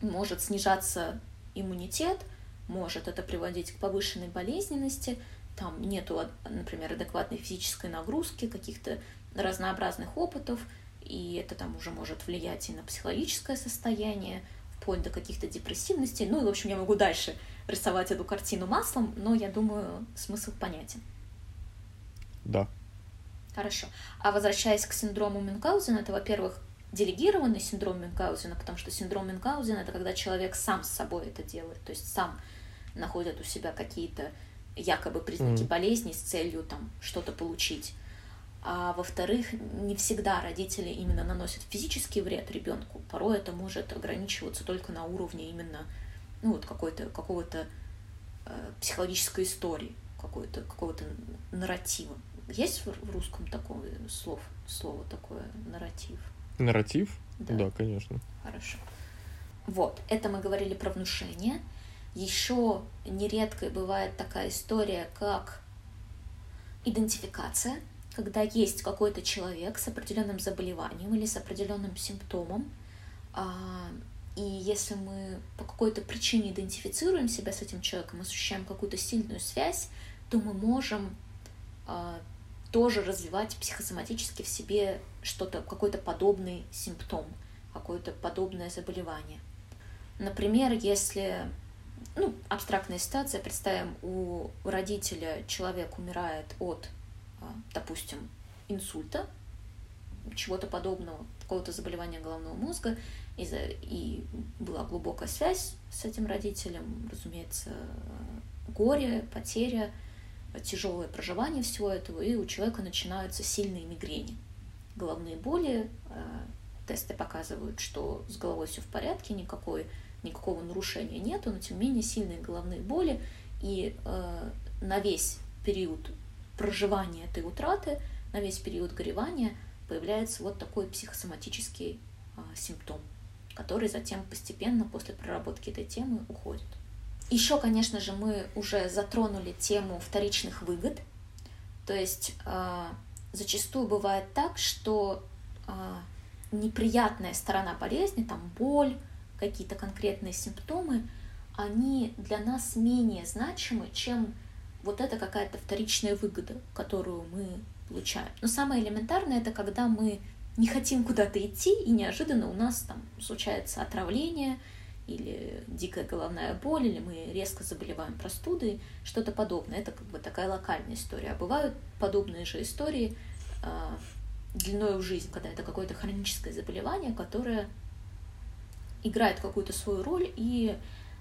может 0.02 0.42
снижаться 0.42 1.20
иммунитет, 1.56 2.20
может 2.70 3.10
это 3.10 3.22
приводить 3.22 3.74
к 3.74 3.80
повышенной 3.80 4.30
болезненности, 4.30 5.20
там 5.58 5.82
нету, 5.82 6.22
например, 6.50 6.94
адекватной 6.94 7.38
физической 7.38 7.90
нагрузки, 7.90 8.48
каких-то 8.48 9.00
разнообразных 9.36 10.16
опытов, 10.16 10.62
и 11.04 11.34
это 11.34 11.54
там 11.54 11.76
уже 11.76 11.92
может 11.92 12.26
влиять 12.28 12.70
и 12.70 12.72
на 12.72 12.84
психологическое 12.84 13.58
состояние, 13.58 14.42
вплоть 14.80 15.02
до 15.02 15.10
каких-то 15.10 15.48
депрессивностей. 15.48 16.28
Ну 16.28 16.40
и, 16.40 16.46
в 16.46 16.48
общем, 16.48 16.70
я 16.70 16.78
могу 16.78 16.96
дальше 16.96 17.36
рисовать 17.68 18.12
эту 18.12 18.24
картину 18.24 18.66
маслом, 18.66 19.14
но 19.18 19.36
я 19.36 19.50
думаю, 19.50 20.06
смысл 20.16 20.52
понятен. 20.60 21.02
Да. 22.46 22.68
Хорошо. 23.54 23.88
А 24.20 24.32
возвращаясь 24.32 24.86
к 24.86 24.94
синдрому 24.94 25.42
Мюнхгаузена, 25.42 26.00
это, 26.00 26.12
во-первых, 26.12 26.60
делегированный 26.94 27.60
синдром 27.60 28.00
Мюнхгаузена, 28.02 28.56
потому 28.56 28.78
что 28.78 28.92
синдром 28.92 29.28
Мюнхгаузена— 29.28 29.78
это 29.80 29.92
когда 29.92 30.14
человек 30.14 30.56
сам 30.56 30.84
с 30.84 30.90
собой 30.90 31.28
это 31.28 31.44
делает, 31.44 31.82
то 31.84 31.92
есть 31.92 32.12
сам 32.14 32.40
находит 32.96 33.40
у 33.40 33.44
себя 33.44 33.72
какие-то 33.72 34.32
якобы 34.76 35.20
признаки 35.20 35.64
mm. 35.64 35.68
болезни 35.68 36.12
с 36.12 36.18
целью 36.18 36.64
там 36.64 36.90
что-то 37.02 37.32
получить. 37.32 37.94
А 38.64 38.94
во-вторых, 38.94 39.54
не 39.54 39.96
всегда 39.96 40.42
родители 40.42 40.90
именно 40.90 41.24
наносят 41.24 41.64
физический 41.70 42.22
вред 42.22 42.52
ребенку. 42.52 43.02
Порой 43.10 43.38
это 43.38 43.52
может 43.52 43.94
ограничиваться 43.94 44.64
только 44.64 44.92
на 44.92 45.06
уровне 45.06 45.50
именно 45.50 45.86
ну, 46.42 46.54
вот 46.54 46.66
какой-то, 46.66 47.08
какого-то 47.08 47.68
э, 48.46 48.72
психологической 48.82 49.44
истории, 49.44 49.96
какой-то, 50.20 50.62
какого-то 50.62 51.06
нарратива. 51.52 52.16
Есть 52.50 52.86
в, 52.86 53.12
русском 53.12 53.48
такое 53.48 53.92
слов, 54.10 54.40
слово 54.68 55.04
такое 55.06 55.44
нарратив? 55.66 56.20
Нарратив? 56.58 57.18
Да. 57.40 57.54
да, 57.56 57.72
конечно. 57.72 58.20
Хорошо. 58.44 58.78
Вот, 59.66 60.02
это 60.10 60.30
мы 60.30 60.40
говорили 60.40 60.74
про 60.74 60.92
внушение. 60.92 61.60
Еще 62.16 62.82
нередко 63.06 63.70
бывает 63.70 64.16
такая 64.18 64.50
история, 64.50 65.10
как 65.20 65.62
идентификация– 66.86 67.80
когда 68.18 68.42
есть 68.42 68.82
какой-то 68.82 69.22
человек 69.22 69.78
с 69.78 69.88
определенным 69.88 70.40
заболеванием 70.40 71.14
или 71.14 71.28
с 71.28 71.38
определенным 71.38 71.96
симптомом, 71.96 72.66
а, 73.32 73.92
и 74.38 74.42
если 74.42 74.94
мы 74.94 75.40
по 75.58 75.64
какой-то 75.66 76.02
причине 76.02 76.52
идентифицируем 76.52 77.28
себя 77.28 77.52
с 77.52 77.64
этим 77.64 77.82
человеком, 77.82 78.22
ощущаем 78.22 78.66
какую-то 78.66 78.96
сильную 78.96 79.40
связь, 79.40 79.90
то 80.30 80.38
мы 80.38 80.54
можем 80.54 81.16
а, 81.88 82.20
тоже 82.72 83.04
развивать 83.04 83.56
психосоматически 83.58 84.44
в 84.44 84.48
себе 84.48 85.02
что-то, 85.24 85.64
какой-то 85.64 85.98
подобный 85.98 86.64
симптом, 86.72 87.26
какое-то 87.74 88.12
подобное 88.12 88.70
заболевание. 88.70 89.40
Например, 90.20 90.72
если, 90.72 91.50
ну, 92.16 92.32
абстрактная 92.48 93.00
ситуация, 93.00 93.42
представим, 93.42 93.96
у 94.04 94.52
родителя 94.64 95.44
человек 95.48 95.98
умирает 95.98 96.46
от 96.60 96.88
а, 97.42 97.46
допустим, 97.74 98.30
инсульта, 98.68 99.28
чего-то 100.36 100.68
подобного, 100.68 101.26
какого-то 101.42 101.72
заболевания 101.72 102.20
головного 102.20 102.54
мозга, 102.54 102.98
и, 103.38 103.46
за, 103.46 103.58
и 103.82 104.24
была 104.60 104.84
глубокая 104.84 105.28
связь 105.28 105.76
с 105.92 106.06
этим 106.06 106.26
родителем, 106.26 107.08
разумеется, 107.12 107.72
горе, 108.68 109.26
потеря, 109.32 109.92
тяжелое 110.64 111.08
проживание 111.08 111.62
всего 111.64 111.90
этого, 111.90 112.22
и 112.22 112.36
у 112.36 112.46
человека 112.46 112.82
начинаются 112.82 113.44
сильные 113.44 113.86
мигрени, 113.86 114.36
головные 114.96 115.36
боли. 115.36 115.90
Э, 116.10 116.46
тесты 116.88 117.14
показывают, 117.14 117.80
что 117.80 118.26
с 118.28 118.38
головой 118.38 118.66
все 118.68 118.82
в 118.82 118.88
порядке, 118.88 119.34
никакой, 119.34 119.86
никакого 120.24 120.64
нарушения 120.64 121.20
нету, 121.20 121.52
но 121.52 121.60
тем 121.60 121.80
не 121.80 121.88
менее 121.88 122.04
сильные 122.04 122.42
головные 122.42 122.82
боли, 122.82 123.22
и 123.62 123.96
э, 124.04 124.50
на 124.82 125.00
весь 125.00 125.40
период 125.64 126.00
проживания 126.58 127.26
этой 127.26 127.44
утраты, 127.44 128.00
на 128.34 128.40
весь 128.40 128.58
период 128.58 128.94
горевания 128.94 129.56
появляется 129.88 130.42
вот 130.44 130.58
такой 130.58 130.88
психосоматический 130.88 132.00
э, 132.36 132.42
симптом 132.56 133.00
который 133.58 133.90
затем 133.90 134.24
постепенно 134.30 134.84
после 134.84 135.16
проработки 135.16 135.72
этой 135.72 135.84
темы 135.84 136.24
уходит. 136.30 136.68
Еще, 137.32 137.60
конечно 137.60 138.00
же, 138.00 138.14
мы 138.14 138.46
уже 138.54 138.88
затронули 138.88 139.56
тему 139.58 140.00
вторичных 140.00 140.62
выгод. 140.62 141.00
То 141.88 141.96
есть 141.96 142.36
э, 142.46 142.86
зачастую 143.34 143.88
бывает 143.88 144.32
так, 144.36 144.60
что 144.60 145.24
э, 145.68 145.72
неприятная 146.52 147.34
сторона 147.34 147.74
болезни, 147.74 148.24
там 148.24 148.40
боль, 148.60 148.96
какие-то 149.40 149.74
конкретные 149.74 150.34
симптомы, 150.34 151.08
они 151.56 152.14
для 152.18 152.38
нас 152.38 152.76
менее 152.76 153.26
значимы, 153.26 153.90
чем 153.92 154.36
вот 154.84 155.02
эта 155.02 155.18
какая-то 155.18 155.58
вторичная 155.58 156.16
выгода, 156.16 156.62
которую 156.76 157.26
мы 157.32 157.48
получаем. 157.90 158.30
Но 158.44 158.48
самое 158.48 158.84
элементарное 158.84 159.42
это 159.42 159.52
когда 159.52 159.88
мы 159.88 160.20
не 160.58 160.68
хотим 160.68 161.04
куда-то 161.04 161.40
идти, 161.40 161.74
и 161.84 161.92
неожиданно 161.92 162.50
у 162.50 162.54
нас 162.54 162.82
там 162.82 163.02
случается 163.20 163.82
отравление 163.82 164.60
или 165.06 165.64
дикая 165.68 166.04
головная 166.04 166.54
боль, 166.56 166.88
или 166.88 167.00
мы 167.00 167.32
резко 167.32 167.64
заболеваем 167.64 168.14
простудой, 168.16 168.82
что-то 169.04 169.32
подобное. 169.32 169.80
Это 169.80 169.92
как 169.92 170.06
бы 170.08 170.20
такая 170.20 170.50
локальная 170.50 170.96
история. 170.96 171.32
А 171.32 171.36
бывают 171.36 171.76
подобные 172.00 172.44
же 172.44 172.62
истории 172.62 173.16
э, 173.64 173.98
длиной 174.56 174.98
в 174.98 175.02
жизнь, 175.02 175.32
когда 175.32 175.50
это 175.50 175.64
какое-то 175.64 175.94
хроническое 175.94 176.52
заболевание, 176.52 177.14
которое 177.14 177.70
играет 179.04 179.40
какую-то 179.40 179.72
свою 179.72 180.04
роль 180.04 180.32
и 180.36 180.76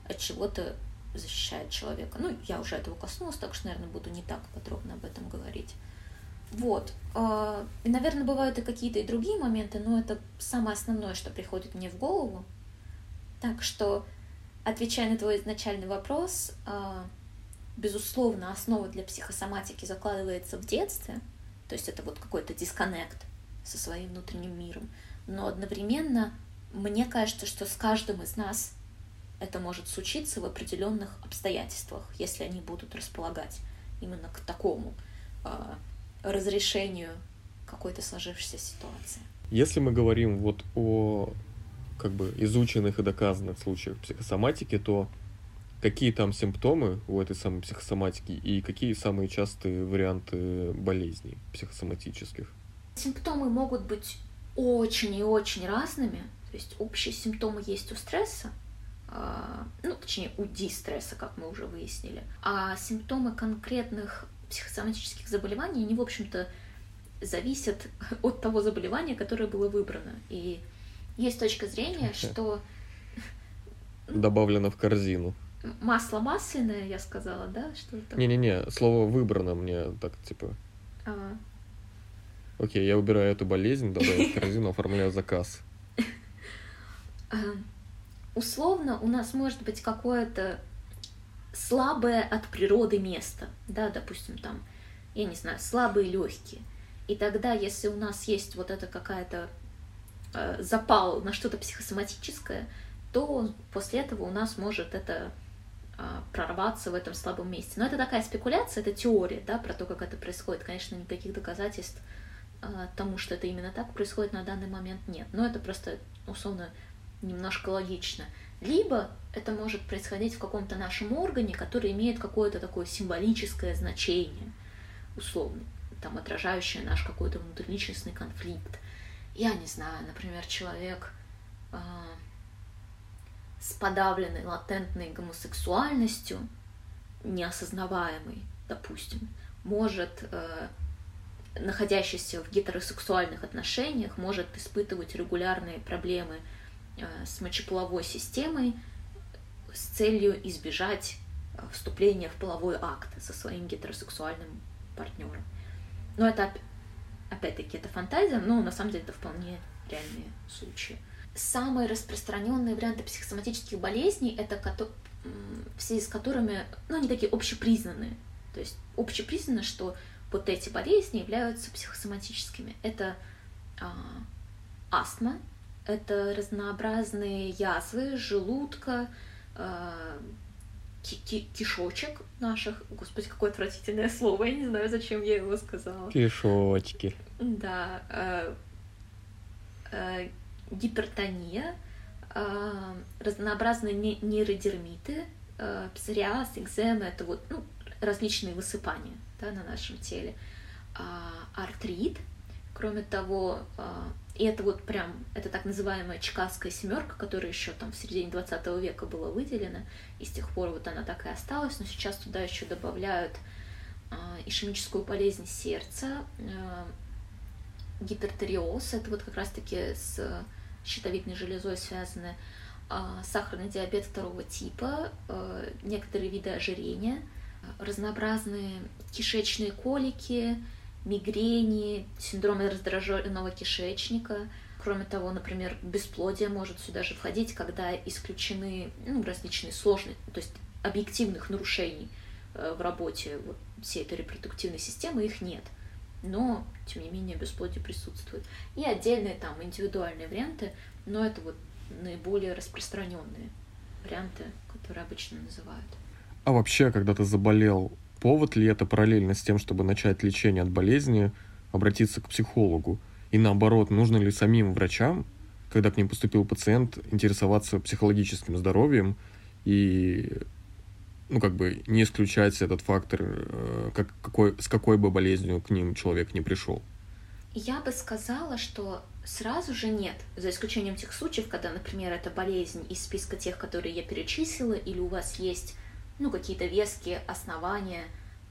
от 0.08 0.18
чего-то 0.18 0.74
защищает 1.14 1.70
человека. 1.70 2.18
Ну, 2.18 2.36
я 2.48 2.60
уже 2.60 2.76
этого 2.76 2.94
коснулась, 2.94 3.36
так 3.36 3.54
что, 3.54 3.68
наверное, 3.68 3.88
буду 3.88 4.10
не 4.10 4.22
так 4.22 4.40
подробно 4.54 4.94
об 4.94 5.04
этом 5.04 5.28
говорить. 5.28 5.74
Вот. 6.52 6.92
А, 7.14 7.66
и, 7.84 7.88
наверное, 7.88 8.24
бывают 8.24 8.58
и 8.58 8.62
какие-то 8.62 8.98
и 8.98 9.06
другие 9.06 9.38
моменты, 9.38 9.78
но 9.78 9.98
это 9.98 10.18
самое 10.38 10.74
основное, 10.74 11.14
что 11.14 11.30
приходит 11.30 11.74
мне 11.74 11.90
в 11.90 11.98
голову. 11.98 12.44
Так 13.40 13.62
что, 13.62 14.06
отвечая 14.64 15.10
на 15.10 15.18
твой 15.18 15.38
изначальный 15.38 15.86
вопрос, 15.86 16.52
а, 16.66 17.06
безусловно, 17.76 18.50
основа 18.50 18.88
для 18.88 19.02
психосоматики 19.02 19.84
закладывается 19.84 20.56
в 20.58 20.66
детстве, 20.66 21.20
то 21.68 21.74
есть 21.74 21.88
это 21.88 22.02
вот 22.02 22.18
какой-то 22.18 22.54
дисконнект 22.54 23.26
со 23.64 23.78
своим 23.78 24.10
внутренним 24.10 24.56
миром, 24.58 24.88
но 25.26 25.46
одновременно 25.48 26.32
мне 26.72 27.04
кажется, 27.06 27.46
что 27.46 27.66
с 27.66 27.74
каждым 27.74 28.22
из 28.22 28.36
нас 28.36 28.72
это 29.40 29.58
может 29.58 29.88
случиться 29.88 30.40
в 30.40 30.44
определенных 30.44 31.18
обстоятельствах, 31.24 32.02
если 32.18 32.44
они 32.44 32.60
будут 32.60 32.94
располагать 32.94 33.60
именно 34.00 34.28
к 34.28 34.40
такому 34.40 34.94
а, 35.44 35.78
разрешению 36.22 37.10
какой-то 37.66 38.02
сложившейся 38.02 38.58
ситуации. 38.58 39.20
Если 39.50 39.80
мы 39.80 39.92
говорим 39.92 40.38
вот 40.38 40.64
о 40.74 41.32
как 41.98 42.12
бы 42.12 42.32
изученных 42.36 42.98
и 42.98 43.02
доказанных 43.02 43.58
случаях 43.58 43.96
психосоматики, 43.98 44.78
то 44.78 45.08
какие 45.80 46.12
там 46.12 46.32
симптомы 46.32 47.00
у 47.08 47.20
этой 47.20 47.36
самой 47.36 47.62
психосоматики 47.62 48.32
и 48.32 48.60
какие 48.60 48.92
самые 48.92 49.28
частые 49.28 49.84
варианты 49.84 50.72
болезней 50.72 51.38
психосоматических? 51.52 52.50
Симптомы 52.96 53.48
могут 53.48 53.82
быть 53.82 54.18
очень 54.56 55.14
и 55.14 55.22
очень 55.22 55.66
разными. 55.66 56.22
То 56.50 56.56
есть 56.56 56.76
общие 56.78 57.12
симптомы 57.12 57.62
есть 57.66 57.92
у 57.92 57.94
стресса, 57.94 58.50
а, 59.08 59.66
ну, 59.82 59.94
точнее, 59.94 60.30
у 60.36 60.44
дистресса, 60.44 61.14
как 61.16 61.36
мы 61.36 61.48
уже 61.48 61.66
выяснили. 61.66 62.24
А 62.42 62.76
симптомы 62.76 63.32
конкретных 63.32 64.26
психосоматических 64.50 65.28
заболеваний, 65.28 65.84
они, 65.84 65.94
в 65.94 66.00
общем-то, 66.00 66.48
зависят 67.20 67.88
от 68.22 68.40
того 68.40 68.62
заболевания, 68.62 69.14
которое 69.14 69.46
было 69.46 69.68
выбрано. 69.68 70.14
И 70.28 70.60
есть 71.16 71.38
точка 71.38 71.66
зрения, 71.66 72.12
что... 72.12 72.60
Добавлено 74.08 74.70
в 74.70 74.76
корзину. 74.76 75.34
Масло 75.80 76.20
масляное, 76.20 76.86
я 76.86 76.98
сказала, 76.98 77.48
да? 77.48 77.74
Что 77.74 77.96
это? 77.96 78.16
Не-не-не, 78.16 78.70
слово 78.70 79.08
выбрано 79.08 79.54
мне 79.54 79.90
так, 80.00 80.12
типа... 80.22 80.54
А. 81.04 81.36
Окей, 82.58 82.86
я 82.86 82.96
убираю 82.96 83.32
эту 83.32 83.44
болезнь, 83.44 83.92
добавляю 83.92 84.30
в 84.30 84.34
корзину, 84.34 84.70
оформляю 84.70 85.10
заказ. 85.10 85.60
Условно 88.34 89.00
у 89.00 89.08
нас 89.08 89.34
может 89.34 89.62
быть 89.62 89.80
какое-то 89.80 90.60
слабое 91.56 92.22
от 92.22 92.46
природы 92.48 92.98
место, 92.98 93.48
да, 93.66 93.88
допустим, 93.88 94.36
там, 94.38 94.62
я 95.14 95.24
не 95.24 95.34
знаю, 95.34 95.58
слабые 95.58 96.10
легкие. 96.10 96.60
И 97.08 97.16
тогда, 97.16 97.52
если 97.52 97.88
у 97.88 97.96
нас 97.96 98.24
есть 98.24 98.56
вот 98.56 98.70
это 98.70 98.86
какая-то 98.86 99.48
э, 100.34 100.62
запал 100.62 101.20
на 101.20 101.32
что-то 101.32 101.56
психосоматическое, 101.56 102.66
то 103.12 103.54
после 103.72 104.00
этого 104.00 104.24
у 104.24 104.30
нас 104.30 104.58
может 104.58 104.94
это 104.94 105.30
э, 105.96 106.02
прорваться 106.32 106.90
в 106.90 106.94
этом 106.94 107.14
слабом 107.14 107.50
месте. 107.50 107.74
Но 107.76 107.86
это 107.86 107.96
такая 107.96 108.22
спекуляция, 108.22 108.82
это 108.82 108.92
теория, 108.92 109.42
да, 109.46 109.58
про 109.58 109.72
то, 109.72 109.86
как 109.86 110.02
это 110.02 110.16
происходит. 110.16 110.64
Конечно, 110.64 110.96
никаких 110.96 111.32
доказательств 111.32 112.00
э, 112.62 112.66
тому, 112.96 113.18
что 113.18 113.34
это 113.34 113.46
именно 113.46 113.70
так 113.70 113.94
происходит 113.94 114.32
на 114.32 114.42
данный 114.42 114.68
момент 114.68 115.00
нет. 115.06 115.28
Но 115.32 115.46
это 115.46 115.58
просто, 115.60 115.98
условно, 116.26 116.70
немножко 117.22 117.70
логично. 117.70 118.24
Либо 118.60 119.10
это 119.32 119.52
может 119.52 119.82
происходить 119.82 120.34
в 120.34 120.38
каком-то 120.38 120.76
нашем 120.76 121.12
органе, 121.12 121.54
который 121.54 121.92
имеет 121.92 122.18
какое-то 122.18 122.58
такое 122.58 122.86
символическое 122.86 123.74
значение, 123.74 124.52
условно, 125.16 125.62
там, 126.00 126.16
отражающее 126.16 126.82
наш 126.82 127.02
какой-то 127.02 127.38
внутриличностный 127.38 128.12
конфликт. 128.12 128.78
Я 129.34 129.52
не 129.54 129.66
знаю, 129.66 130.06
например, 130.06 130.46
человек 130.46 131.12
э, 131.72 131.76
с 133.60 133.72
подавленной 133.74 134.44
латентной 134.44 135.10
гомосексуальностью, 135.12 136.38
неосознаваемой, 137.24 138.42
допустим, 138.68 139.28
может, 139.64 140.24
э, 140.30 140.68
находящийся 141.58 142.42
в 142.42 142.50
гетеросексуальных 142.50 143.44
отношениях, 143.44 144.16
может 144.16 144.46
испытывать 144.56 145.14
регулярные 145.14 145.78
проблемы 145.80 146.40
с 147.24 147.40
мочеполовой 147.40 148.04
системой 148.04 148.74
с 149.72 149.86
целью 149.88 150.40
избежать 150.48 151.18
э, 151.54 151.62
вступления 151.72 152.28
в 152.28 152.34
половой 152.34 152.76
акт 152.80 153.08
со 153.22 153.32
своим 153.32 153.66
гетеросексуальным 153.66 154.60
партнером. 154.96 155.44
Но 156.16 156.26
это, 156.26 156.52
опять-таки, 157.30 157.76
это 157.76 157.88
фантазия, 157.88 158.38
но 158.38 158.62
на 158.62 158.72
самом 158.72 158.90
деле 158.90 159.04
это 159.04 159.12
вполне 159.12 159.58
реальные 159.90 160.32
случаи. 160.48 160.98
Самые 161.34 161.88
распространенные 161.88 162.74
варианты 162.74 163.02
психосоматических 163.02 163.78
болезней 163.78 164.34
это 164.36 164.56
в 165.76 165.82
связи 165.82 166.00
с 166.00 166.08
которыми, 166.08 166.64
ну, 166.88 166.96
они 166.96 167.08
такие 167.08 167.30
общепризнанные. 167.30 168.16
То 168.54 168.60
есть 168.60 168.78
общепризнано, 168.96 169.62
что 169.62 169.96
вот 170.32 170.48
эти 170.48 170.70
болезни 170.70 171.18
являются 171.18 171.70
психосоматическими. 171.70 172.74
Это 172.82 173.16
а, 173.80 173.92
астма, 174.90 175.38
это 175.86 176.34
разнообразные 176.36 177.50
язвы 177.50 178.16
желудка, 178.16 179.08
э, 179.54 180.18
кишочек 181.02 182.20
наших. 182.40 182.82
Господи, 182.90 183.28
какое 183.28 183.50
отвратительное 183.50 184.08
слово, 184.08 184.44
я 184.44 184.54
не 184.54 184.66
знаю, 184.66 184.88
зачем 184.88 185.22
я 185.22 185.36
его 185.36 185.56
сказала. 185.56 186.10
Кишочки. 186.10 187.14
Да. 187.38 188.02
Э, 188.10 188.54
э, 189.92 190.28
гипертония, 190.70 191.76
разнообразные 193.20 193.94
нейродермиты, 193.94 195.24
псориаз, 195.94 196.50
экзема, 196.56 197.04
это 197.04 197.24
вот 197.24 197.40
ну, 197.48 197.62
различные 198.00 198.52
высыпания 198.52 199.14
да, 199.40 199.52
на 199.52 199.62
нашем 199.62 199.96
теле, 199.98 200.34
а, 200.94 201.30
артрит, 201.54 202.18
кроме 202.74 203.02
того, 203.02 203.60
и 204.38 204.44
это 204.44 204.62
вот 204.62 204.82
прям, 204.82 205.24
это 205.34 205.48
так 205.48 205.64
называемая 205.64 206.18
чикагская 206.18 206.70
семерка, 206.70 207.16
которая 207.16 207.48
еще 207.48 207.72
там 207.72 207.92
в 207.92 207.96
середине 207.96 208.30
20 208.30 208.66
века 208.80 209.06
была 209.06 209.30
выделена, 209.30 209.80
и 210.18 210.24
с 210.24 210.30
тех 210.30 210.48
пор 210.50 210.70
вот 210.70 210.86
она 210.88 211.02
так 211.02 211.26
и 211.26 211.28
осталась, 211.28 211.78
но 211.80 211.86
сейчас 211.86 212.16
туда 212.18 212.40
еще 212.40 212.66
добавляют 212.66 213.32
э, 214.10 214.16
ишемическую 214.46 215.04
болезнь 215.04 215.46
сердца, 215.46 216.24
э, 216.38 216.84
гипертериоз, 218.00 218.94
это 218.94 219.10
вот 219.10 219.22
как 219.22 219.34
раз-таки 219.34 219.94
с 219.94 220.44
щитовидной 220.84 221.34
железой 221.34 221.76
связаны, 221.76 222.36
а, 222.88 223.22
сахарный 223.24 223.68
диабет 223.68 224.04
второго 224.04 224.44
типа, 224.44 225.10
а, 225.28 225.64
некоторые 225.82 226.30
виды 226.30 226.50
ожирения, 226.50 227.20
разнообразные 227.78 228.80
кишечные 229.10 229.72
колики, 229.72 230.56
мигрени, 231.06 232.06
синдромы 232.18 232.68
раздраженного 232.68 233.50
кишечника. 233.50 234.48
Кроме 234.82 235.04
того, 235.04 235.32
например, 235.32 235.76
бесплодие 235.82 236.48
может 236.48 236.78
сюда 236.80 237.02
же 237.02 237.14
входить, 237.14 237.54
когда 237.54 237.94
исключены 238.04 238.90
ну, 239.06 239.22
различные 239.22 239.72
сложные, 239.72 240.16
то 240.32 240.40
есть 240.40 240.52
объективных 240.82 241.48
нарушений 241.48 242.08
э, 242.54 242.74
в 242.76 242.80
работе 242.80 243.38
вот, 243.38 243.56
всей 243.82 244.02
этой 244.02 244.18
репродуктивной 244.18 244.78
системы, 244.78 245.24
их 245.24 245.40
нет. 245.40 245.62
Но, 246.22 246.66
тем 246.86 247.02
не 247.02 247.10
менее, 247.10 247.36
бесплодие 247.36 247.82
присутствует. 247.82 248.44
И 248.74 248.84
отдельные 248.84 249.34
там 249.34 249.62
индивидуальные 249.62 250.28
варианты, 250.28 250.72
но 251.04 251.24
это 251.24 251.40
вот 251.40 251.54
наиболее 252.02 252.52
распространенные 252.52 253.48
варианты, 254.04 254.44
которые 254.72 255.04
обычно 255.04 255.40
называют. 255.40 255.86
А 256.44 256.52
вообще, 256.52 256.90
когда 256.90 257.14
ты 257.14 257.24
заболел, 257.24 257.92
повод 258.20 258.56
ли 258.56 258.66
это 258.66 258.86
параллельно 258.86 259.34
с 259.34 259.42
тем, 259.42 259.58
чтобы 259.58 259.84
начать 259.84 260.22
лечение 260.22 260.62
от 260.62 260.70
болезни, 260.70 261.32
обратиться 261.72 262.20
к 262.20 262.28
психологу? 262.28 262.98
И 263.30 263.38
наоборот, 263.38 263.90
нужно 263.90 264.16
ли 264.16 264.30
самим 264.30 264.72
врачам, 264.72 265.26
когда 265.70 265.90
к 265.90 265.96
ним 265.96 266.08
поступил 266.08 266.44
пациент, 266.44 266.98
интересоваться 267.10 267.80
психологическим 267.80 268.56
здоровьем 268.56 269.16
и 269.64 270.32
ну, 271.28 271.40
как 271.40 271.54
бы 271.54 271.82
не 271.86 272.04
исключать 272.04 272.62
этот 272.62 272.82
фактор, 272.82 273.20
э, 273.22 273.90
как, 273.94 274.08
какой, 274.22 274.54
с 274.60 274.68
какой 274.68 274.96
бы 274.96 275.10
болезнью 275.10 275.60
к 275.60 275.70
ним 275.70 275.94
человек 275.94 276.34
не 276.34 276.40
пришел? 276.40 276.82
Я 277.52 277.80
бы 277.80 277.90
сказала, 277.90 278.58
что 278.58 279.02
сразу 279.24 279.74
же 279.74 279.88
нет, 279.88 280.14
за 280.36 280.50
исключением 280.50 280.94
тех 280.94 281.12
случаев, 281.12 281.48
когда, 281.48 281.72
например, 281.72 282.12
это 282.12 282.30
болезнь 282.30 282.84
из 282.88 283.02
списка 283.02 283.36
тех, 283.36 283.58
которые 283.58 283.94
я 283.94 284.02
перечислила, 284.02 284.74
или 284.74 285.00
у 285.00 285.08
вас 285.08 285.40
есть 285.40 285.74
ну, 286.18 286.30
какие-то 286.30 286.66
веские 286.66 287.18
основания 287.26 288.04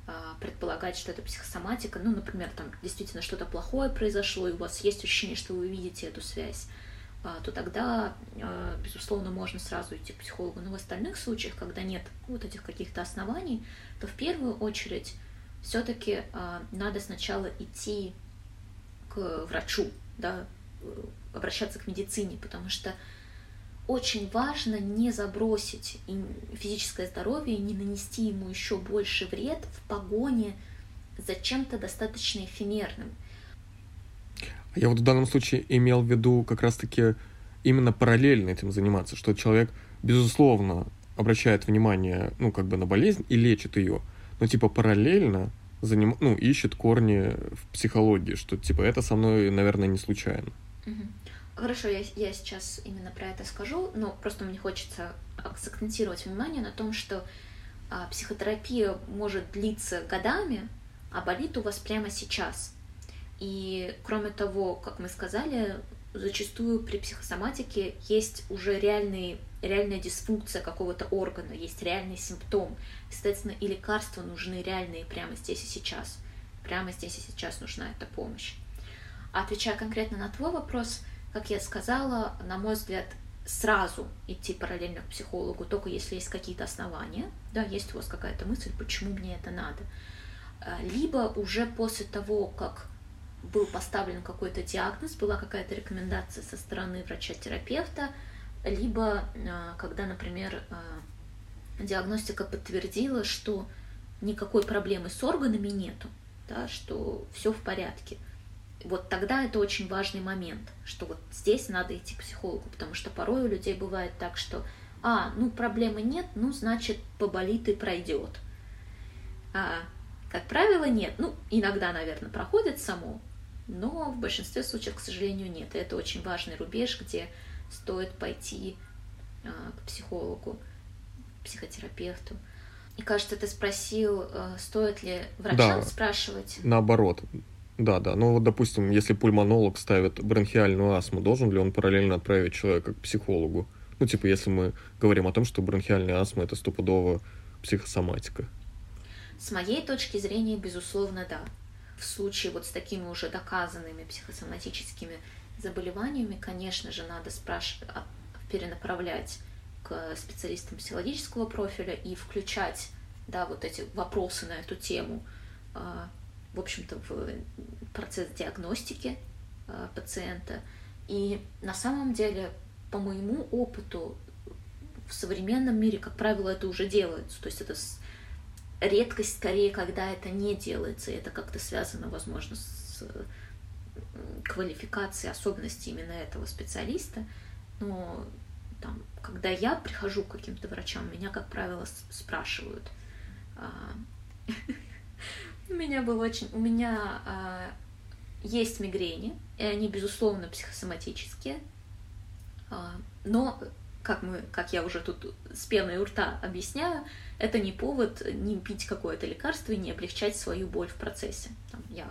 а, 0.08 0.36
предполагать, 0.40 0.98
что 0.98 1.12
это 1.12 1.22
психосоматика, 1.22 2.00
ну, 2.00 2.16
например, 2.16 2.50
там 2.56 2.72
действительно 2.84 3.22
что-то 3.22 3.46
плохое 3.46 3.90
произошло, 3.90 4.48
и 4.48 4.52
у 4.52 4.58
вас 4.58 4.82
есть 4.82 5.04
ощущение, 5.04 5.36
что 5.36 5.54
вы 5.54 5.68
видите 5.68 6.08
эту 6.08 6.22
связь, 6.22 6.68
а, 7.24 7.40
то 7.42 7.52
тогда, 7.52 8.14
а, 8.42 8.78
безусловно, 8.84 9.32
можно 9.32 9.60
сразу 9.60 9.96
идти 9.96 10.14
к 10.14 10.18
психологу. 10.18 10.60
Но 10.62 10.72
в 10.72 10.76
остальных 10.76 11.18
случаях, 11.18 11.56
когда 11.56 11.82
нет 11.82 12.04
вот 12.28 12.46
этих 12.46 12.62
каких-то 12.62 13.02
оснований, 13.02 13.66
то 14.00 14.06
в 14.06 14.14
первую 14.14 14.56
очередь 14.58 15.16
все-таки 15.64 16.22
надо 16.72 17.00
сначала 17.00 17.50
идти 17.58 18.14
к 19.10 19.46
врачу, 19.48 19.90
да, 20.18 20.46
э, 20.82 21.04
обращаться 21.34 21.80
к 21.80 21.88
медицине, 21.88 22.38
потому 22.38 22.70
что 22.70 22.94
очень 23.88 24.30
важно 24.32 24.80
не 24.80 25.12
забросить 25.12 26.00
физическое 26.54 27.08
здоровье, 27.08 27.58
не 27.58 27.74
нанести 27.74 28.28
ему 28.28 28.50
еще 28.50 28.78
больше 28.78 29.28
вред 29.28 29.60
в 29.72 29.88
погоне 29.88 30.54
за 31.18 31.36
чем-то 31.36 31.78
достаточно 31.78 32.40
эфемерным. 32.46 33.10
Я 34.76 34.90
вот 34.90 35.00
в 35.00 35.04
данном 35.04 35.26
случае 35.26 35.66
имел 35.70 36.02
в 36.02 36.10
виду 36.10 36.44
как 36.44 36.62
раз-таки 36.62 37.16
именно 37.64 37.94
параллельно 37.94 38.50
этим 38.50 38.72
заниматься, 38.72 39.16
что 39.16 39.34
человек, 39.34 39.72
безусловно, 40.04 40.88
обращает 41.16 41.68
внимание, 41.68 42.34
ну, 42.40 42.52
как 42.52 42.66
бы 42.66 42.78
на 42.78 42.86
болезнь 42.86 43.26
и 43.30 43.36
лечит 43.36 43.78
ее, 43.78 44.02
но 44.40 44.48
типа 44.48 44.68
параллельно 44.68 45.50
заним... 45.82 46.18
ну, 46.20 46.36
ищет 46.36 46.76
корни 46.76 47.34
в 47.54 47.68
психологии, 47.72 48.36
что 48.36 48.58
типа 48.58 48.82
это 48.82 49.02
со 49.02 49.16
мной, 49.16 49.50
наверное, 49.50 49.88
не 49.88 49.98
случайно. 49.98 50.52
Угу. 50.86 51.08
Хорошо, 51.56 51.88
я, 51.88 52.04
я 52.18 52.34
сейчас 52.34 52.82
именно 52.84 53.12
про 53.12 53.28
это 53.28 53.46
скажу, 53.46 53.90
но 53.96 54.12
просто 54.22 54.44
мне 54.44 54.60
хочется 54.60 55.14
сакцентировать 55.58 56.26
внимание 56.26 56.62
на 56.62 56.72
том, 56.72 56.92
что 56.92 57.26
а, 57.90 58.08
психотерапия 58.08 58.98
может 59.08 59.52
длиться 59.52 60.02
годами, 60.02 60.68
а 61.14 61.22
болит 61.22 61.56
у 61.56 61.62
вас 61.62 61.80
прямо 61.80 62.10
сейчас. 62.10 62.74
И 63.40 63.96
кроме 64.04 64.32
того, 64.32 64.76
как 64.76 65.00
мы 65.00 65.08
сказали, 65.08 65.78
зачастую 66.14 66.84
при 66.84 66.98
психосоматике 66.98 67.96
есть 68.10 68.44
уже 68.50 68.78
реальный, 68.78 69.38
реальная 69.62 70.00
дисфункция 70.00 70.62
какого-то 70.62 71.06
органа, 71.06 71.54
есть 71.54 71.82
реальный 71.82 72.18
симптом. 72.18 72.76
Соответственно, 73.10 73.54
и 73.62 73.68
лекарства 73.68 74.24
нужны 74.24 74.62
реальные 74.62 75.06
прямо 75.06 75.36
здесь 75.38 75.64
и 75.64 75.68
сейчас. 75.68 76.18
Прямо 76.64 76.92
здесь 76.92 77.18
и 77.18 77.22
сейчас 77.22 77.62
нужна 77.62 77.92
эта 77.92 78.08
помощь. 78.08 78.56
Отвечая 79.32 79.78
конкретно 79.78 80.18
на 80.18 80.28
твой 80.28 80.52
вопрос– 80.52 81.00
как 81.36 81.50
я 81.50 81.60
сказала, 81.60 82.32
на 82.48 82.58
мой 82.58 82.76
взгляд, 82.76 83.08
сразу 83.46 84.08
идти 84.26 84.54
параллельно 84.54 85.02
к 85.02 85.10
психологу, 85.10 85.66
только 85.66 85.90
если 85.90 86.16
есть 86.16 86.30
какие-то 86.30 86.64
основания, 86.64 87.30
да, 87.54 87.62
есть 87.62 87.94
у 87.94 87.98
вас 87.98 88.08
какая-то 88.08 88.46
мысль, 88.46 88.72
почему 88.80 89.14
мне 89.14 89.36
это 89.36 89.52
надо. 89.52 89.84
А, 90.62 90.82
либо 90.82 91.34
уже 91.36 91.66
после 91.66 92.06
того, 92.06 92.48
как 92.48 92.88
был 93.44 93.66
поставлен 93.66 94.22
какой-то 94.22 94.64
диагноз, 94.64 95.16
была 95.16 95.36
какая-то 95.36 95.76
рекомендация 95.76 96.42
со 96.42 96.56
стороны 96.56 97.04
врача-терапевта, 97.04 98.12
либо 98.64 99.26
а, 99.36 99.76
когда, 99.78 100.06
например, 100.06 100.64
а, 100.70 101.84
диагностика 101.84 102.46
подтвердила, 102.46 103.26
что 103.26 103.68
никакой 104.22 104.64
проблемы 104.64 105.10
с 105.10 105.22
органами 105.22 105.68
нету, 105.68 106.08
да, 106.48 106.70
что 106.70 107.28
все 107.34 107.52
в 107.52 107.58
порядке 107.58 108.20
вот 108.86 109.10
тогда 109.10 109.44
это 109.44 109.60
очень 109.60 109.88
важный 109.88 110.22
момент, 110.22 110.72
что 110.84 111.06
вот 111.06 111.18
здесь 111.32 111.70
надо 111.70 111.98
идти 111.98 112.16
к 112.16 112.20
психологу, 112.20 112.64
потому 112.72 112.94
что 112.94 113.10
порой 113.10 113.44
у 113.44 113.48
людей 113.48 113.74
бывает 113.74 114.12
так, 114.20 114.38
что 114.38 114.64
а, 115.02 115.32
ну 115.36 115.50
проблемы 115.50 116.02
нет, 116.02 116.26
ну 116.36 116.52
значит 116.52 116.98
поболит 117.20 117.68
и 117.68 117.76
пройдет. 117.76 118.32
А, 119.54 119.80
как 120.32 120.48
правило, 120.48 120.86
нет. 120.86 121.14
Ну, 121.18 121.34
иногда, 121.50 121.94
наверное, 121.94 122.30
проходит 122.30 122.80
само, 122.80 123.22
но 123.68 124.12
в 124.12 124.18
большинстве 124.18 124.64
случаев, 124.64 124.96
к 124.96 125.00
сожалению, 125.00 125.50
нет. 125.50 125.74
И 125.76 125.78
это 125.78 125.96
очень 125.96 126.22
важный 126.22 126.56
рубеж, 126.58 127.00
где 127.00 127.28
стоит 127.72 128.12
пойти 128.12 128.76
а, 129.44 129.72
к 129.78 129.84
психологу, 129.84 130.58
психотерапевту. 131.44 132.36
И 132.98 133.02
кажется, 133.02 133.38
ты 133.38 133.48
спросил, 133.48 134.24
а, 134.34 134.58
стоит 134.58 135.04
ли 135.04 135.22
врачам 135.38 135.80
да, 135.80 135.84
спрашивать. 135.84 136.60
Наоборот, 136.64 137.22
да, 137.78 138.00
да. 138.00 138.16
Ну 138.16 138.34
вот, 138.34 138.44
допустим, 138.44 138.90
если 138.90 139.14
пульмонолог 139.14 139.78
ставит 139.78 140.24
бронхиальную 140.24 140.96
астму, 140.96 141.20
должен 141.20 141.52
ли 141.52 141.58
он 141.58 141.72
параллельно 141.72 142.16
отправить 142.16 142.54
человека 142.54 142.94
к 142.94 142.98
психологу? 142.98 143.68
Ну, 144.00 144.08
типа, 144.08 144.28
если 144.28 144.50
мы 144.50 144.74
говорим 145.00 145.28
о 145.28 145.32
том, 145.32 145.46
что 145.46 145.62
бронхиальная 145.62 146.20
астма 146.20 146.44
это 146.44 146.56
стопудово 146.56 147.22
психосоматика. 147.64 148.48
С 149.40 149.52
моей 149.52 149.86
точки 149.86 150.18
зрения, 150.18 150.56
безусловно, 150.56 151.26
да. 151.30 151.42
В 151.98 152.04
случае 152.04 152.52
вот 152.52 152.66
с 152.66 152.70
такими 152.70 153.06
уже 153.08 153.30
доказанными 153.30 154.04
психосоматическими 154.04 155.18
заболеваниями, 155.62 156.38
конечно 156.40 156.92
же, 156.92 157.04
надо 157.08 157.30
спрашивать, 157.32 157.90
перенаправлять 158.52 159.40
к 159.84 160.16
специалистам 160.16 160.78
психологического 160.78 161.46
профиля 161.46 161.94
и 161.94 162.16
включать, 162.16 162.90
да, 163.28 163.46
вот 163.46 163.64
эти 163.64 163.84
вопросы 163.94 164.46
на 164.46 164.54
эту 164.54 164.76
тему 164.76 165.24
а, 165.74 166.10
в 166.56 166.60
общем-то, 166.60 166.98
в 167.10 167.92
процесс 167.94 168.30
диагностики 168.30 169.18
э, 169.68 169.88
пациента. 169.94 170.62
И 171.08 171.42
на 171.62 171.74
самом 171.74 172.14
деле, 172.14 172.52
по 172.92 172.98
моему 172.98 173.48
опыту, 173.52 174.18
в 175.08 175.14
современном 175.14 175.76
мире, 175.76 176.00
как 176.00 176.16
правило, 176.16 176.50
это 176.50 176.68
уже 176.68 176.88
делается. 176.88 177.42
То 177.42 177.48
есть 177.48 177.62
это 177.62 177.76
редкость 178.82 179.38
скорее, 179.38 179.72
когда 179.72 180.10
это 180.10 180.30
не 180.30 180.56
делается, 180.56 181.12
и 181.12 181.16
это 181.16 181.30
как-то 181.30 181.60
связано, 181.60 182.10
возможно, 182.10 182.56
с 182.56 183.04
квалификацией, 184.44 185.32
особенностей 185.32 185.92
именно 185.92 186.12
этого 186.12 186.46
специалиста. 186.46 187.26
Но 187.80 188.26
там, 188.82 189.04
когда 189.22 189.50
я 189.50 189.76
прихожу 189.76 190.24
к 190.24 190.30
каким-то 190.30 190.68
врачам, 190.68 191.12
меня, 191.12 191.30
как 191.30 191.48
правило, 191.48 191.86
спрашивают, 192.10 192.84
а, 193.58 193.72
У 195.70 195.74
меня 195.74 196.02
был 196.02 196.20
очень... 196.20 196.50
У 196.54 196.60
меня 196.60 197.22
а, 197.26 197.72
есть 198.44 198.80
мигрени, 198.80 199.34
и 199.58 199.64
они, 199.64 199.88
безусловно, 199.88 200.48
психосоматические. 200.48 201.58
А, 202.70 202.92
но, 203.24 203.60
как, 204.04 204.22
мы, 204.22 204.44
как 204.52 204.74
я 204.74 204.84
уже 204.84 205.00
тут 205.00 205.34
с 205.54 205.66
пеной 205.66 205.98
у 205.98 206.06
рта 206.06 206.40
объясняю, 206.44 207.04
это 207.40 207.60
не 207.60 207.72
повод 207.72 208.22
не 208.32 208.60
пить 208.60 208.86
какое-то 208.86 209.26
лекарство 209.26 209.72
и 209.72 209.78
не 209.78 209.92
облегчать 209.92 210.36
свою 210.36 210.68
боль 210.68 210.88
в 210.88 210.96
процессе. 210.96 211.50
Там, 211.72 211.82
я 211.90 212.08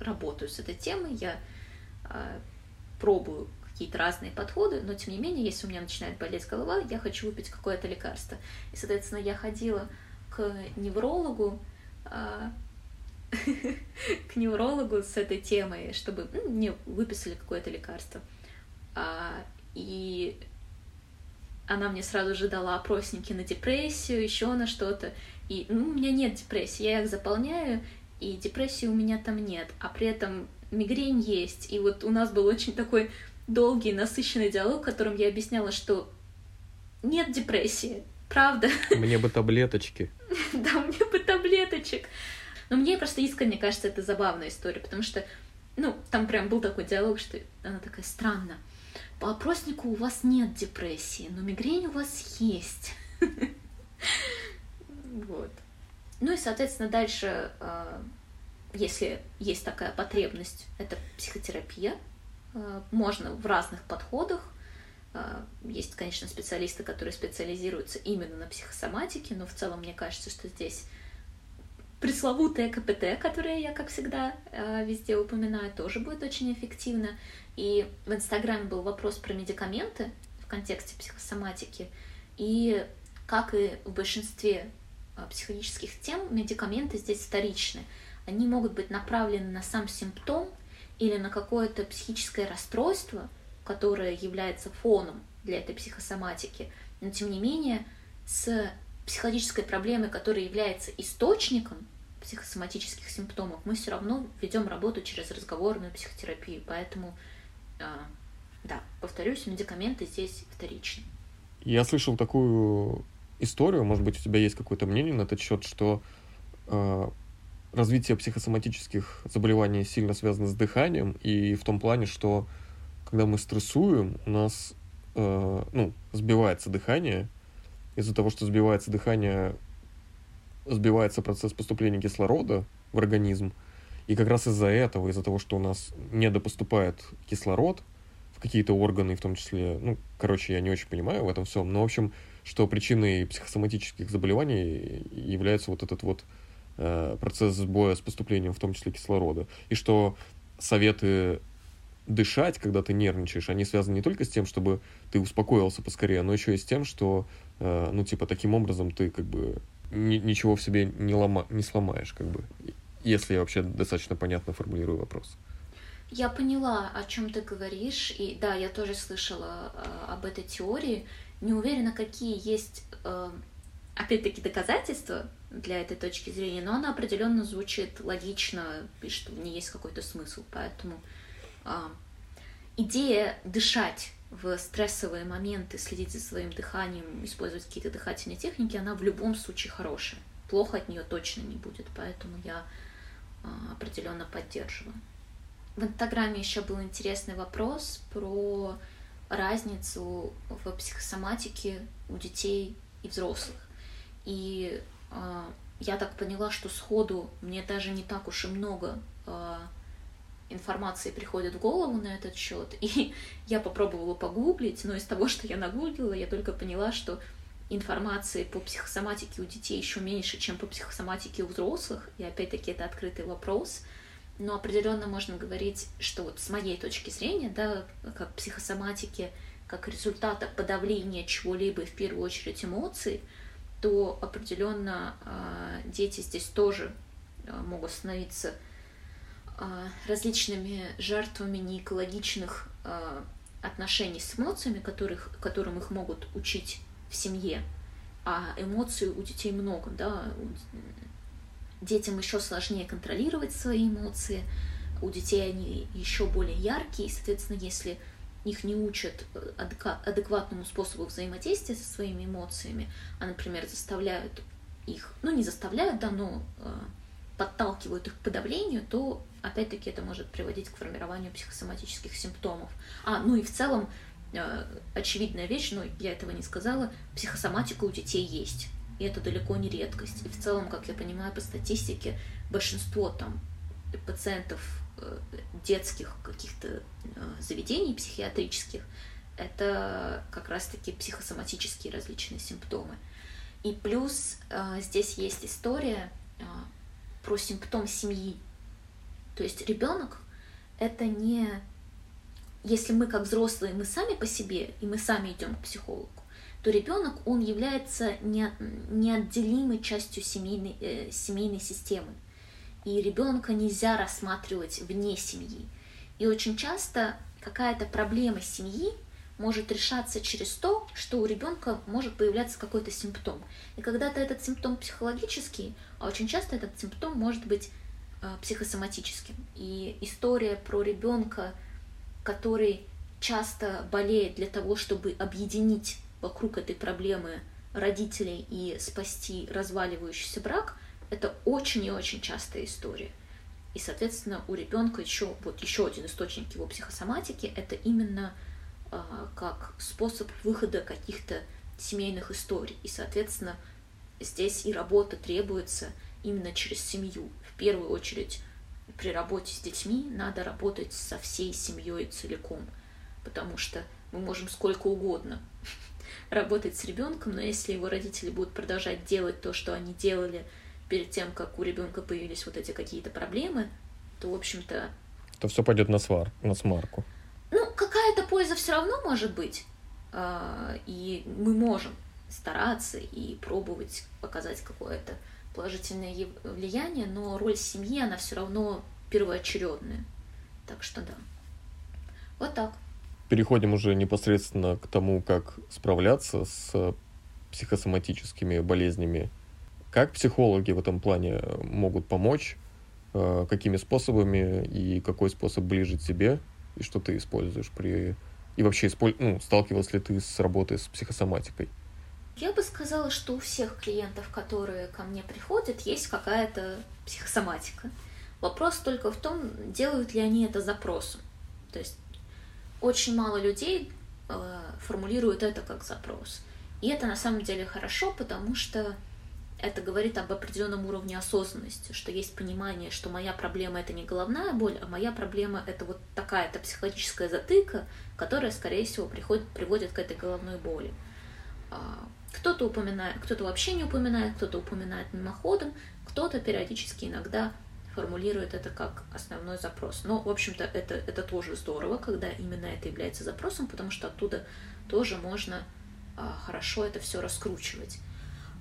работаю 0.00 0.48
с 0.48 0.58
этой 0.58 0.74
темой, 0.74 1.14
я 1.14 1.36
а, 2.04 2.40
пробую 2.98 3.48
какие-то 3.70 3.98
разные 3.98 4.30
подходы, 4.30 4.80
но 4.80 4.94
тем 4.94 5.12
не 5.12 5.20
менее, 5.20 5.44
если 5.44 5.66
у 5.66 5.70
меня 5.70 5.80
начинает 5.80 6.16
болеть 6.16 6.46
голова, 6.46 6.78
я 6.88 6.98
хочу 6.98 7.26
выпить 7.26 7.50
какое-то 7.50 7.88
лекарство. 7.88 8.38
И, 8.72 8.76
соответственно, 8.76 9.18
я 9.18 9.34
ходила 9.34 9.88
к 10.30 10.54
неврологу, 10.76 11.60
к 14.28 14.36
неврологу 14.36 15.02
с 15.02 15.16
этой 15.16 15.38
темой, 15.38 15.92
чтобы 15.92 16.28
ну, 16.32 16.50
мне 16.50 16.72
выписали 16.86 17.34
какое-то 17.34 17.70
лекарство. 17.70 18.20
А, 18.94 19.44
и 19.74 20.36
она 21.66 21.88
мне 21.88 22.02
сразу 22.02 22.34
же 22.34 22.48
дала 22.48 22.76
опросники 22.76 23.32
на 23.32 23.44
депрессию, 23.44 24.22
еще 24.22 24.52
на 24.52 24.66
что-то. 24.66 25.12
И 25.48 25.66
ну, 25.68 25.88
у 25.88 25.94
меня 25.94 26.10
нет 26.10 26.34
депрессии, 26.34 26.84
я 26.84 27.02
их 27.02 27.10
заполняю, 27.10 27.80
и 28.20 28.32
депрессии 28.34 28.86
у 28.86 28.94
меня 28.94 29.18
там 29.18 29.44
нет. 29.44 29.68
А 29.80 29.88
при 29.88 30.06
этом 30.06 30.48
мигрень 30.70 31.20
есть. 31.20 31.72
И 31.72 31.78
вот 31.78 32.04
у 32.04 32.10
нас 32.10 32.30
был 32.30 32.46
очень 32.46 32.72
такой 32.72 33.10
долгий, 33.46 33.92
насыщенный 33.92 34.50
диалог, 34.50 34.82
в 34.82 34.84
котором 34.84 35.16
я 35.16 35.28
объясняла, 35.28 35.72
что 35.72 36.10
нет 37.02 37.32
депрессии, 37.32 38.02
правда. 38.28 38.68
Мне 38.90 39.18
бы 39.18 39.28
таблеточки. 39.28 40.10
Да, 40.52 40.80
мне 40.80 40.98
бы 41.10 41.18
таблеточек. 41.18 42.08
Но 42.70 42.76
мне 42.76 42.98
просто 42.98 43.20
искренне 43.20 43.58
кажется, 43.58 43.88
это 43.88 44.02
забавная 44.02 44.48
история, 44.48 44.80
потому 44.80 45.02
что, 45.02 45.24
ну, 45.76 45.96
там 46.10 46.26
прям 46.26 46.48
был 46.48 46.60
такой 46.60 46.84
диалог, 46.84 47.18
что 47.18 47.38
она 47.62 47.78
такая 47.78 48.04
странная 48.04 48.56
по 49.20 49.30
опроснику 49.30 49.88
у 49.88 49.94
вас 49.94 50.20
нет 50.22 50.54
депрессии, 50.54 51.28
но 51.30 51.40
мигрень 51.40 51.86
у 51.86 51.90
вас 51.90 52.36
есть. 52.40 52.92
Вот. 55.28 55.50
Ну 56.20 56.32
и, 56.32 56.36
соответственно, 56.36 56.88
дальше, 56.88 57.52
а, 57.60 58.02
если 58.72 59.22
есть 59.38 59.64
такая 59.64 59.92
потребность, 59.92 60.66
это 60.76 60.98
психотерапия. 61.16 61.94
А, 62.52 62.82
можно 62.90 63.30
в 63.30 63.46
разных 63.46 63.80
подходах. 63.84 64.42
А, 65.14 65.46
есть, 65.62 65.94
конечно, 65.94 66.26
специалисты, 66.26 66.82
которые 66.82 67.12
специализируются 67.12 68.00
именно 68.00 68.36
на 68.36 68.46
психосоматике, 68.46 69.36
но 69.36 69.46
в 69.46 69.54
целом 69.54 69.78
мне 69.78 69.94
кажется, 69.94 70.30
что 70.30 70.48
здесь 70.48 70.86
пресловутое 72.04 72.68
КПТ, 72.68 73.18
которое 73.18 73.60
я, 73.60 73.72
как 73.72 73.88
всегда, 73.88 74.36
везде 74.84 75.16
упоминаю, 75.16 75.72
тоже 75.72 76.00
будет 76.00 76.22
очень 76.22 76.52
эффективно. 76.52 77.08
И 77.56 77.90
в 78.04 78.12
Инстаграме 78.12 78.64
был 78.64 78.82
вопрос 78.82 79.16
про 79.16 79.32
медикаменты 79.32 80.10
в 80.40 80.46
контексте 80.46 80.94
психосоматики. 80.98 81.86
И 82.36 82.84
как 83.26 83.54
и 83.54 83.78
в 83.86 83.92
большинстве 83.92 84.70
а, 85.16 85.26
психологических 85.28 85.98
тем, 86.00 86.20
медикаменты 86.28 86.98
здесь 86.98 87.20
вторичны. 87.20 87.80
Они 88.26 88.46
могут 88.46 88.72
быть 88.72 88.90
направлены 88.90 89.50
на 89.50 89.62
сам 89.62 89.88
симптом 89.88 90.46
или 90.98 91.16
на 91.16 91.30
какое-то 91.30 91.84
психическое 91.84 92.46
расстройство, 92.46 93.30
которое 93.64 94.12
является 94.12 94.68
фоном 94.68 95.22
для 95.42 95.58
этой 95.58 95.74
психосоматики. 95.74 96.70
Но 97.00 97.08
тем 97.08 97.30
не 97.30 97.38
менее, 97.40 97.86
с 98.26 98.70
психологической 99.06 99.64
проблемой, 99.64 100.10
которая 100.10 100.44
является 100.44 100.90
источником 100.98 101.78
психосоматических 102.24 103.08
симптомов, 103.08 103.60
мы 103.64 103.74
все 103.74 103.92
равно 103.92 104.26
ведем 104.40 104.66
работу 104.68 105.00
через 105.02 105.30
разговорную 105.30 105.92
психотерапию. 105.92 106.62
Поэтому 106.66 107.14
а, 107.78 108.06
да, 108.64 108.80
повторюсь, 109.00 109.46
медикаменты 109.46 110.06
здесь 110.06 110.44
вторичны. 110.56 111.04
Я 111.62 111.84
слышал 111.84 112.16
такую 112.16 113.04
историю, 113.38 113.84
может 113.84 114.04
быть, 114.04 114.18
у 114.18 114.22
тебя 114.22 114.38
есть 114.38 114.54
какое-то 114.54 114.86
мнение 114.86 115.14
на 115.14 115.22
этот 115.22 115.40
счет, 115.40 115.64
что 115.64 116.02
э, 116.66 117.08
развитие 117.72 118.16
психосоматических 118.16 119.22
заболеваний 119.26 119.84
сильно 119.84 120.14
связано 120.14 120.46
с 120.46 120.54
дыханием, 120.54 121.12
и 121.22 121.54
в 121.54 121.64
том 121.64 121.80
плане, 121.80 122.06
что 122.06 122.46
когда 123.04 123.26
мы 123.26 123.38
стрессуем, 123.38 124.18
у 124.26 124.30
нас 124.30 124.74
э, 125.14 125.62
ну, 125.72 125.92
сбивается 126.12 126.70
дыхание. 126.70 127.28
Из-за 127.96 128.14
того, 128.14 128.30
что 128.30 128.44
сбивается 128.44 128.90
дыхание, 128.90 129.54
сбивается 130.66 131.22
процесс 131.22 131.52
поступления 131.52 132.00
кислорода 132.00 132.64
в 132.92 132.98
организм, 132.98 133.52
и 134.06 134.16
как 134.16 134.28
раз 134.28 134.46
из-за 134.46 134.66
этого, 134.66 135.08
из-за 135.08 135.22
того, 135.22 135.38
что 135.38 135.56
у 135.56 135.58
нас 135.58 135.90
недопоступает 136.12 137.02
кислород 137.26 137.82
в 138.32 138.40
какие-то 138.40 138.74
органы, 138.74 139.16
в 139.16 139.20
том 139.20 139.34
числе, 139.34 139.78
ну, 139.80 139.96
короче, 140.18 140.52
я 140.52 140.60
не 140.60 140.70
очень 140.70 140.88
понимаю 140.88 141.24
в 141.24 141.28
этом 141.28 141.44
всем, 141.44 141.72
но, 141.72 141.80
в 141.80 141.84
общем, 141.84 142.12
что 142.42 142.66
причиной 142.66 143.26
психосоматических 143.26 144.10
заболеваний 144.10 145.06
является 145.10 145.70
вот 145.70 145.82
этот 145.82 146.02
вот 146.02 146.24
э, 146.76 147.16
процесс 147.18 147.54
сбоя 147.54 147.94
с 147.94 148.00
поступлением, 148.00 148.52
в 148.52 148.58
том 148.58 148.74
числе 148.74 148.92
кислорода. 148.92 149.46
И 149.70 149.74
что 149.74 150.16
советы 150.58 151.40
дышать, 152.06 152.58
когда 152.58 152.82
ты 152.82 152.92
нервничаешь, 152.92 153.48
они 153.48 153.64
связаны 153.64 153.94
не 153.94 154.02
только 154.02 154.24
с 154.24 154.28
тем, 154.28 154.44
чтобы 154.44 154.80
ты 155.10 155.18
успокоился 155.18 155.80
поскорее, 155.80 156.20
но 156.20 156.34
еще 156.34 156.54
и 156.54 156.58
с 156.58 156.64
тем, 156.64 156.84
что, 156.84 157.26
э, 157.60 157.90
ну, 157.92 158.04
типа, 158.04 158.26
таким 158.26 158.54
образом 158.54 158.90
ты, 158.90 159.10
как 159.10 159.24
бы, 159.24 159.62
ни, 159.90 160.16
ничего 160.16 160.56
в 160.56 160.62
себе 160.62 160.86
не, 160.86 161.14
лома, 161.14 161.46
не 161.50 161.62
сломаешь, 161.62 162.12
как 162.12 162.26
бы 162.26 162.44
если 163.04 163.34
я 163.34 163.40
вообще 163.40 163.62
достаточно 163.62 164.16
понятно 164.16 164.52
формулирую 164.52 164.98
вопрос. 164.98 165.36
Я 166.10 166.28
поняла, 166.28 166.90
о 166.94 167.04
чем 167.04 167.30
ты 167.30 167.40
говоришь, 167.42 168.14
и 168.18 168.36
да, 168.40 168.54
я 168.54 168.68
тоже 168.68 168.94
слышала 168.94 169.72
э, 169.74 170.12
об 170.12 170.24
этой 170.24 170.44
теории. 170.44 171.06
Не 171.40 171.52
уверена, 171.52 171.92
какие 171.92 172.40
есть, 172.48 172.84
э, 173.04 173.30
опять-таки, 173.94 174.40
доказательства 174.40 175.28
для 175.50 175.80
этой 175.80 175.96
точки 175.96 176.30
зрения, 176.30 176.62
но 176.62 176.74
она 176.74 176.90
определенно 176.90 177.44
звучит 177.44 178.00
логично, 178.00 178.88
и 179.02 179.08
что 179.08 179.32
в 179.32 179.38
ней 179.38 179.54
есть 179.54 179.70
какой-то 179.70 180.02
смысл. 180.02 180.44
Поэтому 180.50 181.00
э, 181.64 181.70
идея 182.76 183.38
дышать 183.44 184.12
в 184.42 184.58
стрессовые 184.58 185.24
моменты, 185.24 185.78
следить 185.78 186.10
за 186.12 186.20
своим 186.20 186.52
дыханием, 186.52 187.24
использовать 187.24 187.64
какие-то 187.64 187.90
дыхательные 187.90 188.36
техники, 188.36 188.76
она 188.76 188.94
в 188.94 189.02
любом 189.02 189.34
случае 189.34 189.72
хорошая. 189.72 190.20
Плохо 190.48 190.78
от 190.78 190.88
нее 190.88 191.02
точно 191.02 191.42
не 191.42 191.56
будет, 191.56 191.86
поэтому 191.94 192.36
я 192.44 192.64
а, 193.42 193.72
определенно 193.72 194.24
поддерживаю. 194.24 194.94
В 195.76 195.84
Инстаграме 195.84 196.38
еще 196.38 196.60
был 196.60 196.80
интересный 196.80 197.34
вопрос 197.34 198.00
про 198.12 198.76
разницу 199.28 200.32
в 200.48 200.70
психосоматике 200.72 201.86
у 202.08 202.16
детей 202.16 202.76
и 203.02 203.08
взрослых. 203.08 203.56
И 204.24 204.80
э, 205.10 205.42
я 205.80 205.96
так 205.96 206.16
поняла, 206.16 206.50
что 206.50 206.68
сходу 206.68 207.28
мне 207.40 207.62
даже 207.62 207.90
не 207.90 208.02
так 208.02 208.28
уж 208.28 208.44
и 208.44 208.48
много 208.48 208.98
э, 209.26 209.58
информации 210.50 211.10
приходит 211.10 211.54
в 211.54 211.58
голову 211.58 212.00
на 212.00 212.14
этот 212.14 212.34
счет. 212.34 212.74
И 212.80 213.14
я 213.46 213.60
попробовала 213.60 214.14
погуглить, 214.14 214.84
но 214.84 214.94
из 214.94 215.04
того, 215.04 215.28
что 215.28 215.46
я 215.46 215.56
нагуглила, 215.56 216.12
я 216.12 216.26
только 216.26 216.52
поняла, 216.52 216.92
что 216.92 217.20
информации 217.70 218.44
по 218.44 218.60
психосоматике 218.60 219.42
у 219.42 219.44
детей 219.44 219.78
еще 219.78 220.00
меньше, 220.00 220.38
чем 220.38 220.56
по 220.56 220.66
психосоматике 220.66 221.42
у 221.42 221.46
взрослых, 221.46 222.08
и 222.18 222.24
опять-таки 222.24 222.72
это 222.72 222.84
открытый 222.84 223.24
вопрос, 223.24 223.82
но 224.38 224.54
определенно 224.54 225.06
можно 225.06 225.36
говорить, 225.36 225.88
что 225.98 226.24
вот 226.24 226.40
с 226.40 226.50
моей 226.50 226.76
точки 226.76 227.10
зрения, 227.10 227.48
да, 227.48 227.84
как 228.16 228.34
психосоматики, 228.34 229.30
как 229.66 229.88
результата 229.88 230.48
подавления 230.56 231.24
чего-либо, 231.24 231.86
в 231.86 231.92
первую 231.92 232.22
очередь 232.22 232.64
эмоций, 232.64 233.20
то 233.80 234.18
определенно 234.20 235.14
э, 235.24 235.82
дети 235.86 236.20
здесь 236.20 236.44
тоже 236.44 236.92
э, 237.46 237.52
могут 237.66 237.90
становиться 237.90 238.54
различными 240.06 240.84
жертвами 240.98 241.58
неэкологичных 241.58 242.68
э, 242.84 243.22
отношений 243.62 244.20
с 244.20 244.38
эмоциями, 244.38 244.80
которых, 244.80 245.30
которым 245.40 245.78
их 245.78 245.90
могут 245.90 246.26
учить 246.34 246.80
в 247.10 247.16
семье, 247.16 247.62
а 248.24 248.54
эмоций 248.56 249.08
у 249.08 249.22
детей 249.22 249.52
много, 249.52 249.90
да, 249.90 250.24
детям 251.80 252.18
еще 252.18 252.40
сложнее 252.40 252.86
контролировать 252.86 253.52
свои 253.52 253.88
эмоции, 253.88 254.42
у 255.02 255.10
детей 255.10 255.50
они 255.50 255.86
еще 255.94 256.26
более 256.26 256.56
яркие, 256.56 257.08
и, 257.08 257.12
соответственно, 257.12 257.58
если 257.58 257.98
их 258.44 258.64
не 258.64 258.74
учат 258.74 259.24
э, 259.34 259.66
адекватному 260.04 260.64
способу 260.64 261.06
взаимодействия 261.06 261.74
со 261.74 261.84
своими 261.84 262.24
эмоциями, 262.24 262.90
а, 263.20 263.26
например, 263.26 263.66
заставляют 263.66 264.42
их, 264.86 265.14
ну, 265.22 265.34
не 265.34 265.42
заставляют, 265.42 265.98
да, 266.00 266.10
но 266.10 266.42
э, 266.58 266.74
подталкивают 267.38 268.06
их 268.06 268.14
к 268.14 268.18
подавлению, 268.18 268.82
то, 268.88 269.22
опять-таки, 269.46 269.90
это 269.90 270.02
может 270.02 270.30
приводить 270.30 270.68
к 270.68 270.76
формированию 270.76 271.32
психосоматических 271.32 272.16
симптомов. 272.16 272.70
А, 273.04 273.20
ну 273.20 273.36
и 273.36 273.42
в 273.42 273.52
целом 273.52 273.88
Э, 274.34 274.64
очевидная 274.94 275.46
вещь, 275.46 275.70
но 275.72 275.84
я 276.00 276.12
этого 276.12 276.30
не 276.30 276.42
сказала, 276.42 276.92
психосоматика 277.14 277.84
у 277.84 277.90
детей 277.90 278.24
есть. 278.24 278.68
И 278.98 279.04
это 279.04 279.20
далеко 279.20 279.56
не 279.56 279.68
редкость. 279.68 280.24
И 280.24 280.28
в 280.28 280.40
целом, 280.40 280.68
как 280.68 280.88
я 280.88 280.94
понимаю 280.94 281.32
по 281.32 281.40
статистике, 281.40 282.18
большинство 282.50 283.10
там 283.10 283.40
пациентов 284.06 284.60
э, 284.98 285.18
детских 285.64 286.16
каких-то 286.24 286.68
э, 286.68 286.80
заведений 287.40 287.94
психиатрических, 287.94 288.82
это 289.36 290.24
как 290.30 290.48
раз-таки 290.48 290.92
психосоматические 290.92 291.92
различные 291.92 292.40
симптомы. 292.40 292.96
И 293.64 293.72
плюс 293.72 294.36
здесь 294.78 295.14
есть 295.14 295.44
история 295.44 296.12
про 297.24 297.36
симптом 297.36 297.88
семьи. 297.88 298.36
То 299.36 299.42
есть 299.42 299.68
ребенок 299.68 300.18
это 300.78 301.04
не 301.04 301.48
если 302.64 302.94
мы 302.94 303.06
как 303.06 303.22
взрослые, 303.22 303.74
мы 303.74 303.84
сами 303.84 304.14
по 304.14 304.26
себе, 304.26 304.70
и 304.80 304.86
мы 304.86 304.96
сами 304.96 305.32
идем 305.32 305.54
к 305.54 305.60
психологу, 305.60 306.08
то 306.62 306.70
ребенок, 306.70 307.14
он 307.26 307.40
является 307.40 308.14
не, 308.22 308.50
неотделимой 308.90 309.80
частью 309.80 310.22
семейной, 310.22 310.74
э, 310.80 311.10
семейной 311.12 311.60
системы. 311.60 312.08
и 312.86 313.00
ребенка 313.00 313.54
нельзя 313.54 313.96
рассматривать 313.96 314.82
вне 314.82 315.16
семьи. 315.16 315.66
И 316.18 316.26
очень 316.26 316.54
часто 316.54 317.16
какая-то 317.40 317.86
проблема 317.86 318.42
семьи 318.42 318.90
может 319.38 319.72
решаться 319.72 320.20
через 320.20 320.50
то, 320.52 320.86
что 320.94 321.18
у 321.18 321.24
ребенка 321.24 321.80
может 321.86 322.14
появляться 322.14 322.58
какой-то 322.58 322.90
симптом. 322.90 323.42
И 323.76 323.80
когда-то 323.80 324.20
этот 324.20 324.44
симптом 324.44 324.76
психологический, 324.76 325.74
а 325.98 326.08
очень 326.08 326.28
часто 326.28 326.56
этот 326.56 326.78
симптом 326.78 327.18
может 327.18 327.46
быть 327.46 327.70
психосоматическим. 328.42 329.34
И 329.54 329.96
история 330.00 330.56
про 330.56 330.82
ребенка, 330.82 331.54
который 332.22 332.86
часто 333.20 333.86
болеет 333.90 334.34
для 334.34 334.46
того, 334.46 334.76
чтобы 334.76 335.16
объединить 335.18 335.98
вокруг 336.20 336.58
этой 336.58 336.74
проблемы 336.74 337.40
родителей 337.72 338.46
и 338.50 338.76
спасти 338.78 339.48
разваливающийся 339.50 340.40
брак, 340.40 340.76
это 341.10 341.34
очень 341.44 341.84
и 341.84 341.90
очень 341.90 342.20
частая 342.20 342.64
история. 342.64 343.10
И, 343.74 343.78
соответственно, 343.78 344.42
у 344.46 344.54
ребенка 344.54 345.02
еще 345.02 345.34
вот 345.42 345.60
еще 345.60 345.86
один 345.86 346.06
источник 346.06 346.54
его 346.54 346.66
психосоматики 346.66 347.52
это 347.56 347.74
именно 347.74 348.32
а, 348.92 349.28
как 349.34 349.74
способ 349.78 350.30
выхода 350.44 350.80
каких-то 350.80 351.42
семейных 351.78 352.30
историй. 352.30 352.76
И, 352.84 352.88
соответственно, 352.88 353.56
здесь 354.20 354.64
и 354.64 354.72
работа 354.72 355.16
требуется 355.16 355.90
именно 356.22 356.52
через 356.52 356.80
семью. 356.80 357.28
В 357.54 357.56
первую 357.56 357.90
очередь, 357.90 358.40
при 358.98 359.10
работе 359.10 359.54
с 359.54 359.60
детьми 359.60 360.08
надо 360.10 360.42
работать 360.42 360.92
со 360.92 361.18
всей 361.18 361.52
семьей 361.52 362.06
целиком, 362.06 362.66
потому 363.24 363.56
что 363.56 363.82
мы 364.10 364.18
можем 364.18 364.48
сколько 364.48 364.88
угодно 364.88 365.40
работать 366.30 366.76
с 366.76 366.84
ребенком, 366.84 367.32
но 367.32 367.40
если 367.40 367.72
его 367.72 367.88
родители 367.88 368.30
будут 368.30 368.52
продолжать 368.52 369.04
делать 369.04 369.40
то, 369.40 369.52
что 369.52 369.72
они 369.72 369.94
делали 369.94 370.44
перед 370.88 371.10
тем, 371.10 371.30
как 371.32 371.58
у 371.58 371.62
ребенка 371.62 372.02
появились 372.02 372.44
вот 372.44 372.56
эти 372.56 372.72
какие-то 372.72 373.10
проблемы, 373.10 373.68
то, 374.20 374.30
в 374.30 374.34
общем-то... 374.34 374.90
То 375.38 375.48
все 375.48 375.62
пойдет 375.62 375.88
на 375.88 375.98
свар, 375.98 376.30
на 376.42 376.54
смарку. 376.54 377.04
Ну, 377.50 377.70
какая-то 377.74 378.24
польза 378.24 378.54
все 378.56 378.72
равно 378.72 379.00
может 379.04 379.34
быть. 379.34 379.64
А, 380.12 380.76
и 380.86 381.24
мы 381.38 381.54
можем 381.54 381.92
стараться 382.28 382.98
и 382.98 383.36
пробовать 383.36 384.04
показать 384.20 384.60
какое-то 384.60 385.14
положительное 385.54 386.14
влияние, 386.42 387.06
но 387.06 387.38
роль 387.38 387.56
семьи, 387.56 388.00
она 388.00 388.16
все 388.16 388.36
равно 388.36 388.82
первоочередная. 389.10 390.04
Так 390.66 390.82
что 390.82 391.02
да. 391.02 391.14
Вот 392.38 392.54
так. 392.54 392.72
Переходим 393.28 393.74
уже 393.74 393.94
непосредственно 393.94 394.76
к 394.76 394.86
тому, 394.86 395.22
как 395.22 395.58
справляться 395.70 396.44
с 396.44 396.94
психосоматическими 397.52 398.58
болезнями. 398.60 399.30
Как 399.90 400.12
психологи 400.12 400.72
в 400.72 400.78
этом 400.78 401.00
плане 401.00 401.40
могут 401.62 402.06
помочь? 402.06 402.56
А, 403.12 403.46
какими 403.46 403.76
способами 403.76 404.64
и 404.64 405.00
какой 405.00 405.30
способ 405.30 405.64
ближе 405.64 405.96
к 405.96 406.00
тебе? 406.00 406.40
и 406.76 406.82
что 406.82 407.00
ты 407.00 407.16
используешь 407.16 407.70
при... 407.70 408.16
И 408.56 408.62
вообще, 408.62 408.88
ну, 409.18 409.40
сталкивалась 409.40 409.92
ли 409.92 410.00
ты 410.00 410.20
с 410.20 410.38
работой 410.38 410.78
с 410.78 410.86
психосоматикой? 410.86 411.68
Я 412.36 412.52
бы 412.52 412.62
сказала, 412.62 413.10
что 413.10 413.34
у 413.34 413.38
всех 413.38 413.76
клиентов, 413.78 414.28
которые 414.30 414.88
ко 414.88 415.04
мне 415.04 415.22
приходят, 415.22 415.80
есть 415.82 416.08
какая-то 416.08 416.80
психосоматика. 417.06 417.90
Вопрос 418.40 418.78
только 418.78 419.12
в 419.12 419.16
том, 419.16 419.72
делают 419.72 420.14
ли 420.14 420.20
они 420.20 420.44
это 420.44 420.60
запросом. 420.60 421.20
То 421.72 421.78
есть 421.78 421.96
очень 422.80 423.14
мало 423.14 423.36
людей 423.36 423.92
э, 424.28 424.60
формулируют 424.80 425.42
это 425.42 425.62
как 425.62 425.84
запрос. 425.84 426.40
И 426.82 426.88
это 426.88 427.06
на 427.06 427.16
самом 427.16 427.42
деле 427.42 427.64
хорошо, 427.64 428.12
потому 428.12 428.54
что 428.54 428.94
это 429.58 429.80
говорит 429.80 430.18
об 430.18 430.30
определенном 430.30 430.84
уровне 430.86 431.16
осознанности, 431.16 431.92
что 431.92 432.10
есть 432.10 432.34
понимание, 432.34 432.90
что 432.90 433.08
моя 433.08 433.32
проблема 433.32 433.80
это 433.80 433.92
не 433.92 434.04
головная 434.04 434.52
боль, 434.52 434.76
а 434.82 434.86
моя 434.86 435.12
проблема 435.12 435.62
это 435.66 435.84
вот 435.84 435.98
такая-то 436.14 436.58
психологическая 436.58 437.28
затыка, 437.28 437.86
которая, 438.16 438.50
скорее 438.50 438.84
всего, 438.84 439.06
приходит, 439.06 439.48
приводит 439.48 439.92
к 439.92 439.98
этой 439.98 440.16
головной 440.16 440.58
боли. 440.58 440.92
Кто-то 442.34 442.66
упоминает, 442.66 443.16
кто-то 443.22 443.44
вообще 443.44 443.74
не 443.74 443.84
упоминает, 443.84 444.34
кто-то 444.36 444.58
упоминает 444.58 445.12
мимоходом, 445.12 445.72
кто-то 446.06 446.40
периодически 446.40 447.06
иногда 447.06 447.52
формулирует 447.94 448.54
это 448.54 448.70
как 448.70 449.04
основной 449.14 449.56
запрос. 449.56 450.02
Но, 450.04 450.20
в 450.20 450.28
общем-то, 450.28 450.64
это, 450.64 450.94
это 450.94 451.22
тоже 451.22 451.54
здорово, 451.54 451.96
когда 451.96 452.28
именно 452.28 452.66
это 452.66 452.88
является 452.88 453.22
запросом, 453.24 453.68
потому 453.68 453.90
что 453.90 454.08
оттуда 454.08 454.44
тоже 454.88 455.16
можно 455.16 455.62
а, 456.16 456.36
хорошо 456.44 456.84
это 456.84 456.98
все 457.00 457.20
раскручивать. 457.20 457.98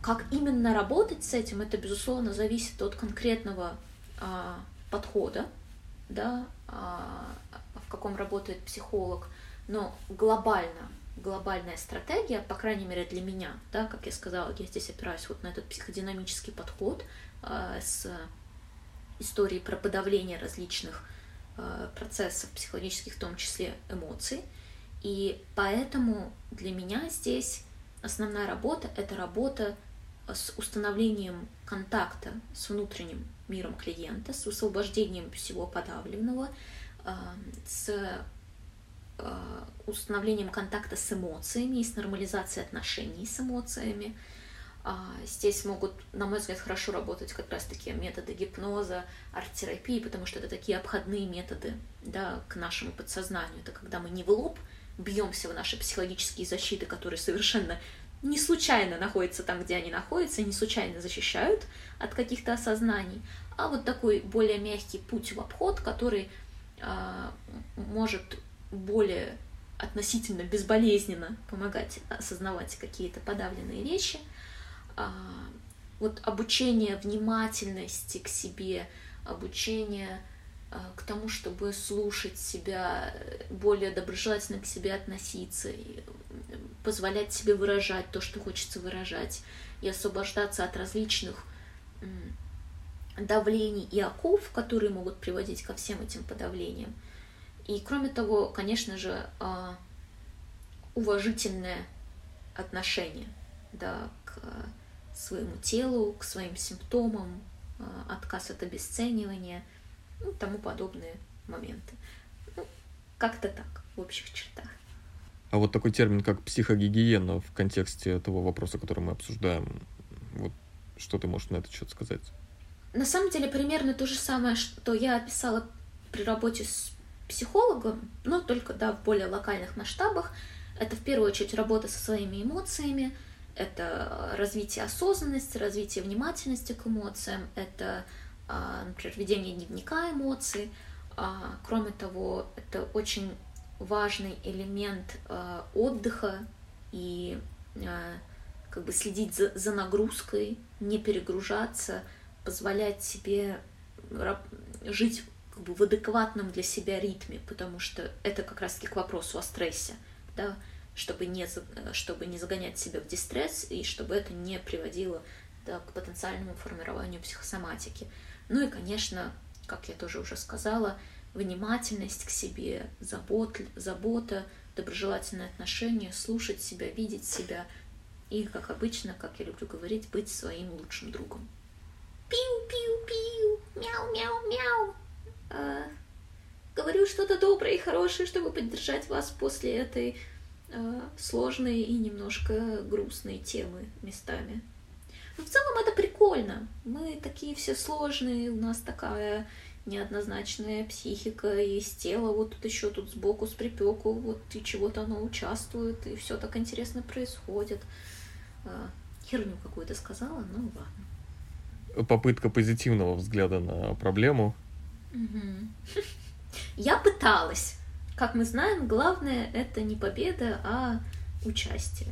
Как 0.02 0.26
именно 0.32 0.74
работать 0.74 1.24
с 1.24 1.34
этим, 1.34 1.62
это, 1.62 1.78
безусловно, 1.78 2.34
зависит 2.34 2.82
от 2.82 2.96
конкретного 2.96 3.76
а, 4.20 4.60
подхода, 4.92 5.48
да, 6.10 6.46
а, 6.68 7.26
в 7.88 7.90
каком 7.90 8.16
работает 8.16 8.60
психолог, 8.60 9.28
но 9.68 9.96
глобально, 10.10 10.90
глобальная 11.24 11.78
стратегия, 11.78 12.42
по 12.42 12.56
крайней 12.56 12.86
мере 12.86 13.06
для 13.06 13.22
меня, 13.22 13.54
да, 13.72 13.86
как 13.86 14.06
я 14.06 14.12
сказала, 14.12 14.54
я 14.58 14.66
здесь 14.66 14.90
опираюсь 14.90 15.28
вот 15.30 15.42
на 15.42 15.48
этот 15.48 15.66
психодинамический 15.66 16.52
подход 16.52 17.04
а, 17.42 17.80
с 17.80 18.08
историей 19.20 19.62
про 19.62 19.78
подавление 19.78 20.38
различных 20.38 21.04
а, 21.58 21.92
процессов 21.96 22.50
психологических, 22.52 23.16
в 23.16 23.20
том 23.20 23.36
числе 23.38 23.74
эмоций, 23.90 24.42
и 25.02 25.42
поэтому 25.56 26.32
для 26.52 26.72
меня 26.72 27.10
здесь 27.10 27.64
основная 28.02 28.46
работа— 28.46 28.90
это 28.98 29.16
работа 29.16 29.76
с 30.28 30.54
установлением 30.58 31.48
контакта 31.66 32.32
с 32.54 32.70
внутренним 32.70 33.26
миром 33.48 33.76
клиента, 33.76 34.34
с 34.34 34.46
освобождением 34.46 35.32
всего 35.32 35.68
подавленного, 35.68 36.50
с 37.66 37.90
а, 37.90 38.26
установлением 39.86 40.50
контакта 40.50 40.96
с 40.96 41.12
эмоциями 41.14 41.78
и 41.78 41.84
с 41.84 41.96
нормализацией 41.96 42.66
отношений 42.66 43.26
с 43.26 43.40
эмоциями. 43.40 44.16
А, 44.86 45.12
здесь 45.26 45.64
могут, 45.64 45.94
на 46.12 46.26
мой 46.26 46.40
взгляд, 46.40 46.60
хорошо 46.60 46.92
работать 46.92 47.32
как 47.32 47.50
раз-таки 47.50 47.92
методы 47.92 48.34
гипноза, 48.34 49.06
арт-терапии, 49.32 50.00
потому 50.00 50.26
что 50.26 50.40
это 50.40 50.50
такие 50.50 50.78
обходные 50.78 51.26
методы 51.26 51.74
да, 52.02 52.44
к 52.50 52.58
нашему 52.58 52.92
подсознанию. 52.92 53.62
Это 53.62 53.72
когда 53.72 54.00
мы 54.00 54.10
не 54.10 54.24
в 54.24 54.30
лоб 54.30 54.60
бьемся 54.98 55.50
в 55.50 55.54
наши 55.54 55.78
психологические 55.78 56.46
защиты, 56.46 56.86
которые 56.86 57.18
совершенно 57.18 57.80
не 58.22 58.38
случайно 58.38 58.98
находятся 58.98 59.44
там, 59.44 59.64
где 59.64 59.76
они 59.76 59.90
находятся, 59.90 60.44
не 60.44 60.52
случайно 60.52 61.02
защищают 61.02 61.66
от 62.00 62.14
каких-то 62.14 62.54
осознаний, 62.54 63.22
а 63.58 63.68
вот 63.70 63.86
такой 63.86 64.20
более 64.20 64.60
мягкий 64.60 64.98
путь 64.98 65.34
в 65.34 65.40
обход, 65.40 65.82
который 65.82 66.30
э, 66.80 67.30
может 67.76 68.38
более 68.74 69.38
относительно 69.78 70.44
безболезненно 70.44 71.38
помогать 71.50 72.00
осознавать 72.10 72.76
какие-то 72.78 73.20
подавленные 73.20 73.84
вещи. 73.84 74.20
Э, 74.98 75.08
вот 76.00 76.20
обучение 76.24 76.98
внимательности 76.98 78.18
к 78.18 78.28
себе, 78.28 78.88
обучение 79.26 80.22
э, 80.72 80.78
к 80.96 81.04
тому, 81.04 81.30
чтобы 81.30 81.74
слушать 81.74 82.38
себя, 82.38 83.16
более 83.50 83.92
доброжелательно 83.92 84.60
к 84.60 84.66
себе 84.66 84.94
относиться, 84.94 85.70
позволять 86.84 87.34
себе 87.34 87.56
выражать 87.56 88.10
то, 88.12 88.22
что 88.22 88.40
хочется 88.40 88.80
выражать, 88.80 89.44
и 89.82 89.90
освобождаться 89.90 90.64
от 90.64 90.78
различных 90.78 91.46
давлений 93.18 93.88
и 93.92 94.00
оков, 94.00 94.50
которые 94.52 94.90
могут 94.90 95.18
приводить 95.18 95.62
ко 95.64 95.74
всем 95.76 96.02
этим 96.02 96.24
подавлениям. 96.24 96.94
И 97.68 97.80
кроме 97.80 98.10
того, 98.10 98.48
конечно 98.50 98.98
же, 98.98 99.26
а, 99.40 99.78
уважительное 100.96 101.78
отношение 102.56 103.28
да, 103.72 104.10
к 104.26 104.40
своему 105.16 105.56
телу, 105.62 106.14
к 106.14 106.24
своим 106.24 106.56
симптомам, 106.56 107.42
а, 107.80 108.16
отказ 108.18 108.52
от 108.52 108.64
обесценивания, 108.64 109.64
ну, 110.20 110.34
тому 110.34 110.58
подобные 110.58 111.16
моменты. 111.48 111.96
Ну, 112.56 112.66
как-то 113.18 113.48
так, 113.48 113.84
в 113.96 114.02
общих 114.02 114.32
чертах. 114.34 114.70
А 115.52 115.58
вот 115.58 115.72
такой 115.72 115.92
термин, 115.92 116.22
как 116.22 116.42
психогигиена 116.42 117.40
в 117.40 117.52
контексте 117.54 118.20
того 118.20 118.42
вопроса, 118.42 118.80
который 118.80 119.02
мы 119.02 119.12
обсуждаем, 119.12 119.82
вот 120.34 120.52
что 120.98 121.20
ты 121.20 121.28
можешь 121.28 121.50
на 121.50 121.58
этот 121.58 121.72
счет 121.72 121.90
сказать? 121.90 122.22
На 122.94 123.06
самом 123.06 123.30
деле 123.30 123.48
примерно 123.48 123.94
то 123.94 124.06
же 124.06 124.16
самое, 124.16 124.56
что 124.56 124.94
я 124.94 125.18
описала 125.18 125.68
при 126.12 126.24
работе 126.24 126.64
с 126.64 126.93
психологом, 127.34 128.12
но 128.24 128.40
только 128.40 128.74
да, 128.74 128.94
в 128.94 129.04
более 129.04 129.28
локальных 129.28 129.76
масштабах. 129.76 130.32
Это 130.80 130.96
в 130.96 131.00
первую 131.00 131.30
очередь 131.30 131.54
работа 131.54 131.88
со 131.88 132.00
своими 132.00 132.44
эмоциями, 132.44 133.16
это 133.56 134.34
развитие 134.38 134.86
осознанности, 134.86 135.58
развитие 135.58 136.04
внимательности 136.04 136.74
к 136.74 136.88
эмоциям, 136.88 137.48
это, 137.56 138.06
а, 138.48 138.84
например, 138.86 139.18
ведение 139.18 139.56
дневника 139.56 140.12
эмоций. 140.12 140.72
А, 141.16 141.58
кроме 141.66 141.92
того, 141.92 142.48
это 142.56 142.88
очень 142.94 143.32
важный 143.80 144.38
элемент 144.44 145.18
э, 145.28 145.62
отдыха 145.76 146.40
и 146.92 147.40
как 148.70 148.86
бы 148.86 148.92
следить 148.92 149.36
за, 149.36 149.52
за 149.56 149.74
нагрузкой, 149.74 150.58
не 150.80 150.98
перегружаться, 150.98 152.04
позволять 152.46 153.04
себе 153.04 153.60
жить 154.86 155.24
как 155.54 155.62
бы 155.62 155.76
в 155.76 155.82
адекватном 155.84 156.50
для 156.52 156.64
себя 156.64 157.00
ритме, 157.00 157.40
потому 157.48 157.80
что 157.80 158.12
это 158.24 158.42
как 158.42 158.60
раз-таки 158.60 158.88
к 158.88 158.96
вопросу 158.96 159.38
о 159.38 159.44
стрессе, 159.44 159.94
да, 160.36 160.58
чтобы 160.96 161.28
не, 161.28 161.48
чтобы 161.92 162.26
не 162.26 162.40
загонять 162.40 162.80
себя 162.80 163.00
в 163.00 163.08
дистресс 163.08 163.68
и 163.70 163.84
чтобы 163.84 164.16
это 164.16 164.34
не 164.34 164.58
приводило 164.58 165.22
да, 165.68 165.80
к 165.80 165.92
потенциальному 165.92 166.56
формированию 166.56 167.22
психосоматики. 167.22 168.08
Ну 168.50 168.66
и, 168.66 168.68
конечно, 168.68 169.32
как 169.68 169.88
я 169.90 169.94
тоже 169.94 170.20
уже 170.20 170.36
сказала, 170.38 170.98
внимательность 171.36 172.26
к 172.26 172.32
себе, 172.32 172.90
забот, 173.00 173.62
забота, 173.76 174.46
доброжелательное 174.76 175.50
отношение, 175.50 176.12
слушать 176.14 176.64
себя, 176.64 176.90
видеть 176.90 177.28
себя 177.28 177.68
и, 178.32 178.44
как 178.46 178.72
обычно, 178.72 179.14
как 179.14 179.34
я 179.38 179.46
люблю 179.46 179.68
говорить, 179.68 180.10
быть 180.10 180.32
своим 180.32 180.72
лучшим 180.72 181.12
другом. 181.12 181.48
Пиу-пиу-пиу, 182.28 183.62
мяу-мяу-мяу. 183.76 185.03
А, 185.54 185.84
говорю 186.76 187.06
что-то 187.06 187.40
доброе 187.40 187.76
и 187.76 187.80
хорошее, 187.80 188.28
чтобы 188.28 188.52
поддержать 188.52 189.08
вас 189.08 189.30
после 189.30 189.78
этой 189.78 190.18
а, 190.72 191.10
сложной 191.18 191.82
и 191.82 191.94
немножко 191.94 192.82
грустной 192.84 193.38
темы 193.38 193.86
местами. 194.02 194.62
Но 195.38 195.46
в 195.46 195.48
целом 195.48 195.78
это 195.80 195.96
прикольно. 195.96 196.68
Мы 196.86 197.20
такие 197.22 197.56
все 197.56 197.76
сложные, 197.76 198.50
у 198.50 198.56
нас 198.56 198.80
такая 198.80 199.48
неоднозначная 199.86 200.86
психика, 200.86 201.56
есть 201.60 202.02
тело, 202.02 202.34
вот 202.34 202.52
тут 202.52 202.66
еще 202.66 202.90
тут 202.90 203.10
сбоку 203.10 203.46
с 203.48 203.52
припеку, 203.52 204.14
вот 204.14 204.40
и 204.54 204.64
чего-то 204.64 205.02
оно 205.02 205.22
участвует, 205.22 206.08
и 206.08 206.16
все 206.16 206.38
так 206.38 206.56
интересно 206.56 207.02
происходит. 207.02 207.82
А, 208.66 208.90
херню 209.26 209.58
какую-то 209.62 209.94
сказала, 209.94 210.44
ну 210.56 210.72
ладно. 210.76 212.06
Попытка 212.08 212.50
позитивного 212.50 213.16
взгляда 213.16 213.60
на 213.60 213.94
проблему. 213.96 214.56
Я 216.76 216.98
пыталась. 216.98 217.78
Как 218.16 218.36
мы 218.36 218.46
знаем, 218.46 218.88
главное 218.88 219.50
это 219.54 219.82
не 219.82 219.96
победа, 219.96 220.60
а 220.64 221.00
участие. 221.46 222.10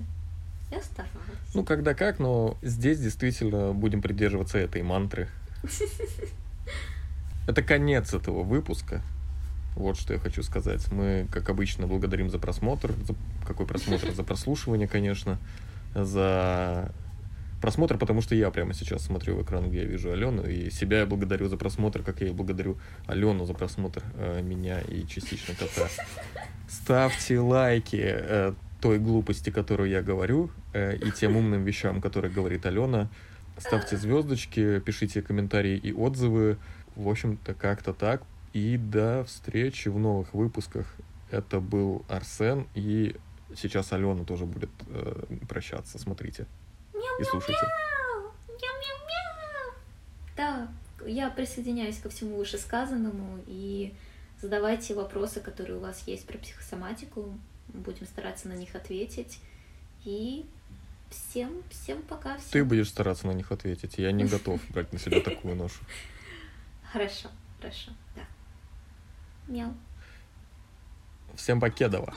Я 0.72 0.82
старалась. 0.82 1.54
Ну, 1.54 1.64
когда 1.64 1.94
как, 1.94 2.20
но 2.20 2.58
здесь 2.62 3.00
действительно 3.00 3.74
будем 3.74 4.02
придерживаться 4.02 4.58
этой 4.58 4.82
мантры. 4.84 5.28
Это 7.48 7.62
конец 7.62 8.14
этого 8.14 8.44
выпуска. 8.44 9.02
Вот 9.76 9.98
что 9.98 10.14
я 10.14 10.20
хочу 10.20 10.44
сказать. 10.44 10.90
Мы, 10.92 11.28
как 11.32 11.50
обычно, 11.50 11.88
благодарим 11.88 12.30
за 12.30 12.40
просмотр. 12.40 12.94
За 13.06 13.16
какой 13.46 13.66
просмотр? 13.66 14.12
За 14.14 14.24
прослушивание, 14.24 14.88
конечно. 14.88 15.40
За 15.94 16.92
просмотр, 17.62 17.98
потому 17.98 18.22
что 18.22 18.36
я 18.36 18.50
прямо 18.50 18.74
сейчас 18.74 19.06
смотрю 19.06 19.38
в 19.38 19.44
экран, 19.44 19.70
где 19.70 19.80
я 19.80 19.86
вижу 19.86 20.12
Алену, 20.12 20.44
и 20.44 20.70
себя 20.72 21.00
я 21.00 21.06
благодарю 21.06 21.48
за 21.48 21.58
просмотр, 21.58 22.04
как 22.04 22.22
я 22.22 22.28
и 22.28 22.32
благодарю 22.32 22.78
Алену 23.06 23.46
за 23.46 23.54
просмотр 23.54 24.04
э, 24.16 24.42
меня 24.42 24.82
и 24.82 25.06
частично 25.08 25.54
кота. 25.54 25.88
Ставьте 26.68 27.40
лайки 27.40 28.02
э, 28.02 28.54
той 28.82 29.00
глупости, 29.00 29.52
которую 29.52 29.90
я 29.90 30.02
говорю, 30.02 30.50
э, 30.74 30.98
и 30.98 31.12
тем 31.12 31.38
умным 31.38 31.64
вещам, 31.64 32.02
которые 32.02 32.34
говорит 32.34 32.66
Алена. 32.66 33.10
Ставьте 33.58 33.96
звездочки, 33.96 34.80
пишите 34.80 35.22
комментарии 35.22 35.78
и 35.78 35.94
отзывы. 35.94 36.58
В 36.96 37.08
общем-то, 37.08 37.54
как-то 37.54 37.94
так. 37.94 38.24
И 38.54 38.78
до 38.78 39.24
встречи 39.24 39.88
в 39.88 40.00
новых 40.00 40.34
выпусках. 40.34 40.88
Это 41.30 41.62
был 41.62 42.04
Арсен, 42.10 42.68
и 42.76 43.16
сейчас 43.56 43.94
Алена 43.94 44.26
тоже 44.26 44.46
будет 44.46 44.72
э, 44.88 45.24
прощаться. 45.48 46.00
Смотрите 46.00 46.48
и 47.20 47.24
слушайте. 47.24 47.68
Да, 50.36 50.68
я 51.06 51.30
присоединяюсь 51.30 52.00
ко 52.00 52.10
всему 52.10 52.38
вышесказанному 52.38 53.44
и 53.48 53.94
задавайте 54.42 54.96
вопросы, 54.96 55.40
которые 55.40 55.78
у 55.78 55.82
вас 55.82 56.08
есть 56.08 56.26
про 56.26 56.38
психосоматику. 56.38 57.38
Будем 57.68 58.06
стараться 58.06 58.48
на 58.48 58.54
них 58.54 58.76
ответить. 58.76 59.40
И 60.04 60.46
всем, 61.10 61.64
всем 61.70 62.02
пока. 62.02 62.38
Всем. 62.38 62.52
Ты 62.52 62.66
будешь 62.66 62.90
стараться 62.90 63.28
на 63.28 63.32
них 63.32 63.52
ответить. 63.52 63.98
Я 63.98 64.12
не 64.12 64.26
готов 64.26 64.60
брать 64.70 64.92
на 64.94 65.00
себя 65.00 65.22
такую 65.22 65.56
ношу. 65.56 65.80
Хорошо, 66.92 67.30
хорошо, 67.58 67.92
да. 68.16 68.24
Мяу. 69.48 69.74
Всем 71.36 71.62
покедово. 71.62 72.14